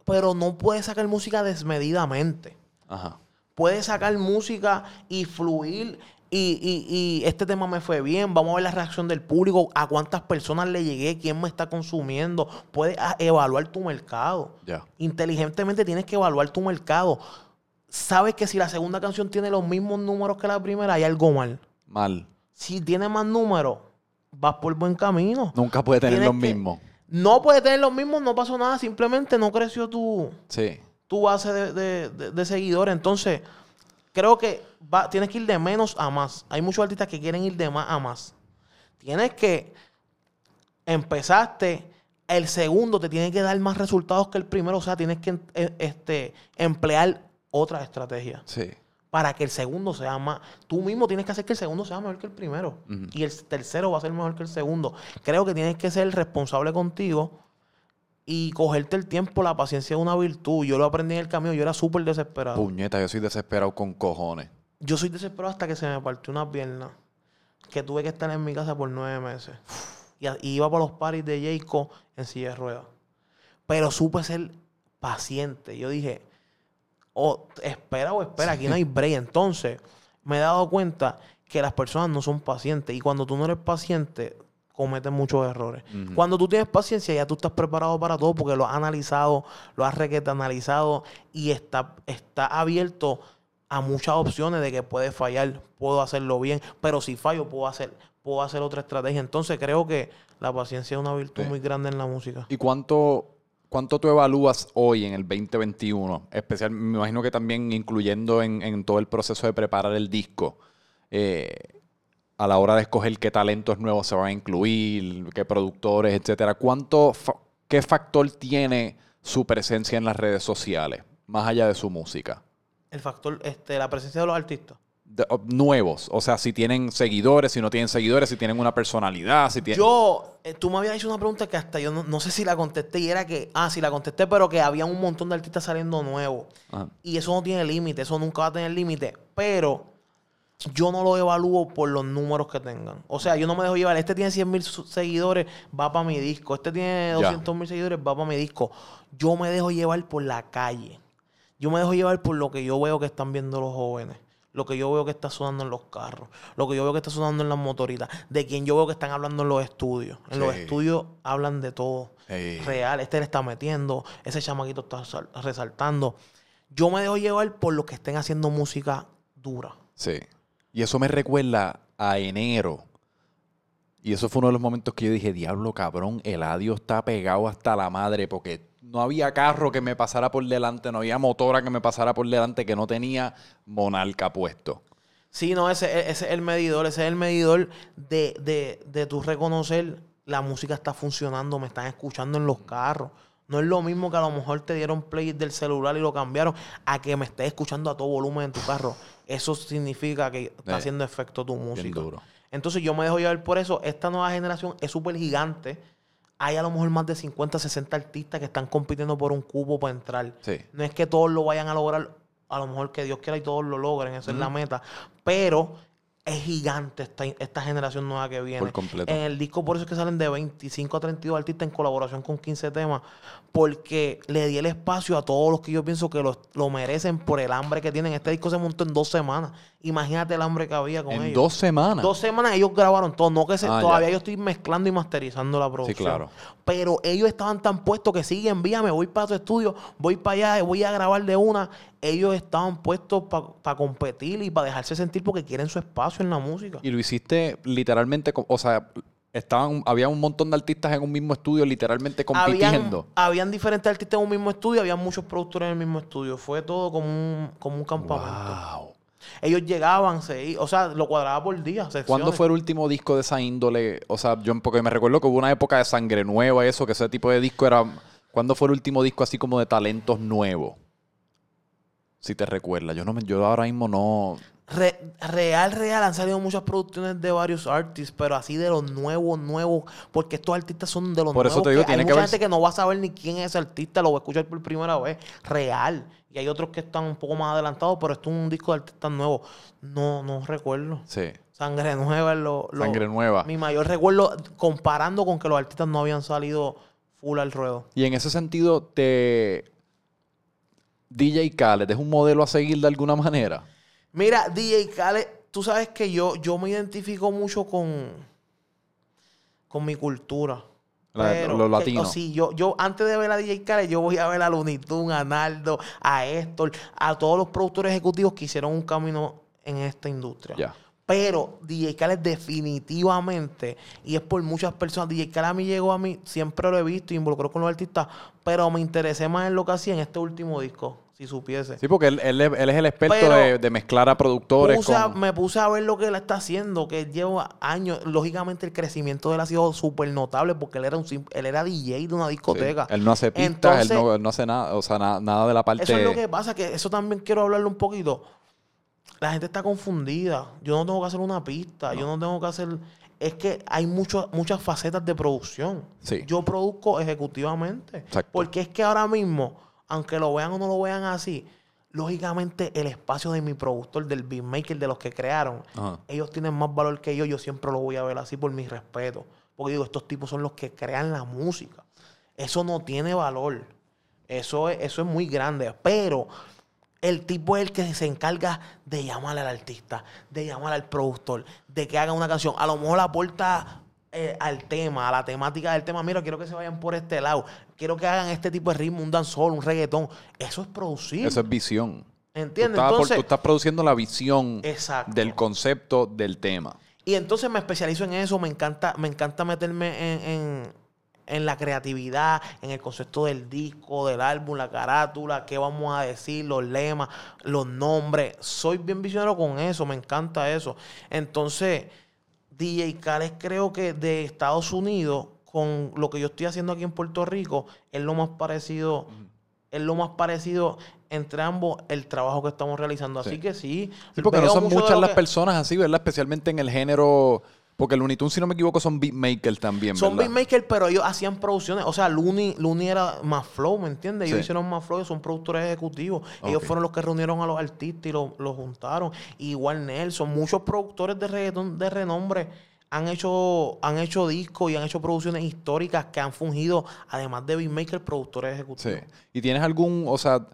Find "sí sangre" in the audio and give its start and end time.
291.05-291.95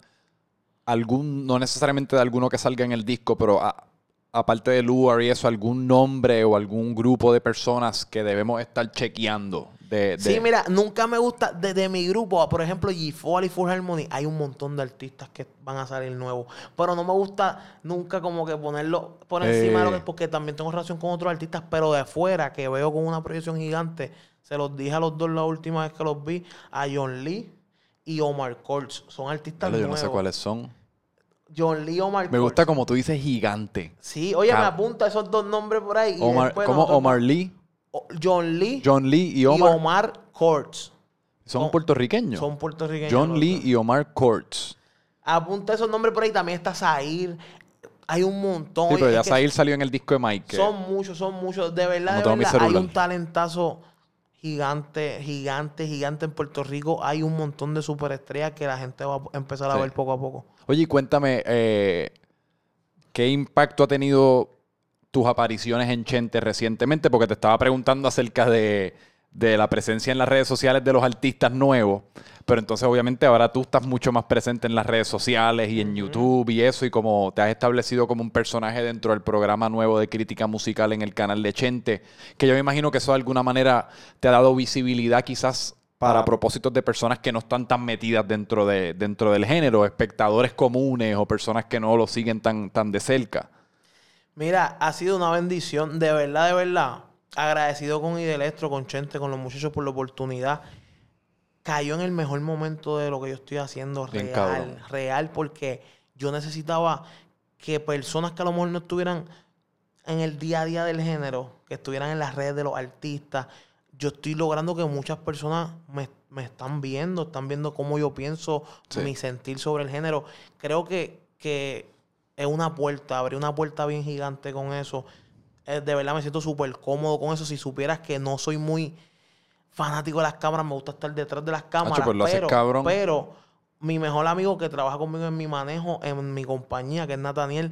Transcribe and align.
algún, 0.85 1.47
no 1.47 1.57
necesariamente 1.57 2.15
de 2.15 2.21
alguno 2.21 2.49
que 2.49 2.57
salga 2.59 2.85
en 2.85 2.91
el 2.91 3.03
disco, 3.03 3.35
pero 3.35 3.63
a- 3.63 3.87
aparte 4.35 4.71
de 4.71 4.81
Luar 4.83 5.21
y 5.21 5.29
eso, 5.29 5.47
algún 5.47 5.87
nombre 5.87 6.43
o 6.43 6.55
algún 6.55 6.93
grupo 6.93 7.31
de 7.33 7.41
personas 7.41 8.05
que 8.05 8.23
debemos 8.23 8.59
estar 8.61 8.91
chequeando? 8.91 9.69
De, 9.89 10.17
de- 10.17 10.19
Sí, 10.19 10.39
mira, 10.39 10.63
nunca 10.67 11.05
me 11.07 11.17
gusta, 11.19 11.51
desde 11.53 11.87
mi 11.89 12.07
grupo, 12.07 12.47
por 12.49 12.61
ejemplo, 12.61 12.89
G4 12.91 13.45
y 13.45 13.49
Full 13.49 13.69
Harmony, 13.69 14.07
hay 14.09 14.25
un 14.25 14.35
montón 14.37 14.75
de 14.75 14.81
artistas 14.83 15.29
que 15.29 15.45
van 15.63 15.77
a 15.77 15.85
salir 15.87 16.11
nuevos. 16.11 16.47
Pero 16.75 16.95
no 16.95 17.03
me 17.03 17.13
gusta 17.13 17.79
nunca 17.83 18.19
como 18.19 18.45
que 18.45 18.57
ponerlo 18.57 19.19
por 19.27 19.43
encima 19.45 19.79
de 19.79 19.85
lo 19.85 19.91
que, 19.91 19.97
Eh. 19.97 20.03
porque 20.03 20.27
también 20.27 20.55
tengo 20.55 20.71
relación 20.71 20.97
con 20.97 21.11
otros 21.11 21.31
artistas, 21.31 21.63
pero 21.69 21.91
de 21.93 21.99
afuera, 21.99 22.51
que 22.51 22.67
veo 22.67 22.91
con 22.91 23.05
una 23.05 23.23
proyección 23.23 23.57
gigante, 23.57 24.11
se 24.41 24.57
los 24.57 24.75
dije 24.75 24.93
a 24.93 24.99
los 24.99 25.17
dos 25.17 25.29
la 25.29 25.43
última 25.43 25.83
vez 25.83 25.93
que 25.93 26.03
los 26.03 26.23
vi, 26.25 26.43
a 26.71 26.85
John 26.91 27.23
Lee 27.23 27.51
y 28.05 28.19
Omar 28.21 28.61
Courtz. 28.63 29.03
Son 29.07 29.31
artistas 29.31 29.71
Dale, 29.71 29.77
yo 29.81 29.87
nuevos. 29.87 30.01
no 30.01 30.07
sé 30.07 30.11
cuáles 30.11 30.35
son. 30.35 30.71
John 31.55 31.85
Lee 31.85 31.95
y 31.95 31.99
Omar 32.01 32.31
Me 32.31 32.39
gusta 32.39 32.65
como 32.65 32.85
tú 32.85 32.93
dices 32.95 33.21
gigante. 33.21 33.93
Sí, 33.99 34.33
oye, 34.35 34.51
me 34.53 34.59
apunta 34.59 35.07
esos 35.07 35.29
dos 35.29 35.45
nombres 35.45 35.81
por 35.81 35.97
ahí. 35.97 36.17
y 36.17 36.21
Omar, 36.21 36.45
después 36.45 36.65
¿Cómo 36.65 36.77
nosotros- 36.81 36.97
Omar 36.97 37.21
Lee? 37.21 37.51
O- 37.91 38.07
John 38.21 38.59
Lee 38.59 38.81
John 38.83 39.09
Lee 39.09 39.31
y 39.35 39.41
y 39.41 39.45
Omar 39.45 39.75
Omar 39.75 40.13
Courtz. 40.31 40.91
son 41.45 41.71
puertorriqueños. 41.71 42.39
Son 42.39 42.57
puertorriqueños. 42.57 43.13
John 43.13 43.39
Lee 43.39 43.61
y 43.63 43.75
Omar 43.75 44.13
Courtz. 44.13 44.75
Apunta 45.23 45.73
esos 45.73 45.89
nombres 45.89 46.13
por 46.13 46.23
ahí. 46.23 46.31
También 46.31 46.57
está 46.57 46.73
Zahir. 46.75 47.37
Hay 48.07 48.21
un 48.23 48.39
montón. 48.41 48.89
Sí, 48.89 48.95
pero 48.99 49.11
ya 49.11 49.23
Zahir 49.23 49.49
salió 49.49 49.73
en 49.73 49.81
el 49.81 49.89
disco 49.89 50.13
de 50.13 50.19
Mike. 50.19 50.55
Son 50.55 50.75
muchos, 50.91 51.17
son 51.17 51.33
muchos. 51.35 51.73
De 51.73 51.87
verdad, 51.87 52.11
No 52.11 52.17
de 52.17 52.23
tengo 52.23 52.35
mi 52.35 52.43
verdad. 52.43 52.61
Hay 52.67 52.75
un 52.75 52.89
talentazo 52.89 53.81
gigante, 54.49 55.19
gigante, 55.23 55.87
gigante 55.87 56.25
en 56.25 56.31
Puerto 56.31 56.63
Rico. 56.63 57.03
Hay 57.03 57.23
un 57.23 57.35
montón 57.35 57.73
de 57.73 57.81
superestrellas 57.81 58.51
que 58.51 58.67
la 58.67 58.77
gente 58.77 59.03
va 59.03 59.15
a 59.15 59.37
empezar 59.37 59.71
a 59.71 59.73
Sí. 59.73 59.81
ver 59.81 59.91
poco 59.91 60.13
a 60.13 60.19
poco. 60.19 60.45
Oye, 60.67 60.83
y 60.83 60.85
cuéntame, 60.85 61.41
eh, 61.47 62.11
¿qué 63.11 63.27
impacto 63.27 63.83
ha 63.83 63.87
tenido 63.87 64.51
tus 65.09 65.25
apariciones 65.25 65.89
en 65.89 66.05
Chente 66.05 66.39
recientemente? 66.41 67.09
Porque 67.09 67.25
te 67.25 67.33
estaba 67.33 67.57
preguntando 67.57 68.07
acerca 68.07 68.47
de, 68.47 68.95
de 69.31 69.57
la 69.57 69.67
presencia 69.67 70.11
en 70.11 70.19
las 70.19 70.29
redes 70.29 70.47
sociales 70.47 70.83
de 70.83 70.93
los 70.93 71.03
artistas 71.03 71.51
nuevos, 71.51 72.03
pero 72.45 72.59
entonces 72.59 72.87
obviamente 72.87 73.25
ahora 73.25 73.51
tú 73.51 73.61
estás 73.61 73.85
mucho 73.85 74.11
más 74.11 74.25
presente 74.25 74.67
en 74.67 74.75
las 74.75 74.85
redes 74.85 75.07
sociales 75.07 75.69
y 75.69 75.81
en 75.81 75.95
YouTube 75.95 76.49
y 76.49 76.61
eso, 76.61 76.85
y 76.85 76.89
como 76.89 77.33
te 77.35 77.41
has 77.41 77.49
establecido 77.49 78.07
como 78.07 78.21
un 78.21 78.31
personaje 78.31 78.83
dentro 78.83 79.11
del 79.11 79.21
programa 79.21 79.67
nuevo 79.67 79.99
de 79.99 80.07
crítica 80.07 80.47
musical 80.47 80.93
en 80.93 81.01
el 81.01 81.13
canal 81.13 81.41
de 81.41 81.53
Chente, 81.53 82.03
que 82.37 82.47
yo 82.47 82.53
me 82.53 82.59
imagino 82.59 82.91
que 82.91 82.99
eso 82.99 83.11
de 83.11 83.17
alguna 83.17 83.43
manera 83.43 83.89
te 84.19 84.27
ha 84.27 84.31
dado 84.31 84.55
visibilidad 84.55 85.23
quizás 85.23 85.75
para 85.97 86.25
propósitos 86.25 86.71
de 86.73 86.83
personas 86.83 87.19
que 87.19 87.31
no 87.31 87.39
están 87.39 87.67
tan 87.67 87.83
metidas 87.83 88.27
dentro, 88.27 88.65
de, 88.65 88.93
dentro 88.93 89.31
del 89.31 89.45
género, 89.45 89.85
espectadores 89.85 90.53
comunes 90.53 91.15
o 91.15 91.25
personas 91.25 91.65
que 91.65 91.79
no 91.79 91.97
lo 91.97 92.05
siguen 92.05 92.41
tan, 92.41 92.69
tan 92.69 92.91
de 92.91 92.99
cerca. 92.99 93.49
Mira, 94.35 94.77
ha 94.79 94.91
sido 94.93 95.15
una 95.15 95.31
bendición. 95.31 95.97
De 95.97 96.11
verdad, 96.11 96.47
de 96.47 96.53
verdad. 96.53 97.05
Agradecido 97.35 98.01
con 98.01 98.19
Idelestro, 98.19 98.69
con 98.69 98.85
Chente, 98.85 99.17
con 99.17 99.31
los 99.31 99.39
muchachos 99.39 99.71
por 99.71 99.83
la 99.83 99.91
oportunidad. 99.91 100.61
Cayó 101.65 101.95
en 101.95 102.01
el 102.01 102.11
mejor 102.11 102.39
momento 102.41 102.99
de 102.99 103.09
lo 103.09 103.19
que 103.19 103.29
yo 103.29 103.35
estoy 103.35 103.57
haciendo 103.57 104.05
Bien 104.05 104.27
real. 104.27 104.35
cabrón. 104.35 104.77
Real, 104.87 105.31
porque 105.31 105.81
yo 106.13 106.31
necesitaba 106.31 107.05
que 107.57 107.79
personas 107.79 108.33
que 108.33 108.43
a 108.43 108.45
lo 108.45 108.51
mejor 108.51 108.67
no 108.67 108.77
estuvieran 108.77 109.25
en 110.05 110.19
el 110.19 110.37
día 110.37 110.61
a 110.61 110.65
día 110.65 110.85
del 110.85 111.01
género, 111.01 111.53
que 111.67 111.73
estuvieran 111.73 112.11
en 112.11 112.19
las 112.19 112.35
redes 112.35 112.55
de 112.55 112.63
los 112.63 112.77
artistas. 112.77 113.47
Yo 113.97 114.09
estoy 114.09 114.35
logrando 114.35 114.75
que 114.75 114.85
muchas 114.85 115.17
personas 115.17 115.71
me, 115.87 116.07
me 116.29 116.43
están 116.43 116.81
viendo, 116.81 117.23
están 117.23 117.47
viendo 117.47 117.73
cómo 117.73 117.97
yo 117.97 118.13
pienso, 118.13 118.63
Sí. 118.89 118.99
mi 118.99 119.15
sentir 119.15 119.57
sobre 119.57 119.85
el 119.85 119.89
género. 119.89 120.25
Creo 120.59 120.85
que, 120.85 121.19
que 121.39 121.89
es 122.37 122.45
una 122.45 122.75
puerta, 122.75 123.17
abrí 123.17 123.35
una 123.37 123.55
puerta 123.55 123.87
bien 123.87 124.03
gigante 124.03 124.53
con 124.53 124.71
eso. 124.71 125.03
Eh, 125.65 125.81
de 125.81 125.95
verdad 125.95 126.13
me 126.13 126.21
siento 126.21 126.41
súper 126.41 126.73
cómodo 126.73 127.19
con 127.19 127.33
eso. 127.33 127.43
Si 127.43 127.57
supieras 127.57 128.01
que 128.01 128.19
no 128.19 128.37
soy 128.37 128.59
muy 128.59 128.95
fanático 129.75 130.17
de 130.19 130.23
las 130.23 130.35
cámaras, 130.35 130.65
me 130.65 130.73
gusta 130.73 130.93
estar 130.93 131.13
detrás 131.13 131.45
de 131.45 131.51
las 131.51 131.63
cámaras. 131.63 132.01
pues 132.03 132.17
lo 132.17 132.23
haces 132.23 132.35
pero, 132.37 132.47
cabrón. 132.47 132.83
pero 132.83 133.33
mi 133.81 133.99
mejor 133.99 134.25
amigo 134.25 134.57
que 134.57 134.69
trabaja 134.69 134.97
conmigo 134.97 135.25
en 135.25 135.37
mi 135.37 135.47
manejo, 135.47 135.99
en 136.01 136.33
mi 136.33 136.43
compañía, 136.43 137.05
que 137.05 137.13
es 137.13 137.19
Nathaniel, 137.19 137.71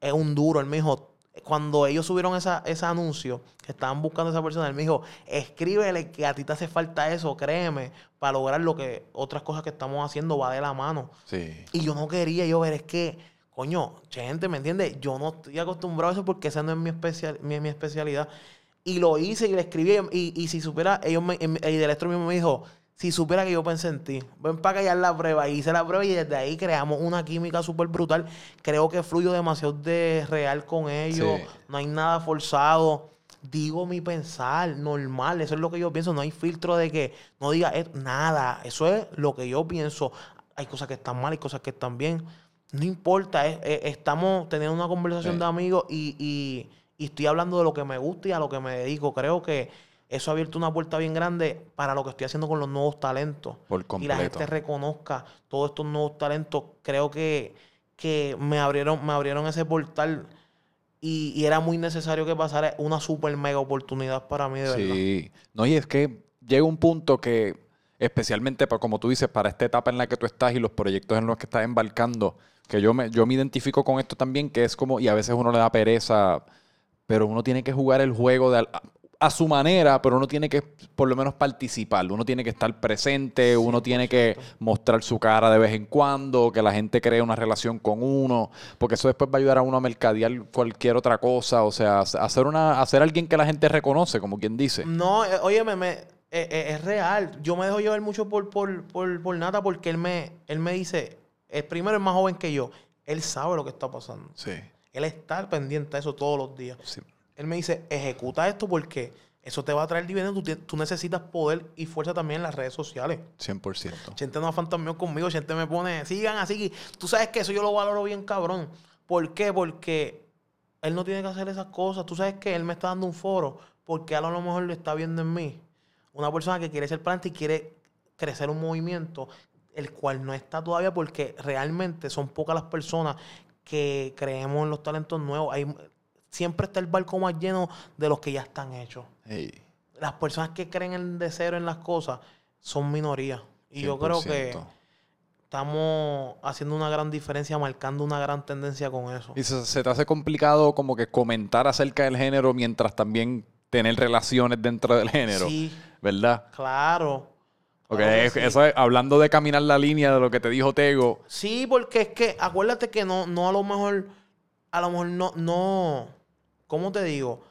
es 0.00 0.12
un 0.12 0.34
duro. 0.34 0.60
Él 0.60 0.66
me 0.66 0.76
dijo, 0.76 1.10
cuando 1.42 1.86
ellos 1.86 2.04
subieron 2.04 2.36
esa, 2.36 2.62
ese 2.66 2.84
anuncio, 2.84 3.40
que 3.64 3.72
estaban 3.72 4.02
buscando 4.02 4.28
a 4.30 4.32
esa 4.32 4.42
persona, 4.42 4.68
él 4.68 4.74
me 4.74 4.82
dijo, 4.82 5.02
escríbele 5.26 6.10
que 6.10 6.26
a 6.26 6.34
ti 6.34 6.44
te 6.44 6.52
hace 6.52 6.68
falta 6.68 7.10
eso, 7.12 7.34
créeme, 7.36 7.92
para 8.18 8.34
lograr 8.34 8.60
lo 8.60 8.76
que 8.76 9.06
otras 9.12 9.42
cosas 9.42 9.62
que 9.62 9.70
estamos 9.70 10.04
haciendo 10.04 10.36
va 10.36 10.52
de 10.52 10.60
la 10.60 10.74
mano. 10.74 11.10
Sí. 11.24 11.64
Y 11.72 11.80
yo 11.80 11.94
no 11.94 12.06
quería, 12.08 12.44
yo 12.44 12.60
ver, 12.60 12.74
es 12.74 12.82
que, 12.82 13.18
coño, 13.50 13.94
gente, 14.10 14.48
¿me 14.48 14.58
entiendes? 14.58 15.00
Yo 15.00 15.18
no 15.18 15.30
estoy 15.30 15.58
acostumbrado 15.58 16.10
a 16.10 16.12
eso 16.12 16.24
porque 16.24 16.48
esa 16.48 16.62
no 16.62 16.72
es 16.72 16.78
mi, 16.78 16.90
especial, 16.90 17.38
mi, 17.40 17.58
mi 17.58 17.70
especialidad. 17.70 18.28
Y 18.84 18.98
lo 18.98 19.16
hice 19.18 19.46
y 19.48 19.52
le 19.52 19.60
escribí. 19.60 19.96
Y, 20.10 20.32
y 20.40 20.48
si 20.48 20.60
supiera, 20.60 21.00
ellos 21.04 21.22
me, 21.22 21.34
y 21.40 21.46
del 21.46 21.82
electro 21.82 22.08
mismo 22.08 22.26
me 22.26 22.34
dijo, 22.34 22.64
si 22.96 23.10
supiera 23.12 23.44
que 23.44 23.52
yo 23.52 23.62
pensé 23.62 23.88
en 23.88 24.02
ti, 24.04 24.22
ven 24.40 24.58
para 24.58 24.82
ya 24.82 24.94
la 24.94 25.16
prueba. 25.16 25.48
Y 25.48 25.58
hice 25.58 25.72
la 25.72 25.86
prueba 25.86 26.04
y 26.04 26.10
desde 26.14 26.36
ahí 26.36 26.56
creamos 26.56 26.98
una 27.00 27.24
química 27.24 27.62
súper 27.62 27.88
brutal. 27.88 28.26
Creo 28.62 28.88
que 28.88 29.02
fluyo 29.02 29.32
demasiado 29.32 29.72
de 29.72 30.26
real 30.28 30.64
con 30.66 30.88
ellos. 30.90 31.40
Sí. 31.40 31.46
No 31.68 31.78
hay 31.78 31.86
nada 31.86 32.20
forzado. 32.20 33.10
Digo 33.42 33.86
mi 33.86 34.00
pensar, 34.00 34.76
normal. 34.76 35.40
Eso 35.40 35.54
es 35.54 35.60
lo 35.60 35.70
que 35.70 35.78
yo 35.80 35.92
pienso. 35.92 36.12
No 36.12 36.20
hay 36.20 36.30
filtro 36.30 36.76
de 36.76 36.90
que 36.92 37.14
no 37.40 37.50
diga 37.50 37.72
nada. 37.94 38.60
Eso 38.64 38.86
es 38.86 39.06
lo 39.16 39.34
que 39.34 39.48
yo 39.48 39.66
pienso. 39.66 40.12
hay 40.54 40.66
cosas 40.66 40.86
que 40.86 40.94
están 40.94 41.18
mal, 41.20 41.32
hay 41.32 41.38
cosas 41.38 41.60
que 41.62 41.70
están 41.70 41.96
bien. 41.96 42.22
No 42.72 42.84
importa, 42.84 43.46
es- 43.46 43.58
es- 43.64 43.80
estamos 43.84 44.48
teniendo 44.50 44.74
una 44.74 44.86
conversación 44.86 45.34
Sí. 45.34 45.38
de 45.40 45.44
amigos 45.46 45.84
y, 45.88 46.14
y- 46.18 46.70
y 47.02 47.06
estoy 47.06 47.26
hablando 47.26 47.58
de 47.58 47.64
lo 47.64 47.72
que 47.74 47.84
me 47.84 47.98
gusta 47.98 48.28
y 48.28 48.32
a 48.32 48.38
lo 48.38 48.48
que 48.48 48.60
me 48.60 48.78
dedico. 48.78 49.12
Creo 49.14 49.42
que 49.42 49.70
eso 50.08 50.30
ha 50.30 50.32
abierto 50.32 50.58
una 50.58 50.72
puerta 50.72 50.98
bien 50.98 51.14
grande 51.14 51.60
para 51.74 51.94
lo 51.94 52.04
que 52.04 52.10
estoy 52.10 52.26
haciendo 52.26 52.48
con 52.48 52.60
los 52.60 52.68
nuevos 52.68 53.00
talentos. 53.00 53.56
Por 53.68 53.84
Y 54.00 54.06
la 54.06 54.16
gente 54.16 54.46
reconozca 54.46 55.24
todos 55.48 55.70
estos 55.70 55.86
nuevos 55.86 56.18
talentos. 56.18 56.64
Creo 56.82 57.10
que, 57.10 57.54
que 57.96 58.36
me 58.38 58.58
abrieron, 58.58 59.04
me 59.04 59.12
abrieron 59.12 59.46
ese 59.46 59.64
portal 59.64 60.26
y, 61.00 61.32
y 61.34 61.46
era 61.46 61.60
muy 61.60 61.78
necesario 61.78 62.24
que 62.24 62.36
pasara 62.36 62.74
una 62.78 63.00
super 63.00 63.36
mega 63.36 63.58
oportunidad 63.58 64.28
para 64.28 64.48
mí, 64.48 64.60
de 64.60 64.68
verdad. 64.68 64.76
Sí. 64.78 65.30
No, 65.54 65.66
y 65.66 65.74
es 65.74 65.86
que 65.86 66.22
llega 66.46 66.62
un 66.64 66.76
punto 66.76 67.20
que, 67.20 67.56
especialmente 67.98 68.66
pa- 68.66 68.78
como 68.78 68.98
tú 69.00 69.08
dices, 69.08 69.28
para 69.28 69.48
esta 69.48 69.64
etapa 69.64 69.90
en 69.90 69.98
la 69.98 70.06
que 70.06 70.16
tú 70.16 70.26
estás 70.26 70.54
y 70.54 70.60
los 70.60 70.70
proyectos 70.70 71.18
en 71.18 71.26
los 71.26 71.36
que 71.36 71.46
estás 71.46 71.64
embarcando, 71.64 72.36
que 72.68 72.80
yo 72.80 72.94
me, 72.94 73.10
yo 73.10 73.26
me 73.26 73.34
identifico 73.34 73.84
con 73.84 73.98
esto 73.98 74.16
también, 74.16 74.48
que 74.50 74.64
es 74.64 74.76
como, 74.76 75.00
y 75.00 75.08
a 75.08 75.14
veces 75.14 75.34
uno 75.34 75.50
le 75.50 75.58
da 75.58 75.72
pereza, 75.72 76.44
pero 77.06 77.26
uno 77.26 77.42
tiene 77.42 77.62
que 77.62 77.72
jugar 77.72 78.00
el 78.00 78.12
juego 78.12 78.50
de, 78.50 78.60
a, 78.60 78.82
a 79.20 79.30
su 79.30 79.46
manera, 79.46 80.02
pero 80.02 80.16
uno 80.16 80.26
tiene 80.26 80.48
que 80.48 80.62
por 80.62 81.08
lo 81.08 81.14
menos 81.14 81.34
participar, 81.34 82.10
uno 82.10 82.24
tiene 82.24 82.42
que 82.42 82.50
estar 82.50 82.80
presente, 82.80 83.56
uno 83.56 83.80
tiene 83.80 84.08
que 84.08 84.36
mostrar 84.58 85.02
su 85.04 85.18
cara 85.20 85.48
de 85.50 85.58
vez 85.58 85.72
en 85.74 85.86
cuando, 85.86 86.50
que 86.50 86.60
la 86.62 86.72
gente 86.72 87.00
cree 87.00 87.22
una 87.22 87.36
relación 87.36 87.78
con 87.78 88.02
uno, 88.02 88.50
porque 88.78 88.94
eso 88.96 89.06
después 89.08 89.30
va 89.30 89.36
a 89.36 89.38
ayudar 89.38 89.58
a 89.58 89.62
uno 89.62 89.76
a 89.76 89.80
mercadear 89.80 90.32
cualquier 90.52 90.96
otra 90.96 91.18
cosa, 91.18 91.62
o 91.62 91.70
sea, 91.70 92.00
hacer 92.00 92.46
una, 92.46 92.80
hacer 92.80 93.00
alguien 93.02 93.28
que 93.28 93.36
la 93.36 93.46
gente 93.46 93.68
reconoce, 93.68 94.18
como 94.18 94.38
quien 94.38 94.56
dice. 94.56 94.84
No, 94.84 95.24
eh, 95.24 95.38
oye, 95.42 95.62
me, 95.62 95.76
me- 95.76 95.90
eh, 96.34 96.48
eh, 96.50 96.64
es 96.70 96.84
real. 96.84 97.38
Yo 97.42 97.56
me 97.56 97.66
dejo 97.66 97.78
llevar 97.78 98.00
mucho 98.00 98.28
por, 98.28 98.48
por, 98.50 98.84
por, 98.88 99.22
por 99.22 99.36
Nata 99.36 99.62
porque 99.62 99.90
él 99.90 99.98
me, 99.98 100.32
él 100.46 100.58
me 100.60 100.72
dice, 100.72 101.18
el 101.48 101.64
primero 101.64 101.98
es 101.98 102.02
más 102.02 102.14
joven 102.14 102.36
que 102.36 102.52
yo. 102.52 102.70
Él 103.04 103.20
sabe 103.22 103.54
lo 103.54 103.64
que 103.64 103.70
está 103.70 103.90
pasando. 103.90 104.30
Sí, 104.34 104.52
Él 104.92 105.04
está 105.04 105.48
pendiente 105.48 105.92
de 105.92 105.98
eso 106.00 106.14
todos 106.14 106.38
los 106.38 106.56
días. 106.56 106.78
sí. 106.84 107.00
Él 107.34 107.46
me 107.46 107.56
dice, 107.56 107.84
ejecuta 107.88 108.46
esto 108.48 108.68
porque 108.68 109.12
eso 109.42 109.64
te 109.64 109.72
va 109.72 109.82
a 109.82 109.86
traer 109.86 110.06
dividendo. 110.06 110.42
Tú, 110.66 110.76
necesitas 110.76 111.20
poder 111.20 111.66
y 111.76 111.86
fuerza 111.86 112.14
también 112.14 112.38
en 112.38 112.42
las 112.44 112.54
redes 112.54 112.74
sociales. 112.74 113.18
100%. 113.38 114.16
Gente 114.16 114.40
no 114.40 114.52
fantasmeó 114.52 114.96
conmigo, 114.96 115.30
gente 115.30 115.54
me 115.54 115.66
pone, 115.66 116.04
sigan 116.06 116.36
así. 116.36 116.72
Tú 116.98 117.08
sabes 117.08 117.28
que 117.28 117.40
eso 117.40 117.52
yo 117.52 117.62
lo 117.62 117.72
valoro 117.72 118.04
bien, 118.04 118.24
cabrón. 118.24 118.68
¿Por 119.06 119.34
qué? 119.34 119.52
Porque 119.52 120.24
él 120.82 120.94
no 120.94 121.04
tiene 121.04 121.22
que 121.22 121.28
hacer 121.28 121.48
esas 121.48 121.66
cosas. 121.66 122.06
Tú 122.06 122.14
sabes 122.14 122.34
que 122.34 122.54
él 122.54 122.64
me 122.64 122.74
está 122.74 122.88
dando 122.88 123.06
un 123.06 123.14
foro 123.14 123.58
porque 123.84 124.14
a 124.14 124.20
lo 124.20 124.40
mejor 124.40 124.62
lo 124.64 124.72
está 124.72 124.94
viendo 124.94 125.22
en 125.22 125.34
mí. 125.34 125.60
Una 126.12 126.30
persona 126.30 126.60
que 126.60 126.70
quiere 126.70 126.86
ser 126.86 127.02
planta 127.02 127.28
y 127.28 127.32
quiere 127.32 127.74
crecer 128.16 128.50
un 128.50 128.60
movimiento, 128.60 129.28
el 129.74 129.90
cual 129.90 130.24
no 130.24 130.34
está 130.34 130.62
todavía 130.62 130.94
porque 130.94 131.34
realmente 131.38 132.10
son 132.10 132.28
pocas 132.28 132.54
las 132.54 132.64
personas 132.64 133.16
que 133.64 134.14
creemos 134.16 134.64
en 134.64 134.70
los 134.70 134.82
talentos 134.82 135.20
nuevos. 135.20 135.54
Hay, 135.54 135.66
siempre 136.30 136.66
está 136.66 136.80
el 136.80 136.86
barco 136.86 137.18
más 137.18 137.38
lleno 137.38 137.68
de 137.96 138.08
los 138.08 138.18
que 138.20 138.32
ya 138.32 138.40
están 138.42 138.72
hechos 138.74 139.04
Hey, 139.26 139.52
las 140.00 140.14
personas 140.14 140.50
que 140.50 140.68
creen 140.70 140.94
en 140.94 141.18
de 141.18 141.30
cero 141.30 141.56
en 141.56 141.64
las 141.66 141.76
cosas 141.76 142.18
son 142.58 142.90
minoría. 142.90 143.42
Y 143.70 143.82
yo 143.82 143.98
creo 143.98 144.20
que 144.22 144.52
100%. 144.52 144.66
estamos 145.44 146.34
haciendo 146.42 146.74
una 146.76 146.88
gran 146.90 147.10
diferencia, 147.10 147.58
marcando 147.58 148.04
una 148.04 148.18
gran 148.18 148.44
tendencia 148.44 148.90
con 148.90 149.14
eso. 149.14 149.32
Y 149.36 149.42
se, 149.42 149.64
se 149.64 149.82
te 149.82 149.90
hace 149.90 150.06
complicado 150.06 150.74
como 150.74 150.96
que 150.96 151.06
comentar 151.08 151.66
acerca 151.66 152.04
del 152.04 152.16
género 152.16 152.52
mientras 152.54 152.96
también 152.96 153.44
tener 153.70 153.96
relaciones 153.96 154.60
dentro 154.60 154.96
del 154.96 155.08
género, 155.10 155.48
Sí, 155.48 155.72
¿verdad? 156.00 156.46
claro. 156.54 157.31
Porque 157.96 158.30
sí. 158.30 158.40
eso 158.40 158.64
es- 158.64 158.72
hablando 158.76 159.18
de 159.18 159.28
caminar 159.30 159.62
la 159.62 159.78
línea 159.78 160.12
de 160.14 160.20
lo 160.20 160.30
que 160.30 160.40
te 160.40 160.48
dijo 160.50 160.72
Tego, 160.72 161.20
Sí, 161.26 161.66
porque 161.68 162.00
es 162.02 162.08
que 162.08 162.36
acuérdate 162.38 162.90
que 162.90 163.04
no, 163.04 163.26
no 163.26 163.48
a 163.48 163.52
lo 163.52 163.62
mejor, 163.62 164.08
a 164.70 164.80
lo 164.80 164.90
mejor 164.90 165.06
no, 165.08 165.32
no, 165.36 166.06
¿cómo 166.66 166.90
te 166.92 167.02
digo? 167.04 167.42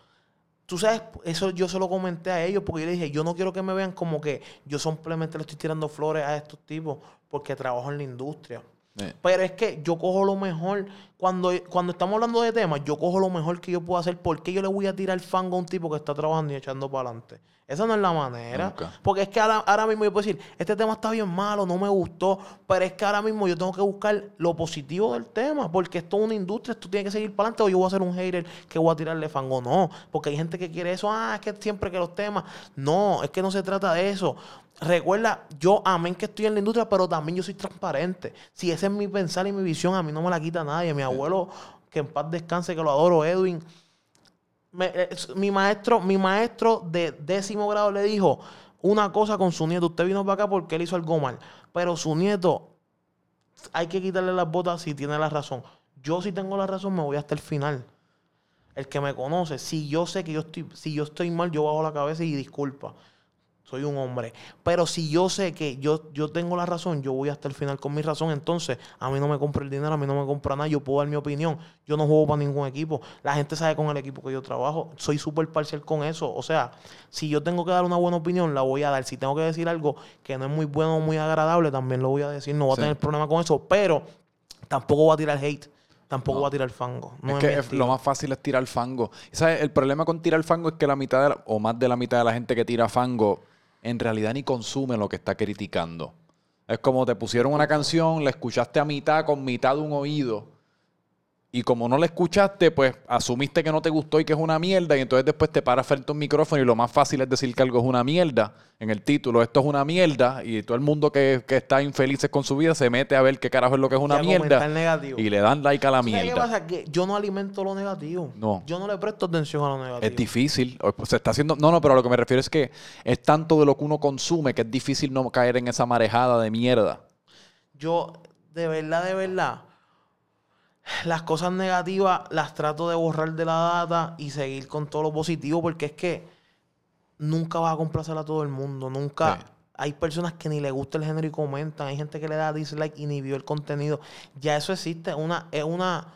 Tú 0.66 0.78
sabes, 0.78 1.02
eso 1.26 1.50
yo 1.50 1.68
se 1.68 1.78
lo 1.80 1.90
comenté 1.90 2.32
a 2.32 2.46
ellos 2.46 2.64
porque 2.66 2.82
yo 2.84 2.86
le 2.88 2.94
dije, 2.94 3.12
yo 3.12 3.24
no 3.24 3.36
quiero 3.36 3.52
que 3.52 3.62
me 3.62 3.74
vean 3.74 3.92
como 3.92 4.22
que 4.22 4.42
yo 4.66 4.80
simplemente 4.80 5.38
le 5.38 5.42
estoy 5.42 5.58
tirando 5.58 5.90
flores 5.90 6.24
a 6.24 6.38
estos 6.38 6.60
tipos 6.66 6.98
porque 7.30 7.56
trabajo 7.56 7.92
en 7.92 7.98
la 7.98 8.04
industria. 8.04 8.62
eh, 8.98 9.14
Pero 9.22 9.44
es 9.44 9.52
que 9.52 9.82
yo 9.84 9.98
cojo 9.98 10.24
lo 10.24 10.36
mejor. 10.38 10.86
Cuando, 11.18 11.52
cuando 11.70 11.92
estamos 11.92 12.16
hablando 12.16 12.42
de 12.42 12.52
temas, 12.54 12.82
yo 12.86 12.98
cojo 12.98 13.20
lo 13.20 13.30
mejor 13.30 13.60
que 13.62 13.72
yo 13.74 13.82
puedo 13.82 14.00
hacer. 14.00 14.18
¿Por 14.18 14.42
qué 14.44 14.54
yo 14.54 14.62
le 14.62 14.68
voy 14.70 14.88
a 14.88 14.96
tirar 14.96 15.20
fango 15.20 15.58
a 15.58 15.60
un 15.60 15.66
tipo 15.66 15.90
que 15.90 15.98
está 15.98 16.14
trabajando 16.14 16.54
y 16.54 16.56
echando 16.56 16.90
para 16.90 17.10
adelante? 17.10 17.40
Esa 17.72 17.88
no 17.88 17.94
es 17.94 18.02
la 18.02 18.12
manera. 18.12 18.66
Nunca. 18.66 18.92
Porque 19.02 19.22
es 19.22 19.30
que 19.30 19.40
ahora, 19.40 19.60
ahora 19.60 19.88
mismo 19.88 20.04
yo 20.04 20.12
puedo 20.12 20.28
decir, 20.28 20.42
este 20.60 20.76
tema 20.76 20.92
está 20.92 21.10
bien 21.10 21.30
malo, 21.30 21.66
no 21.66 21.78
me 21.78 21.88
gustó. 21.88 22.38
Pero 22.68 22.84
es 22.84 22.92
que 22.92 23.06
ahora 23.06 23.22
mismo 23.22 23.48
yo 23.48 23.56
tengo 23.56 23.72
que 23.72 23.80
buscar 23.80 24.26
lo 24.38 24.54
positivo 24.58 25.14
del 25.14 25.26
tema. 25.28 25.72
Porque 25.72 26.00
esto 26.00 26.18
es 26.18 26.24
una 26.26 26.34
industria, 26.34 26.74
esto 26.74 26.90
tiene 26.90 27.06
que 27.06 27.12
seguir 27.12 27.34
para 27.34 27.48
adelante. 27.48 27.64
O 27.64 27.70
yo 27.70 27.78
voy 27.78 27.88
a 27.88 27.90
ser 27.92 28.02
un 28.02 28.14
hater 28.14 28.46
que 28.68 28.78
voy 28.78 28.92
a 28.92 28.96
tirarle 28.98 29.30
fango. 29.30 29.62
No. 29.62 29.90
Porque 30.12 30.30
hay 30.30 30.36
gente 30.36 30.60
que 30.60 30.70
quiere 30.70 30.92
eso. 30.92 31.10
Ah, 31.10 31.36
es 31.36 31.40
que 31.40 31.62
siempre 31.62 31.90
que 31.90 31.98
los 31.98 32.14
temas. 32.14 32.44
No, 32.76 33.24
es 33.24 33.30
que 33.30 33.42
no 33.42 33.50
se 33.52 33.64
trata 33.64 33.94
de 33.94 34.10
eso. 34.10 34.36
Recuerda, 34.82 35.46
yo 35.58 35.82
amén 35.86 36.14
que 36.14 36.26
estoy 36.26 36.48
en 36.48 36.56
la 36.56 36.60
industria, 36.60 36.90
pero 36.90 37.08
también 37.08 37.38
yo 37.38 37.44
soy 37.44 37.54
transparente. 37.54 38.34
Si 38.52 38.70
ese 38.70 38.88
es 38.88 38.92
mi 38.92 39.08
pensar 39.08 39.48
y 39.48 39.54
mi 39.54 39.64
visión, 39.64 39.96
a 39.96 40.04
mí 40.04 40.12
no 40.12 40.22
me 40.22 40.30
la 40.30 40.42
quita 40.42 40.62
nadie. 40.66 40.94
Mi 40.94 41.04
abuelo, 41.04 41.48
que 41.90 42.00
en 42.00 42.08
paz 42.08 42.30
descanse, 42.32 42.76
que 42.76 42.84
lo 42.84 42.90
adoro, 42.90 43.24
Edwin. 43.24 43.64
Eh, 44.80 45.10
mi 45.36 45.52
maestro, 45.52 46.00
mi 46.00 46.18
maestro 46.18 46.88
de 46.90 47.12
décimo 47.12 47.68
grado 47.68 47.92
le 47.92 48.04
dijo 48.04 48.40
una 48.82 49.12
cosa 49.12 49.38
con 49.38 49.52
su 49.52 49.68
nieto. 49.68 49.88
Usted 49.88 50.06
vino 50.06 50.24
para 50.24 50.34
acá 50.34 50.50
porque 50.50 50.76
él 50.76 50.82
hizo 50.84 50.96
algo 50.96 51.20
mal. 51.20 51.38
Pero 51.74 51.96
su 51.98 52.16
nieto, 52.16 52.70
hay 53.74 53.88
que 53.88 54.02
quitarle 54.02 54.34
las 54.34 54.50
botas 54.50 54.82
si 54.82 54.94
tiene 54.94 55.18
la 55.18 55.30
razón. 55.30 55.64
Yo 56.02 56.22
si 56.22 56.32
tengo 56.32 56.58
la 56.58 56.68
razón, 56.68 56.96
me 56.96 57.02
voy 57.02 57.18
hasta 57.18 57.36
el 57.36 57.42
final. 57.42 57.86
El 58.76 58.88
que 58.88 59.02
me 59.02 59.14
conoce, 59.14 59.60
si 59.60 59.88
yo 59.90 60.06
sé 60.06 60.24
que 60.24 60.32
yo 60.32 60.42
estoy, 60.42 60.66
si 60.74 60.94
yo 60.94 61.04
estoy 61.04 61.30
mal, 61.30 61.52
yo 61.52 61.66
bajo 61.66 61.84
la 61.84 61.92
cabeza 61.92 62.24
y 62.24 62.34
disculpa. 62.34 62.94
Soy 63.72 63.86
un 63.86 63.98
hombre. 63.98 64.34
Pero 64.64 64.86
si 64.86 65.10
yo 65.10 65.30
sé 65.30 65.54
que 65.54 65.78
yo, 65.78 66.12
yo 66.14 66.30
tengo 66.30 66.58
la 66.58 66.66
razón, 66.66 67.02
yo 67.02 67.14
voy 67.14 67.30
hasta 67.30 67.48
el 67.48 67.54
final 67.54 67.80
con 67.80 67.94
mi 67.94 68.02
razón. 68.02 68.30
Entonces, 68.32 68.78
a 69.00 69.10
mí 69.10 69.18
no 69.18 69.30
me 69.30 69.40
compra 69.40 69.64
el 69.64 69.70
dinero, 69.70 69.94
a 69.94 69.98
mí 69.98 70.06
no 70.06 70.14
me 70.20 70.26
compra 70.28 70.58
nada. 70.58 70.68
Yo 70.68 70.82
puedo 70.82 71.00
dar 71.00 71.08
mi 71.08 71.16
opinión. 71.16 71.58
Yo 71.88 71.96
no 71.96 72.06
juego 72.06 72.28
para 72.28 72.38
ningún 72.40 72.68
equipo. 72.68 73.00
La 73.24 73.34
gente 73.34 73.56
sabe 73.56 73.78
con 73.78 73.88
el 73.88 73.96
equipo 73.96 74.22
que 74.22 74.34
yo 74.34 74.42
trabajo. 74.42 74.92
Soy 74.98 75.18
súper 75.18 75.48
parcial 75.48 75.82
con 75.86 76.04
eso. 76.04 76.34
O 76.34 76.44
sea, 76.44 76.72
si 77.10 77.30
yo 77.30 77.42
tengo 77.42 77.64
que 77.64 77.72
dar 77.72 77.86
una 77.86 77.96
buena 77.96 78.18
opinión, 78.18 78.54
la 78.54 78.62
voy 78.62 78.84
a 78.84 78.90
dar. 78.90 79.06
Si 79.06 79.16
tengo 79.16 79.36
que 79.36 79.42
decir 79.44 79.70
algo 79.70 79.96
que 80.22 80.38
no 80.38 80.46
es 80.46 80.52
muy 80.52 80.66
bueno 80.66 80.98
o 80.98 81.00
muy 81.00 81.16
agradable, 81.16 81.72
también 81.72 82.02
lo 82.02 82.10
voy 82.10 82.24
a 82.24 82.30
decir. 82.30 82.54
No 82.54 82.66
voy 82.66 82.76
Sí. 82.76 82.82
a 82.82 82.84
tener 82.84 82.98
problema 82.98 83.26
con 83.30 83.40
eso. 83.42 83.66
Pero 83.70 84.04
tampoco 84.68 85.04
voy 85.06 85.14
a 85.14 85.18
tirar 85.18 85.38
hate. 85.42 85.70
Tampoco 86.08 86.40
voy 86.40 86.48
a 86.50 86.52
tirar 86.52 86.70
fango. 86.72 87.16
No 87.22 87.38
es 87.38 87.44
es 87.46 87.68
que 87.68 87.76
lo 87.78 87.88
más 87.88 88.02
fácil 88.02 88.34
es 88.34 88.40
tirar 88.40 88.66
fango. 88.68 89.12
¿sabes? 89.32 89.62
El 89.62 89.72
problema 89.72 90.04
con 90.04 90.22
tirar 90.22 90.44
fango 90.44 90.68
es 90.68 90.76
que 90.76 90.86
la 90.86 90.98
mitad 90.98 91.24
de 91.24 91.30
la- 91.30 91.42
o 91.46 91.58
más 91.58 91.80
de 91.80 91.88
la 91.88 91.96
mitad 91.96 92.18
de 92.18 92.26
la 92.26 92.34
gente 92.34 92.54
que 92.54 92.66
tira 92.66 92.90
fango 92.90 93.40
en 93.82 94.00
realidad 94.00 94.34
ni 94.34 94.44
consume 94.44 94.98
lo 94.98 95.10
que 95.10 95.16
está 95.16 95.36
criticando. 95.36 96.14
Es 96.68 96.80
como 96.80 97.06
te 97.06 97.16
pusieron 97.16 97.54
una 97.54 97.68
canción, 97.68 98.24
la 98.24 98.30
escuchaste 98.30 98.80
a 98.80 98.86
mitad 98.86 99.26
con 99.26 99.44
mitad 99.44 99.76
de 99.76 99.82
un 99.82 99.92
oído. 99.92 100.48
Y 101.54 101.64
como 101.64 101.90
no 101.90 101.98
la 101.98 102.06
escuchaste, 102.06 102.72
pues 102.72 102.94
asumiste 103.10 103.62
que 103.62 103.74
no 103.74 103.82
te 103.82 103.90
gustó 103.90 104.22
y 104.22 104.24
que 104.26 104.32
es 104.32 104.40
una 104.40 104.58
mierda. 104.58 104.96
Y 104.96 105.02
entonces 105.02 105.26
después 105.26 105.52
te 105.52 105.62
paras 105.62 105.86
frente 105.86 106.10
a 106.10 106.14
un 106.14 106.20
micrófono 106.20 106.62
y 106.62 106.66
lo 106.66 106.78
más 106.78 106.90
fácil 106.90 107.20
es 107.20 107.28
decir 107.30 107.54
que 107.54 107.62
algo 107.62 107.80
es 107.80 107.84
una 107.84 108.06
mierda. 108.06 108.54
En 108.80 108.90
el 108.90 109.02
título, 109.02 109.42
esto 109.44 109.60
es 109.60 109.66
una 109.66 109.84
mierda. 109.84 110.46
Y 110.46 110.64
todo 110.64 110.76
el 110.76 110.82
mundo 110.82 111.12
que, 111.12 111.44
que 111.46 111.58
está 111.58 111.82
infelices 111.82 112.30
con 112.30 112.46
su 112.46 112.56
vida 112.56 112.74
se 112.74 112.90
mete 112.90 113.18
a 113.18 113.22
ver 113.22 113.38
qué 113.38 113.50
carajo 113.50 113.74
es 113.76 113.82
lo 113.82 113.90
que 113.90 113.96
es 113.96 114.02
Y 114.02 114.04
una 114.06 114.20
comentar 114.20 114.48
mierda. 114.48 114.68
negativo. 114.70 115.20
Y 115.20 115.30
le 115.30 115.40
dan 115.42 115.62
like 115.62 115.86
a 115.86 115.92
la 115.92 115.98
¿Sabes 115.98 116.14
qué 116.16 116.22
mierda. 116.24 116.42
pasa? 116.42 116.66
Que 116.68 116.86
yo 116.90 117.06
no 117.06 117.18
alimento 117.18 117.66
lo 117.66 117.76
negativo. 117.76 118.32
No. 118.38 118.64
Yo 118.66 118.80
no 118.80 118.88
le 118.88 118.98
presto 118.98 119.26
atención 119.26 119.62
a 119.66 119.68
lo 119.72 119.78
negativo. 119.78 120.00
Es 120.10 120.16
difícil. 120.16 120.80
pues, 120.96 121.10
Se 121.10 121.18
está 121.18 121.32
haciendo. 121.32 121.58
No, 121.58 121.70
no, 121.70 121.82
pero 121.82 121.96
a 121.96 121.98
lo 121.98 122.04
que 122.04 122.10
me 122.10 122.16
refiero 122.16 122.40
es 122.40 122.50
que 122.50 122.72
es 123.04 123.22
tanto 123.22 123.60
de 123.60 123.66
lo 123.66 123.76
que 123.78 123.84
uno 123.84 124.00
consume 124.00 124.54
que 124.54 124.62
es 124.62 124.72
difícil 124.72 125.12
no 125.12 125.30
caer 125.32 125.58
en 125.58 125.68
esa 125.68 125.86
marejada 125.86 126.42
de 126.42 126.50
mierda. 126.50 127.02
Yo, 127.74 128.14
de 128.54 128.70
verdad, 128.70 129.04
de 129.04 129.14
verdad, 129.16 129.62
las 131.06 131.24
cosas 131.24 131.52
negativas 131.52 132.22
las 132.30 132.54
trato 132.54 132.90
de 132.90 132.96
borrar 132.96 133.34
de 133.34 133.46
la 133.46 133.54
data 133.54 134.16
y 134.18 134.30
seguir 134.30 134.68
con 134.68 134.88
todo 134.88 135.04
lo 135.04 135.14
positivo 135.14 135.62
porque 135.62 135.88
es 135.88 135.92
que 135.94 136.28
nunca 137.22 137.60
vas 137.60 137.74
a 137.74 137.78
complacer 137.78 138.18
a 138.18 138.26
todo 138.26 138.44
el 138.44 138.50
mundo. 138.50 138.90
Nunca. 138.90 139.38
Sí. 139.38 139.46
Hay 139.76 139.94
personas 139.94 140.34
que 140.34 140.50
ni 140.50 140.60
le 140.60 140.70
gusta 140.70 140.98
el 140.98 141.06
género 141.06 141.26
y 141.26 141.32
comentan. 141.32 141.88
Hay 141.88 141.98
gente 141.98 142.20
que 142.20 142.28
le 142.28 142.36
da 142.36 142.54
dislike 142.54 142.98
y 142.98 143.06
ni 143.06 143.22
vio 143.22 143.36
el 143.36 143.46
contenido. 143.46 144.00
Ya 144.40 144.58
eso 144.58 144.74
existe. 144.74 145.14
Una, 145.14 145.48
es 145.52 145.64
una. 145.64 146.08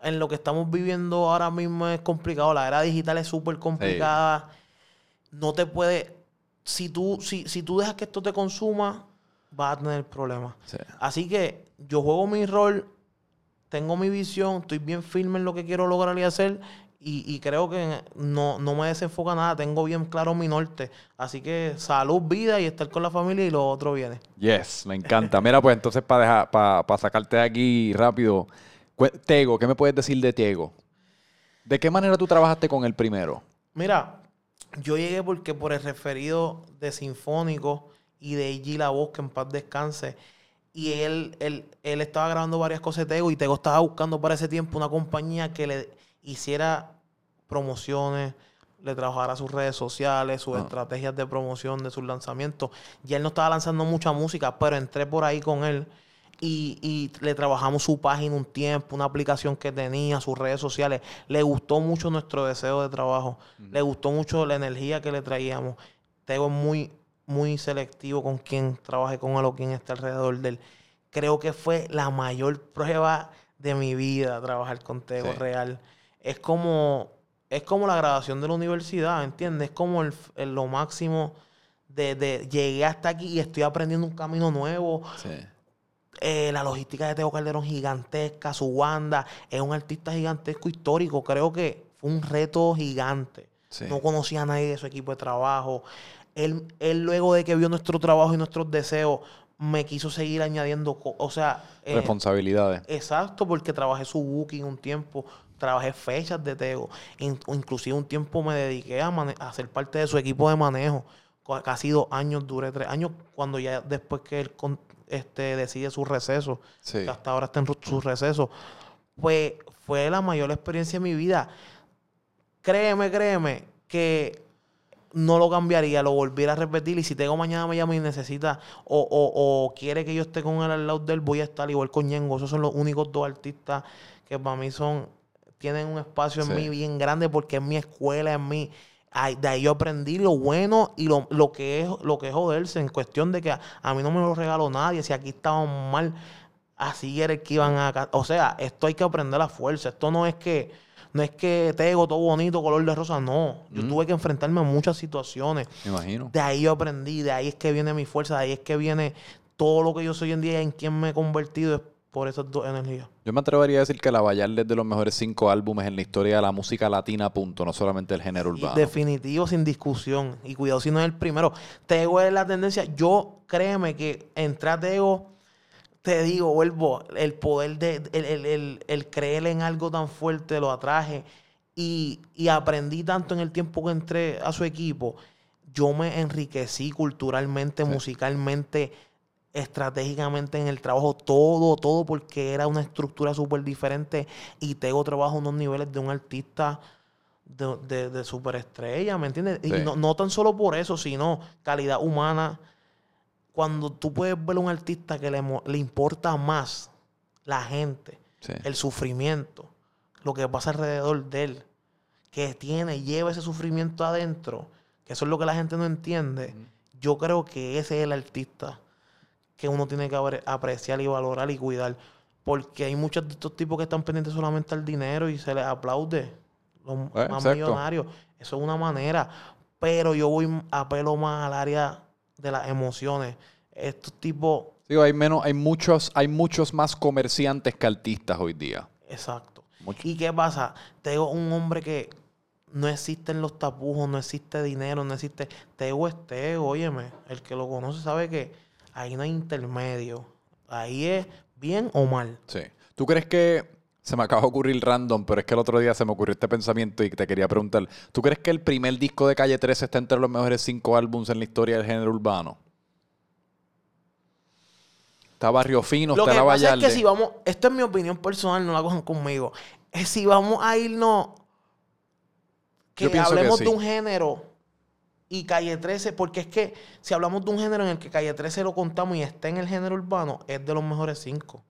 En 0.00 0.18
lo 0.18 0.28
que 0.28 0.34
estamos 0.34 0.70
viviendo 0.70 1.30
ahora 1.30 1.50
mismo 1.50 1.88
es 1.88 2.00
complicado. 2.00 2.54
La 2.54 2.66
era 2.68 2.82
digital 2.82 3.18
es 3.18 3.26
súper 3.26 3.58
complicada. 3.58 4.50
No 5.30 5.52
te 5.52 5.66
puede. 5.66 6.16
Si 6.62 6.88
tú, 6.88 7.18
si, 7.20 7.46
si 7.48 7.62
tú 7.62 7.78
dejas 7.78 7.94
que 7.94 8.04
esto 8.04 8.22
te 8.22 8.32
consuma, 8.32 9.06
vas 9.50 9.76
a 9.76 9.80
tener 9.80 10.04
problemas. 10.04 10.54
Sí. 10.64 10.78
Así 10.98 11.28
que 11.28 11.68
yo 11.78 12.02
juego 12.02 12.26
mi 12.26 12.46
rol, 12.46 12.88
tengo 13.74 13.96
mi 13.96 14.08
visión, 14.08 14.60
estoy 14.60 14.78
bien 14.78 15.02
firme 15.02 15.40
en 15.40 15.44
lo 15.44 15.52
que 15.52 15.64
quiero 15.64 15.88
lograr 15.88 16.16
y 16.16 16.22
hacer 16.22 16.60
y, 17.00 17.24
y 17.26 17.40
creo 17.40 17.68
que 17.68 18.02
no, 18.14 18.60
no 18.60 18.76
me 18.76 18.86
desenfoca 18.86 19.34
nada, 19.34 19.56
tengo 19.56 19.82
bien 19.82 20.04
claro 20.04 20.32
mi 20.32 20.46
norte. 20.46 20.92
Así 21.18 21.40
que 21.40 21.74
salud, 21.76 22.22
vida 22.22 22.60
y 22.60 22.66
estar 22.66 22.88
con 22.88 23.02
la 23.02 23.10
familia 23.10 23.44
y 23.44 23.50
lo 23.50 23.66
otro 23.66 23.94
viene. 23.94 24.20
Yes, 24.38 24.86
me 24.86 24.94
encanta. 24.94 25.40
Mira, 25.40 25.60
pues 25.60 25.74
entonces 25.74 26.04
para 26.04 26.20
dejar, 26.22 26.50
para, 26.86 26.98
sacarte 26.98 27.34
de 27.34 27.42
aquí 27.42 27.92
rápido, 27.94 28.46
Tego, 29.26 29.58
¿qué 29.58 29.66
me 29.66 29.74
puedes 29.74 29.96
decir 29.96 30.20
de 30.20 30.32
Tego? 30.32 30.72
¿De 31.64 31.80
qué 31.80 31.90
manera 31.90 32.16
tú 32.16 32.28
trabajaste 32.28 32.68
con 32.68 32.84
él 32.84 32.94
primero? 32.94 33.42
Mira, 33.72 34.22
yo 34.80 34.96
llegué 34.96 35.20
porque 35.20 35.52
por 35.52 35.72
el 35.72 35.82
referido 35.82 36.64
de 36.78 36.92
Sinfónico 36.92 37.88
y 38.20 38.34
de 38.34 38.54
G 38.62 38.78
La 38.78 38.90
Voz, 38.90 39.10
que 39.10 39.20
en 39.20 39.30
paz 39.30 39.48
descanse, 39.50 40.16
y 40.74 40.92
él, 40.92 41.36
él, 41.38 41.64
él 41.84 42.00
estaba 42.02 42.28
grabando 42.28 42.58
varias 42.58 42.80
cosas 42.80 43.06
de 43.06 43.14
Tego 43.14 43.30
y 43.30 43.36
Tego 43.36 43.54
estaba 43.54 43.78
buscando 43.78 44.20
para 44.20 44.34
ese 44.34 44.48
tiempo 44.48 44.76
una 44.76 44.88
compañía 44.88 45.52
que 45.54 45.66
le 45.66 45.88
hiciera 46.22 46.90
promociones, 47.46 48.34
le 48.82 48.94
trabajara 48.94 49.36
sus 49.36 49.50
redes 49.50 49.76
sociales, 49.76 50.42
sus 50.42 50.56
Ah. 50.56 50.60
estrategias 50.60 51.14
de 51.16 51.26
promoción 51.26 51.82
de 51.82 51.90
sus 51.90 52.04
lanzamientos. 52.04 52.70
Ya 53.02 53.16
él 53.16 53.22
no 53.22 53.28
estaba 53.28 53.48
lanzando 53.50 53.84
mucha 53.84 54.12
música, 54.12 54.58
pero 54.58 54.76
entré 54.76 55.06
por 55.06 55.24
ahí 55.24 55.40
con 55.40 55.64
él 55.64 55.86
y, 56.40 56.78
y 56.82 57.12
le 57.24 57.34
trabajamos 57.34 57.82
su 57.84 58.00
página 58.00 58.34
un 58.34 58.44
tiempo, 58.44 58.96
una 58.96 59.04
aplicación 59.04 59.56
que 59.56 59.70
tenía, 59.72 60.20
sus 60.20 60.36
redes 60.36 60.60
sociales. 60.60 61.00
Le 61.28 61.42
gustó 61.42 61.80
mucho 61.80 62.10
nuestro 62.10 62.44
deseo 62.44 62.82
de 62.82 62.88
trabajo, 62.88 63.38
le 63.70 63.80
gustó 63.80 64.10
mucho 64.10 64.44
la 64.44 64.56
energía 64.56 65.00
que 65.00 65.12
le 65.12 65.22
traíamos. 65.22 65.76
Tego 66.24 66.46
es 66.46 66.52
muy, 66.52 66.90
muy 67.26 67.58
selectivo 67.58 68.22
con 68.22 68.38
quién 68.38 68.76
trabaje 68.82 69.18
con 69.18 69.32
él 69.32 69.44
o 69.44 69.54
quién 69.54 69.70
está 69.72 69.94
alrededor 69.94 70.38
de 70.38 70.48
él. 70.50 70.58
Creo 71.10 71.38
que 71.38 71.52
fue 71.52 71.86
la 71.90 72.10
mayor 72.10 72.60
prueba 72.60 73.30
de 73.58 73.74
mi 73.74 73.94
vida 73.94 74.40
trabajar 74.42 74.82
con 74.82 75.00
Tego 75.00 75.32
Sí. 75.32 75.38
real. 75.38 75.78
Es 76.20 76.38
como, 76.40 77.10
es 77.50 77.62
como 77.62 77.86
la 77.86 77.96
graduación 77.96 78.40
de 78.40 78.48
la 78.48 78.54
universidad, 78.54 79.22
¿entiendes? 79.24 79.68
Es 79.70 79.74
como 79.74 80.02
el, 80.02 80.12
el- 80.36 80.54
lo 80.54 80.66
máximo 80.66 81.34
de, 81.88 82.14
de 82.16 82.48
llegué 82.50 82.84
hasta 82.84 83.10
aquí 83.10 83.26
y 83.28 83.40
estoy 83.40 83.62
aprendiendo 83.62 84.06
un 84.06 84.14
camino 84.16 84.50
nuevo. 84.50 85.02
Sí. 85.16 85.30
Eh, 86.20 86.50
la 86.52 86.62
logística 86.62 87.08
de 87.08 87.14
Teo 87.14 87.30
Calderón 87.30 87.62
gigantesca, 87.64 88.52
su 88.54 88.74
banda, 88.76 89.26
es 89.50 89.60
un 89.60 89.72
artista 89.72 90.12
gigantesco 90.12 90.68
histórico. 90.68 91.22
Creo 91.22 91.52
que 91.52 91.86
fue 91.98 92.10
un 92.10 92.22
reto 92.22 92.74
gigante. 92.74 93.48
Sí. 93.68 93.84
No 93.88 94.00
conocía 94.00 94.42
a 94.42 94.46
nadie 94.46 94.66
de 94.70 94.78
su 94.78 94.86
equipo 94.86 95.10
de 95.12 95.16
trabajo. 95.16 95.82
Él, 96.34 96.66
él 96.80 97.02
luego 97.04 97.34
de 97.34 97.44
que 97.44 97.54
vio 97.56 97.68
nuestro 97.68 97.98
trabajo 97.98 98.34
y 98.34 98.36
nuestros 98.36 98.70
deseos, 98.70 99.20
me 99.56 99.84
quiso 99.86 100.10
seguir 100.10 100.42
añadiendo, 100.42 100.98
o 101.00 101.30
sea, 101.30 101.62
eh, 101.84 101.94
Responsabilidades. 101.94 102.82
exacto, 102.88 103.46
porque 103.46 103.72
trabajé 103.72 104.04
su 104.04 104.22
booking 104.22 104.64
un 104.64 104.76
tiempo, 104.76 105.24
trabajé 105.58 105.92
fechas 105.92 106.42
de 106.42 106.56
Tego, 106.56 106.90
in- 107.18 107.38
inclusive 107.46 107.96
un 107.96 108.04
tiempo 108.04 108.42
me 108.42 108.54
dediqué 108.54 109.00
a, 109.00 109.08
a 109.08 109.52
ser 109.52 109.68
parte 109.68 110.00
de 110.00 110.06
su 110.08 110.18
equipo 110.18 110.50
de 110.50 110.56
manejo. 110.56 111.04
Casi 111.62 111.90
dos 111.90 112.06
años, 112.10 112.46
duré 112.46 112.72
tres 112.72 112.88
años, 112.88 113.12
cuando 113.34 113.58
ya 113.58 113.80
después 113.80 114.22
que 114.22 114.40
él 114.40 114.50
con- 114.52 114.78
este, 115.06 115.54
decide 115.56 115.90
su 115.90 116.04
receso, 116.04 116.60
Sí. 116.80 117.04
que 117.04 117.10
hasta 117.10 117.30
ahora 117.30 117.46
está 117.46 117.60
en 117.60 117.66
su 117.82 118.00
receso, 118.00 118.50
pues 119.20 119.52
fue 119.86 120.10
la 120.10 120.20
mayor 120.20 120.50
experiencia 120.50 120.98
de 120.98 121.04
mi 121.04 121.14
vida. 121.14 121.48
Créeme, 122.62 123.10
créeme, 123.10 123.64
que 123.86 124.42
no 125.14 125.38
lo 125.38 125.48
cambiaría, 125.50 126.02
lo 126.02 126.12
volviera 126.12 126.52
a 126.52 126.56
repetir. 126.56 126.98
Y 126.98 127.02
si 127.04 127.14
tengo 127.14 127.36
mañana 127.36 127.66
me 127.66 127.76
llama 127.76 127.96
y 127.96 128.00
necesita 128.00 128.60
o, 128.84 129.00
o- 129.00 129.64
o 129.66 129.74
quiere 129.74 130.04
que 130.04 130.14
yo 130.14 130.22
esté 130.22 130.42
con 130.42 130.56
él 130.62 130.70
al 130.70 130.86
lado 130.86 130.98
de 131.00 131.14
él, 131.14 131.20
voy 131.20 131.40
a 131.40 131.44
estar 131.44 131.70
igual 131.70 131.90
con 131.90 132.06
Ñengo. 132.08 132.36
Esos 132.36 132.50
son 132.50 132.62
los 132.62 132.74
únicos 132.74 133.10
dos 133.12 133.26
artistas 133.26 133.84
que 134.28 134.38
para 134.38 134.56
mí 134.56 134.70
son, 134.70 135.08
tienen 135.58 135.86
un 135.86 135.98
espacio 135.98 136.42
en 136.42 136.48
Sí. 136.48 136.54
mí 136.54 136.68
bien 136.68 136.98
grande 136.98 137.28
porque 137.28 137.56
es 137.56 137.62
mi 137.62 137.76
escuela, 137.76 138.34
es 138.34 138.40
mi. 138.40 138.70
ay, 139.10 139.36
De 139.36 139.48
ahí 139.48 139.62
yo 139.62 139.72
aprendí 139.72 140.18
lo 140.18 140.36
bueno 140.36 140.92
y 140.96 141.06
lo, 141.08 141.26
lo 141.30 141.52
que 141.52 141.82
es 141.82 141.88
lo 142.02 142.18
que 142.18 142.28
es 142.28 142.34
joderse 142.34 142.80
en 142.80 142.88
cuestión 142.88 143.32
de 143.32 143.40
que 143.42 143.52
a, 143.52 143.60
a 143.82 143.94
mí 143.94 144.02
no 144.02 144.10
me 144.10 144.20
lo 144.20 144.34
regaló 144.34 144.70
nadie. 144.70 145.02
Si 145.02 145.12
aquí 145.12 145.30
estaban 145.30 145.90
mal, 145.90 146.14
así 146.76 147.20
era 147.22 147.32
el 147.34 147.42
que 147.42 147.54
iban 147.54 147.76
a... 147.76 148.08
O 148.12 148.24
sea, 148.24 148.56
esto 148.58 148.86
hay 148.86 148.94
que 148.94 149.04
aprender 149.04 149.40
a 149.40 149.48
fuerza. 149.48 149.90
Esto 149.90 150.10
no 150.10 150.26
es 150.26 150.34
que 150.36 150.72
no 151.14 151.22
es 151.22 151.30
que 151.30 151.72
tengo 151.76 152.08
todo 152.08 152.18
bonito, 152.18 152.60
color 152.60 152.84
de 152.84 152.94
rosa. 152.94 153.20
No. 153.20 153.62
Yo 153.70 153.86
tuve 153.86 154.04
que 154.04 154.12
enfrentarme 154.12 154.60
a 154.60 154.64
muchas 154.64 154.96
situaciones. 154.96 155.68
Me 155.84 155.92
imagino. 155.92 156.28
De 156.32 156.40
ahí 156.40 156.62
yo 156.62 156.72
aprendí, 156.72 157.22
de 157.22 157.30
ahí 157.30 157.48
es 157.48 157.54
que 157.54 157.72
viene 157.72 157.94
mi 157.94 158.04
fuerza, 158.04 158.36
de 158.36 158.42
ahí 158.44 158.52
es 158.52 158.58
que 158.58 158.76
viene 158.76 159.14
todo 159.56 159.84
lo 159.84 159.94
que 159.94 160.04
yo 160.04 160.12
soy 160.12 160.30
hoy 160.30 160.32
en 160.32 160.40
día, 160.40 160.60
en 160.60 160.72
quien 160.72 160.98
me 160.98 161.10
he 161.10 161.14
convertido 161.14 161.76
es 161.76 161.80
por 162.10 162.26
esas 162.26 162.50
dos 162.50 162.66
energías. 162.66 163.08
Yo 163.24 163.32
me 163.32 163.40
atrevería 163.40 163.78
a 163.78 163.80
decir 163.80 164.00
que 164.00 164.10
La 164.10 164.20
Vallarta 164.20 164.62
es 164.62 164.68
de 164.68 164.74
los 164.74 164.84
mejores 164.84 165.14
cinco 165.14 165.50
álbumes 165.50 165.86
en 165.86 165.94
la 165.94 166.02
historia 166.02 166.36
de 166.36 166.42
la 166.42 166.50
música 166.50 166.88
latina, 166.88 167.32
punto. 167.32 167.64
No 167.64 167.72
solamente 167.72 168.12
el 168.14 168.22
género 168.22 168.50
Y 168.50 168.52
urbano. 168.60 168.74
definitivo, 168.74 169.46
sin 169.46 169.62
discusión. 169.64 170.36
Y 170.42 170.56
cuidado 170.56 170.80
si 170.80 170.90
no 170.90 170.98
es 170.98 171.06
el 171.06 171.14
primero. 171.14 171.52
Tego 171.86 172.20
es 172.20 172.32
la 172.32 172.44
tendencia. 172.44 172.84
Yo, 172.96 173.40
créeme 173.46 173.94
que 173.94 174.30
entré 174.34 174.70
a 174.70 174.80
Tego, 174.80 175.33
te 176.04 176.22
digo, 176.22 176.54
vuelvo, 176.54 177.02
el 177.16 177.34
poder 177.34 177.78
de, 177.80 177.96
el, 178.12 178.24
el- 178.26 178.46
el- 178.46 178.84
el 178.88 179.10
creer 179.10 179.48
en 179.48 179.62
algo 179.62 179.90
tan 179.90 180.08
fuerte 180.08 180.60
lo 180.60 180.70
atraje. 180.70 181.24
Y, 181.76 182.20
y 182.36 182.48
aprendí 182.48 183.02
tanto 183.02 183.34
en 183.34 183.40
el 183.40 183.50
tiempo 183.52 183.84
que 183.84 183.90
entré 183.92 184.38
a 184.44 184.52
su 184.52 184.64
equipo. 184.64 185.16
Yo 185.74 185.92
me 185.94 186.20
enriquecí 186.20 186.92
culturalmente, 186.92 187.84
Sí. 187.84 187.90
musicalmente, 187.90 188.92
estratégicamente 189.54 190.58
en 190.60 190.68
el 190.68 190.80
trabajo, 190.80 191.14
todo, 191.14 191.76
todo, 191.76 192.04
porque 192.04 192.52
era 192.54 192.66
una 192.66 192.82
estructura 192.82 193.34
súper 193.34 193.64
diferente. 193.64 194.26
Y 194.60 194.74
Tego 194.76 195.02
trabaja 195.04 195.34
unos 195.36 195.54
niveles 195.54 195.90
de 195.92 195.98
un 196.00 196.10
artista 196.10 196.80
de, 197.46 197.76
de, 197.88 198.10
de 198.10 198.24
superestrella, 198.24 199.18
¿me 199.18 199.28
entiendes? 199.28 199.60
Sí. 199.62 199.74
Y 199.74 199.80
no, 199.80 199.96
no 199.96 200.14
tan 200.16 200.30
solo 200.30 200.56
por 200.56 200.76
eso, 200.76 200.96
sino 200.96 201.40
calidad 201.62 202.00
humana. 202.02 202.60
Cuando 203.54 203.90
tú 203.92 204.12
puedes 204.12 204.34
ver 204.44 204.56
a 204.56 204.60
un 204.60 204.68
artista 204.68 205.18
que 205.18 205.30
le, 205.30 205.40
le 205.64 205.78
importa 205.78 206.36
más 206.36 206.90
la 207.44 207.62
gente, 207.62 208.18
Sí. 208.40 208.52
el 208.64 208.74
sufrimiento, 208.74 209.70
lo 210.24 210.34
que 210.34 210.46
pasa 210.48 210.70
alrededor 210.70 211.30
de 211.30 211.44
él, 211.44 211.62
que 212.30 212.52
tiene, 212.52 213.00
lleva 213.00 213.30
ese 213.30 213.40
sufrimiento 213.40 214.04
adentro, 214.04 214.66
que 215.04 215.12
eso 215.12 215.24
es 215.24 215.28
lo 215.30 215.38
que 215.38 215.46
la 215.46 215.54
gente 215.54 215.76
no 215.76 215.86
entiende. 215.86 216.54
Yo 217.00 217.16
creo 217.16 217.44
que 217.44 217.78
ese 217.78 217.98
es 217.98 218.04
el 218.04 218.12
artista 218.12 218.80
que 219.56 219.68
uno 219.68 219.86
tiene 219.86 220.10
que 220.10 220.16
apre- 220.16 220.42
apreciar 220.46 221.00
y 221.00 221.06
valorar 221.06 221.50
y 221.50 221.56
cuidar. 221.56 221.96
Porque 222.42 222.84
hay 222.84 222.96
muchos 222.96 223.24
de 223.26 223.34
estos 223.34 223.54
tipos 223.56 223.78
que 223.78 223.84
están 223.84 224.02
pendientes 224.02 224.34
solamente 224.34 224.74
al 224.74 224.84
dinero 224.84 225.28
y 225.30 225.38
se 225.38 225.54
les 225.54 225.64
aplaude. 225.64 226.30
Los 226.84 226.94
Eh, 226.96 227.28
más 227.30 227.44
exacto. 227.44 227.50
millonarios. 227.54 228.06
Eso 228.38 228.56
es 228.56 228.62
una 228.62 228.76
manera. 228.76 229.30
Pero 229.78 230.14
yo 230.14 230.28
voy 230.28 230.48
apelo 230.70 231.16
más 231.16 231.46
al 231.46 231.52
área 231.54 232.02
de 232.38 232.50
las 232.50 232.68
emociones. 232.68 233.36
Estos 233.72 234.12
tipos, 234.14 234.66
Digo, 234.88 235.02
hay 235.02 235.12
menos, 235.12 235.44
hay 235.44 235.54
muchos, 235.54 236.10
hay 236.14 236.28
muchos 236.28 236.74
más 236.74 236.94
comerciantes 236.94 237.74
que 237.74 237.86
artistas 237.86 238.38
hoy 238.38 238.52
día. 238.52 238.88
exacto. 239.08 239.64
Mucho. 239.80 240.00
¿Y 240.02 240.16
qué 240.16 240.32
pasa? 240.32 240.74
Tengo 241.02 241.30
un 241.30 241.52
hombre 241.52 241.82
que 241.82 242.08
no 242.72 242.88
existen 242.88 243.42
los 243.42 243.58
tapujos, 243.58 244.08
no 244.08 244.16
existe 244.16 244.62
dinero, 244.62 245.04
no 245.04 245.12
existe. 245.12 245.46
Tego 245.76 246.08
es 246.08 246.26
Tego, 246.26 246.66
óyeme. 246.66 247.10
El 247.28 247.42
que 247.42 247.54
lo 247.54 247.68
conoce 247.68 248.02
sabe 248.02 248.30
que 248.30 248.50
ahí 248.94 249.14
no 249.14 249.22
hay 249.22 249.30
intermedio. 249.30 250.24
Ahí 250.68 251.04
es 251.04 251.26
bien 251.56 251.90
o 251.92 252.06
mal. 252.06 252.38
Sí. 252.46 252.60
¿Tú 252.94 253.04
crees 253.04 253.26
que 253.26 253.70
se 254.04 254.16
me 254.18 254.22
acaba 254.22 254.42
de 254.42 254.48
ocurrir 254.48 254.84
random, 254.84 255.24
pero 255.24 255.40
es 255.40 255.46
que 255.46 255.54
el 255.54 255.60
otro 255.60 255.78
día 255.78 255.94
se 255.94 256.04
me 256.04 256.12
ocurrió 256.12 256.32
este 256.32 256.46
pensamiento 256.46 257.02
y 257.02 257.08
te 257.08 257.26
quería 257.26 257.48
preguntar, 257.48 257.88
¿tú 258.12 258.20
crees 258.20 258.38
que 258.38 258.50
el 258.50 258.60
primer 258.60 258.98
disco 258.98 259.26
de 259.26 259.34
Calle 259.34 259.56
13 259.56 259.86
está 259.86 259.96
entre 259.96 260.18
los 260.18 260.28
mejores 260.28 260.60
cinco 260.60 260.94
álbumes 260.98 261.30
en 261.30 261.38
la 261.38 261.44
historia 261.44 261.78
del 261.78 261.86
género 261.86 262.10
urbano? 262.10 262.58
Está 265.32 265.50
Barrio 265.50 265.82
Fino, 265.82 266.14
Lo 266.14 266.24
está 266.24 266.32
que 266.32 266.38
La 266.38 266.44
pasa 266.44 266.74
es 266.74 266.80
que 266.80 266.90
si 266.90 267.02
vamos, 267.02 267.30
esto 267.46 267.68
es 267.68 267.74
mi 267.74 267.82
opinión 267.82 268.18
personal, 268.18 268.64
no 268.66 268.74
la 268.74 268.82
cojan 268.82 269.00
conmigo. 269.00 269.54
Es 269.90 270.10
si 270.10 270.26
vamos 270.26 270.58
a 270.60 270.76
irnos, 270.76 271.28
que 272.94 273.04
Yo 273.04 273.10
pienso 273.10 273.30
que 273.30 273.38
hablemos 273.38 273.58
sí. 273.58 273.64
de 273.64 273.70
un 273.70 273.80
género 273.80 274.44
y 275.30 275.44
Calle 275.44 275.78
13, 275.78 276.12
porque 276.12 276.40
es 276.40 276.46
que 276.48 276.74
si 277.00 277.14
hablamos 277.14 277.42
de 277.42 277.50
un 277.50 277.58
género 277.58 277.82
en 277.84 277.88
el 277.88 277.98
que 277.98 278.10
Calle 278.10 278.34
13 278.34 278.64
lo 278.64 278.74
contamos 278.74 279.16
y 279.16 279.22
está 279.22 279.48
en 279.48 279.56
el 279.56 279.66
género 279.66 279.94
urbano, 279.94 280.40
es 280.46 280.62
de 280.62 280.74
los 280.74 280.84
mejores 280.84 281.20
cinco. 281.20 281.64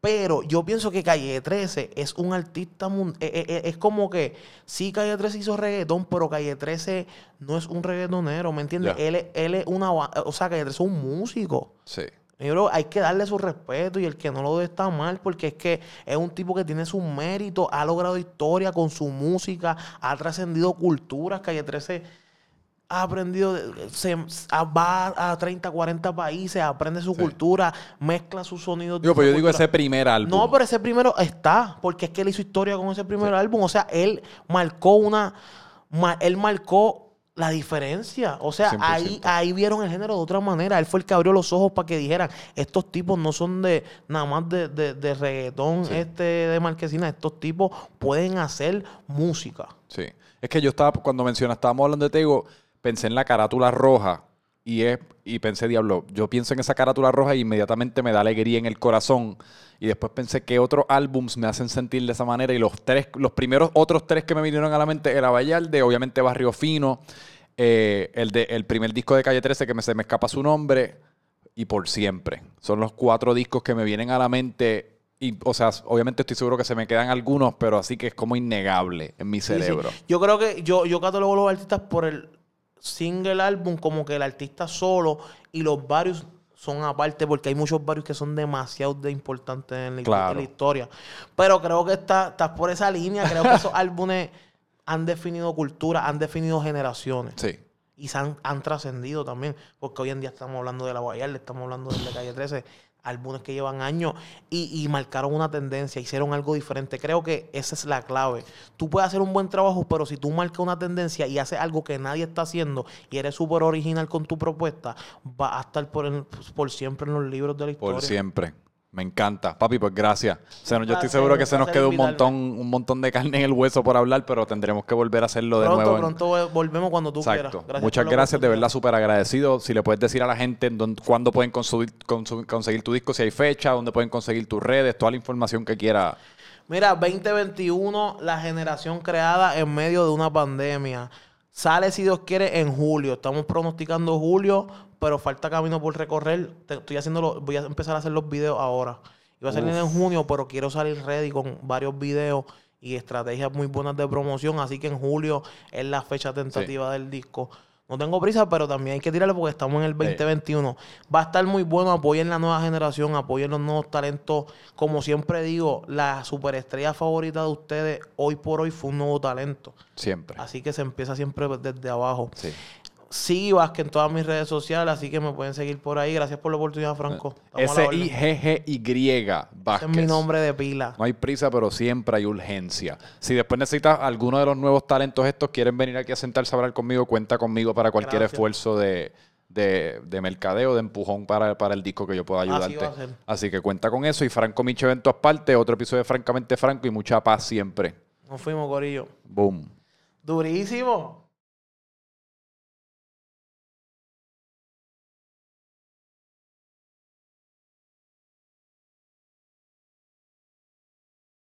Pero 0.00 0.42
yo 0.44 0.64
pienso 0.64 0.92
que 0.92 1.02
Calle 1.02 1.40
13 1.40 1.90
es 1.96 2.14
un 2.14 2.32
artista, 2.32 2.88
mun- 2.88 3.16
eh, 3.20 3.30
eh, 3.34 3.44
eh, 3.48 3.60
es 3.64 3.76
como 3.76 4.08
que 4.10 4.36
sí 4.64 4.92
Calle 4.92 5.16
13 5.16 5.38
hizo 5.38 5.56
reggaetón, 5.56 6.04
pero 6.04 6.28
Calle 6.30 6.54
13 6.54 7.06
no 7.40 7.58
es 7.58 7.66
un 7.66 7.82
reggaetonero, 7.82 8.52
¿me 8.52 8.62
entiendes? 8.62 8.94
Él, 9.08 9.16
es- 9.16 9.26
él 9.34 9.54
es 9.56 9.66
una, 9.66 9.90
o 9.92 10.32
sea, 10.32 10.48
Calle 10.48 10.62
13 10.62 10.76
es 10.76 10.80
un 10.80 11.00
músico. 11.00 11.72
Sí. 11.84 12.02
Mi 12.38 12.48
bro, 12.50 12.72
hay 12.72 12.84
que 12.84 13.00
darle 13.00 13.26
su 13.26 13.36
respeto 13.36 13.98
y 13.98 14.04
el 14.04 14.16
que 14.16 14.30
no 14.30 14.40
lo 14.44 14.56
dé 14.58 14.66
está 14.66 14.88
mal 14.88 15.18
porque 15.20 15.48
es 15.48 15.54
que 15.54 15.80
es 16.06 16.16
un 16.16 16.30
tipo 16.30 16.54
que 16.54 16.64
tiene 16.64 16.86
sus 16.86 17.02
méritos, 17.02 17.66
ha 17.72 17.84
logrado 17.84 18.16
historia 18.16 18.70
con 18.70 18.90
su 18.90 19.08
música, 19.08 19.76
ha 20.00 20.16
trascendido 20.16 20.72
culturas. 20.74 21.40
Calle 21.40 21.64
13 21.64 22.04
ha 22.90 23.02
aprendido, 23.02 23.54
se, 23.90 24.14
va 24.14 25.30
a 25.32 25.36
30, 25.36 25.70
40 25.70 26.14
países, 26.14 26.62
aprende 26.62 27.02
su 27.02 27.14
cultura, 27.14 27.72
mezcla 27.98 28.42
sus 28.44 28.62
sonidos. 28.62 29.02
Digo, 29.02 29.12
su 29.12 29.16
pues 29.16 29.28
yo 29.28 29.36
digo 29.36 29.48
ese 29.50 29.68
primer 29.68 30.08
álbum. 30.08 30.38
No, 30.38 30.50
pero 30.50 30.64
ese 30.64 30.80
primero 30.80 31.14
está, 31.18 31.76
porque 31.82 32.06
es 32.06 32.12
que 32.12 32.22
él 32.22 32.28
hizo 32.28 32.40
historia 32.40 32.76
con 32.76 32.88
ese 32.88 33.04
primer 33.04 33.34
álbum. 33.34 33.62
O 33.62 33.68
sea, 33.68 33.86
él 33.90 34.22
marcó 34.48 34.94
una. 34.94 35.34
él 36.20 36.38
marcó 36.38 37.08
la 37.34 37.50
diferencia. 37.50 38.38
O 38.40 38.52
sea, 38.52 38.70
100%. 38.70 38.78
ahí, 38.80 39.20
ahí 39.22 39.52
vieron 39.52 39.82
el 39.82 39.90
género 39.90 40.14
de 40.14 40.20
otra 40.22 40.40
manera. 40.40 40.78
Él 40.78 40.86
fue 40.86 41.00
el 41.00 41.06
que 41.06 41.12
abrió 41.12 41.34
los 41.34 41.52
ojos 41.52 41.72
para 41.72 41.84
que 41.84 41.98
dijeran: 41.98 42.30
estos 42.56 42.90
tipos 42.90 43.18
no 43.18 43.32
son 43.32 43.60
de 43.60 43.84
nada 44.08 44.24
más 44.24 44.48
de, 44.48 44.68
de, 44.68 44.94
de 44.94 45.14
reggaetón 45.14 45.82
este 45.92 46.22
de 46.22 46.58
marquesina. 46.58 47.10
Estos 47.10 47.38
tipos 47.38 47.70
pueden 47.98 48.38
hacer 48.38 48.82
música. 49.06 49.68
Sí. 49.88 50.04
Es 50.40 50.48
que 50.48 50.60
yo 50.60 50.70
estaba, 50.70 50.92
cuando 50.92 51.24
mencionas, 51.24 51.56
estábamos 51.56 51.84
hablando 51.84 52.04
de 52.06 52.10
Tego, 52.10 52.46
pensé 52.80 53.06
en 53.06 53.14
la 53.14 53.24
carátula 53.24 53.70
roja 53.70 54.24
y, 54.64 54.82
es, 54.82 54.98
y 55.24 55.38
pensé, 55.38 55.66
diablo, 55.68 56.04
yo 56.12 56.28
pienso 56.28 56.52
en 56.54 56.60
esa 56.60 56.74
carátula 56.74 57.10
roja 57.10 57.34
y 57.34 57.40
inmediatamente 57.40 58.02
me 58.02 58.12
da 58.12 58.20
alegría 58.20 58.58
en 58.58 58.66
el 58.66 58.78
corazón. 58.78 59.38
Y 59.80 59.86
después 59.86 60.12
pensé 60.12 60.42
que 60.42 60.58
otros 60.58 60.84
álbums 60.88 61.36
me 61.36 61.46
hacen 61.46 61.68
sentir 61.68 62.04
de 62.04 62.12
esa 62.12 62.24
manera. 62.24 62.52
Y 62.52 62.58
los 62.58 62.72
tres, 62.82 63.08
los 63.14 63.32
primeros 63.32 63.70
otros 63.74 64.06
tres 64.06 64.24
que 64.24 64.34
me 64.34 64.42
vinieron 64.42 64.72
a 64.72 64.78
la 64.78 64.84
mente 64.86 65.12
era 65.12 65.30
Vallarde, 65.30 65.82
obviamente 65.82 66.20
Barrio 66.20 66.52
Fino, 66.52 67.00
eh, 67.56 68.10
el, 68.14 68.30
de, 68.30 68.42
el 68.50 68.66
primer 68.66 68.92
disco 68.92 69.14
de 69.14 69.22
Calle 69.22 69.40
13 69.40 69.66
que 69.66 69.74
me, 69.74 69.82
se 69.82 69.94
me 69.94 70.02
escapa 70.02 70.28
su 70.28 70.42
nombre, 70.42 70.96
y 71.54 71.64
Por 71.64 71.88
Siempre. 71.88 72.42
Son 72.60 72.78
los 72.78 72.92
cuatro 72.92 73.34
discos 73.34 73.62
que 73.62 73.74
me 73.74 73.84
vienen 73.84 74.10
a 74.10 74.18
la 74.18 74.28
mente. 74.28 74.98
Y, 75.18 75.36
o 75.44 75.52
sea, 75.54 75.70
obviamente 75.86 76.22
estoy 76.22 76.36
seguro 76.36 76.56
que 76.56 76.62
se 76.64 76.76
me 76.76 76.86
quedan 76.86 77.08
algunos, 77.08 77.54
pero 77.54 77.78
así 77.78 77.96
que 77.96 78.06
es 78.08 78.14
como 78.14 78.36
innegable 78.36 79.14
en 79.18 79.28
mi 79.30 79.40
Sí, 79.40 79.54
sí. 79.54 79.60
cerebro. 79.60 79.90
Yo 80.06 80.20
creo 80.20 80.38
que 80.38 80.62
yo, 80.62 80.86
yo 80.86 81.00
catalogo 81.00 81.32
a 81.32 81.36
los 81.36 81.50
artistas 81.50 81.80
por 81.80 82.04
el 82.04 82.28
single 82.80 83.42
álbum, 83.42 83.76
como 83.76 84.04
que 84.04 84.16
el 84.16 84.22
artista 84.22 84.68
solo 84.68 85.18
y 85.52 85.62
los 85.62 85.86
varios 85.86 86.26
son 86.54 86.82
aparte, 86.82 87.26
porque 87.26 87.50
hay 87.50 87.54
muchos 87.54 87.84
varios 87.84 88.04
que 88.04 88.14
son 88.14 88.34
demasiado 88.34 88.92
de 88.94 89.10
importantes 89.12 89.78
en 89.78 89.96
la, 89.96 90.02
Claro. 90.02 90.30
en 90.32 90.36
la 90.38 90.42
historia. 90.42 90.88
Pero 91.36 91.60
creo 91.62 91.84
que 91.84 91.92
está- 91.92 92.28
estás 92.28 92.50
por 92.50 92.70
esa 92.70 92.90
línea. 92.90 93.28
Creo 93.30 93.44
que 93.44 93.54
esos 93.54 93.72
álbumes 93.74 94.30
han 94.84 95.06
definido 95.06 95.54
cultura, 95.54 96.06
han 96.08 96.18
definido 96.18 96.60
generaciones. 96.60 97.34
Sí. 97.36 97.58
Y 97.96 98.08
se 98.08 98.18
han, 98.18 98.36
han 98.42 98.62
trascendido 98.62 99.24
también. 99.24 99.54
Porque 99.78 100.02
hoy 100.02 100.10
en 100.10 100.20
día 100.20 100.30
estamos 100.30 100.56
hablando 100.56 100.84
de 100.86 100.94
La 100.94 101.00
Guayarle, 101.00 101.36
estamos 101.38 101.62
hablando 101.64 101.90
de 101.90 101.98
La 102.00 102.10
Calle 102.12 102.32
13. 102.32 102.64
Álbumes 103.02 103.42
que 103.42 103.54
llevan 103.54 103.80
años 103.80 104.14
y, 104.50 104.82
y 104.82 104.88
marcaron 104.88 105.32
una 105.34 105.50
tendencia, 105.50 106.00
hicieron 106.00 106.34
algo 106.34 106.54
diferente. 106.54 106.98
Creo 106.98 107.22
que 107.22 107.48
esa 107.52 107.74
es 107.74 107.84
la 107.84 108.02
clave. 108.02 108.44
Tú 108.76 108.90
puedes 108.90 109.06
hacer 109.08 109.20
un 109.20 109.32
buen 109.32 109.48
trabajo, 109.48 109.86
pero 109.88 110.04
si 110.04 110.16
tú 110.16 110.30
marcas 110.30 110.58
una 110.58 110.78
tendencia 110.78 111.26
y 111.26 111.38
haces 111.38 111.58
algo 111.58 111.84
que 111.84 111.98
nadie 111.98 112.24
está 112.24 112.42
haciendo 112.42 112.84
y 113.10 113.18
eres 113.18 113.34
súper 113.36 113.62
original 113.62 114.08
con 114.08 114.26
tu 114.26 114.36
propuesta, 114.36 114.94
va 115.40 115.58
a 115.58 115.62
estar 115.62 115.90
por, 115.90 116.06
el- 116.06 116.24
por 116.54 116.70
siempre 116.70 117.08
en 117.08 117.14
los 117.14 117.24
libros 117.30 117.56
de 117.56 117.66
la 117.66 117.72
historia. 117.72 117.94
Por 117.94 118.02
siempre. 118.02 118.54
Me 118.90 119.02
encanta. 119.02 119.56
Papi, 119.58 119.78
pues 119.78 119.94
gracias. 119.94 120.38
Se 120.62 120.78
nos- 120.78 120.88
yo 120.88 120.94
estoy 120.94 121.10
seguro 121.10 121.36
que 121.36 121.44
se 121.44 121.58
nos 121.58 121.68
quedó 121.68 121.90
un 121.90 121.96
montón, 121.96 122.34
un 122.34 122.70
montón 122.70 123.02
de 123.02 123.12
carne 123.12 123.36
en 123.38 123.44
el 123.44 123.52
hueso 123.52 123.82
por 123.84 123.98
hablar, 123.98 124.24
pero 124.24 124.46
tendremos 124.46 124.86
que 124.86 124.94
volver 124.94 125.22
a 125.22 125.26
hacerlo 125.26 125.60
de 125.60 125.66
Pronto, 125.66 125.82
nuevo. 125.82 125.96
en- 125.96 126.14
pronto 126.16 126.48
volvemos 126.54 126.88
cuando 126.90 127.12
tú 127.12 127.20
quieras. 127.22 127.52
Gracias 127.52 127.82
Muchas 127.82 128.06
gracias, 128.06 128.40
de 128.40 128.48
verdad, 128.48 128.70
súper 128.70 128.94
agradecido. 128.94 129.60
Si 129.60 129.74
le 129.74 129.82
puedes 129.82 130.00
decir 130.00 130.22
a 130.22 130.26
la 130.26 130.36
gente 130.36 130.68
en 130.68 130.78
dónde- 130.78 131.02
cuándo 131.04 131.30
pueden 131.32 131.50
consumir- 131.50 131.92
consu- 132.06 132.46
conseguir 132.46 132.82
tu 132.82 132.94
disco, 132.94 133.12
si 133.12 133.24
hay 133.24 133.30
fecha, 133.30 133.72
dónde 133.72 133.92
pueden 133.92 134.08
conseguir 134.08 134.48
tus 134.48 134.62
redes, 134.62 134.96
toda 134.96 135.10
la 135.10 135.18
información 135.18 135.66
que 135.66 135.76
quiera. 135.76 136.16
Mira, 136.66 136.94
2021, 136.94 138.16
la 138.20 138.40
generación 138.40 139.00
creada 139.00 139.58
en 139.58 139.74
medio 139.74 140.04
de 140.06 140.12
una 140.12 140.32
pandemia. 140.32 141.10
Sale, 141.50 141.90
si 141.90 142.02
Dios 142.04 142.20
quiere, 142.20 142.60
en 142.60 142.72
julio. 142.72 143.14
Estamos 143.14 143.44
pronosticando 143.44 144.18
julio, 144.18 144.68
pero 144.98 145.18
falta 145.18 145.48
camino 145.50 145.80
por 145.80 145.96
recorrer. 145.96 146.50
Te- 146.66 146.74
estoy 146.74 146.96
haciéndolo, 146.96 147.40
voy 147.40 147.56
a 147.56 147.60
empezar 147.60 147.94
a 147.94 147.98
hacer 147.98 148.12
los 148.12 148.28
videos 148.28 148.58
ahora. 148.58 148.98
Iba 149.40 149.50
a 149.50 149.52
salir 149.52 149.74
en 149.74 149.88
junio, 149.88 150.26
pero 150.26 150.48
quiero 150.48 150.68
salir 150.70 151.00
ready 151.04 151.30
con 151.30 151.58
varios 151.62 151.96
videos 151.98 152.44
y 152.80 152.96
estrategias 152.96 153.52
muy 153.52 153.66
buenas 153.66 153.96
de 153.96 154.06
promoción. 154.08 154.58
Así 154.58 154.78
que 154.78 154.88
en 154.88 154.98
julio 154.98 155.42
es 155.70 155.84
la 155.84 156.02
fecha 156.02 156.32
tentativa 156.32 156.92
del 156.92 157.08
disco. 157.10 157.48
No 157.88 157.96
tengo 157.96 158.20
prisa, 158.20 158.46
pero 158.50 158.68
también 158.68 158.94
hay 158.94 159.00
que 159.00 159.10
tirarle 159.10 159.32
porque 159.32 159.50
estamos 159.50 159.78
en 159.78 159.84
el 159.84 159.96
2021. 159.96 160.76
Va 161.14 161.20
a 161.20 161.22
estar 161.22 161.46
muy 161.46 161.62
bueno. 161.62 161.90
Apoyen 161.90 162.28
la 162.28 162.38
nueva 162.38 162.60
generación, 162.60 163.14
apoyen 163.14 163.50
los 163.50 163.60
nuevos 163.60 163.90
talentos. 163.90 164.44
Como 164.76 165.00
siempre 165.00 165.40
digo, 165.42 165.82
la 165.86 166.22
superestrella 166.24 166.92
favorita 166.92 167.42
de 167.44 167.48
ustedes 167.48 168.00
hoy 168.16 168.36
por 168.36 168.60
hoy 168.60 168.70
fue 168.72 168.90
un 168.90 168.98
nuevo 168.98 169.18
talento. 169.20 169.72
Siempre. 169.94 170.36
Así 170.38 170.60
que 170.60 170.74
se 170.74 170.82
empieza 170.82 171.16
siempre 171.16 171.48
desde 171.56 171.88
abajo. 171.88 172.30
Sí. 172.34 172.52
Sí, 173.10 173.52
Vázquez 173.52 173.86
en 173.86 173.90
todas 173.90 174.12
mis 174.12 174.26
redes 174.26 174.46
sociales, 174.48 174.92
así 174.92 175.10
que 175.10 175.18
me 175.18 175.32
pueden 175.32 175.54
seguir 175.54 175.78
por 175.78 175.98
ahí. 175.98 176.12
Gracias 176.12 176.38
por 176.40 176.52
la 176.52 176.58
oportunidad, 176.58 176.94
Franco. 176.94 177.34
S-I-G-G-Y 177.56 179.10
Ese 179.10 179.36
Vázquez. 179.54 179.88
es 179.90 179.96
mi 179.96 180.06
nombre 180.06 180.40
de 180.40 180.54
pila. 180.54 180.94
No 180.98 181.04
hay 181.04 181.12
prisa, 181.12 181.50
pero 181.50 181.70
siempre 181.70 182.16
hay 182.18 182.26
urgencia. 182.26 182.98
Si 183.18 183.34
después 183.34 183.58
necesitas 183.58 183.98
alguno 184.00 184.38
de 184.38 184.46
los 184.46 184.56
nuevos 184.56 184.86
talentos 184.86 185.26
estos, 185.26 185.50
quieren 185.50 185.76
venir 185.76 185.96
aquí 185.96 186.12
a 186.12 186.16
sentarse 186.16 186.54
a 186.54 186.58
hablar 186.58 186.72
conmigo, 186.72 187.06
cuenta 187.06 187.38
conmigo 187.38 187.74
para 187.74 187.90
cualquier 187.90 188.20
Gracias. 188.20 188.34
esfuerzo 188.34 188.76
de, 188.76 189.12
de- 189.48 190.00
de 190.04 190.20
mercadeo, 190.20 190.74
de 190.74 190.80
empujón 190.80 191.26
para, 191.26 191.56
para 191.56 191.74
el 191.74 191.82
disco 191.82 192.06
que 192.06 192.14
yo 192.14 192.24
pueda 192.26 192.42
ayudarte. 192.42 192.78
Así 193.26 193.50
que 193.50 193.60
cuenta 193.60 193.90
con 193.90 194.04
eso. 194.04 194.24
Y 194.24 194.28
Franco 194.28 194.62
Miche 194.62 194.84
Eventos 194.84 195.14
aparte, 195.14 195.56
otro 195.56 195.74
episodio 195.74 195.98
de 196.02 196.04
Francamente 196.04 196.56
Franco 196.56 196.86
y 196.86 196.90
mucha 196.90 197.22
paz 197.22 197.44
siempre. 197.44 197.94
Nos 198.28 198.40
fuimos, 198.40 198.68
Corillo. 198.68 199.08
Boom. 199.24 199.66
Durísimo. 200.22 201.17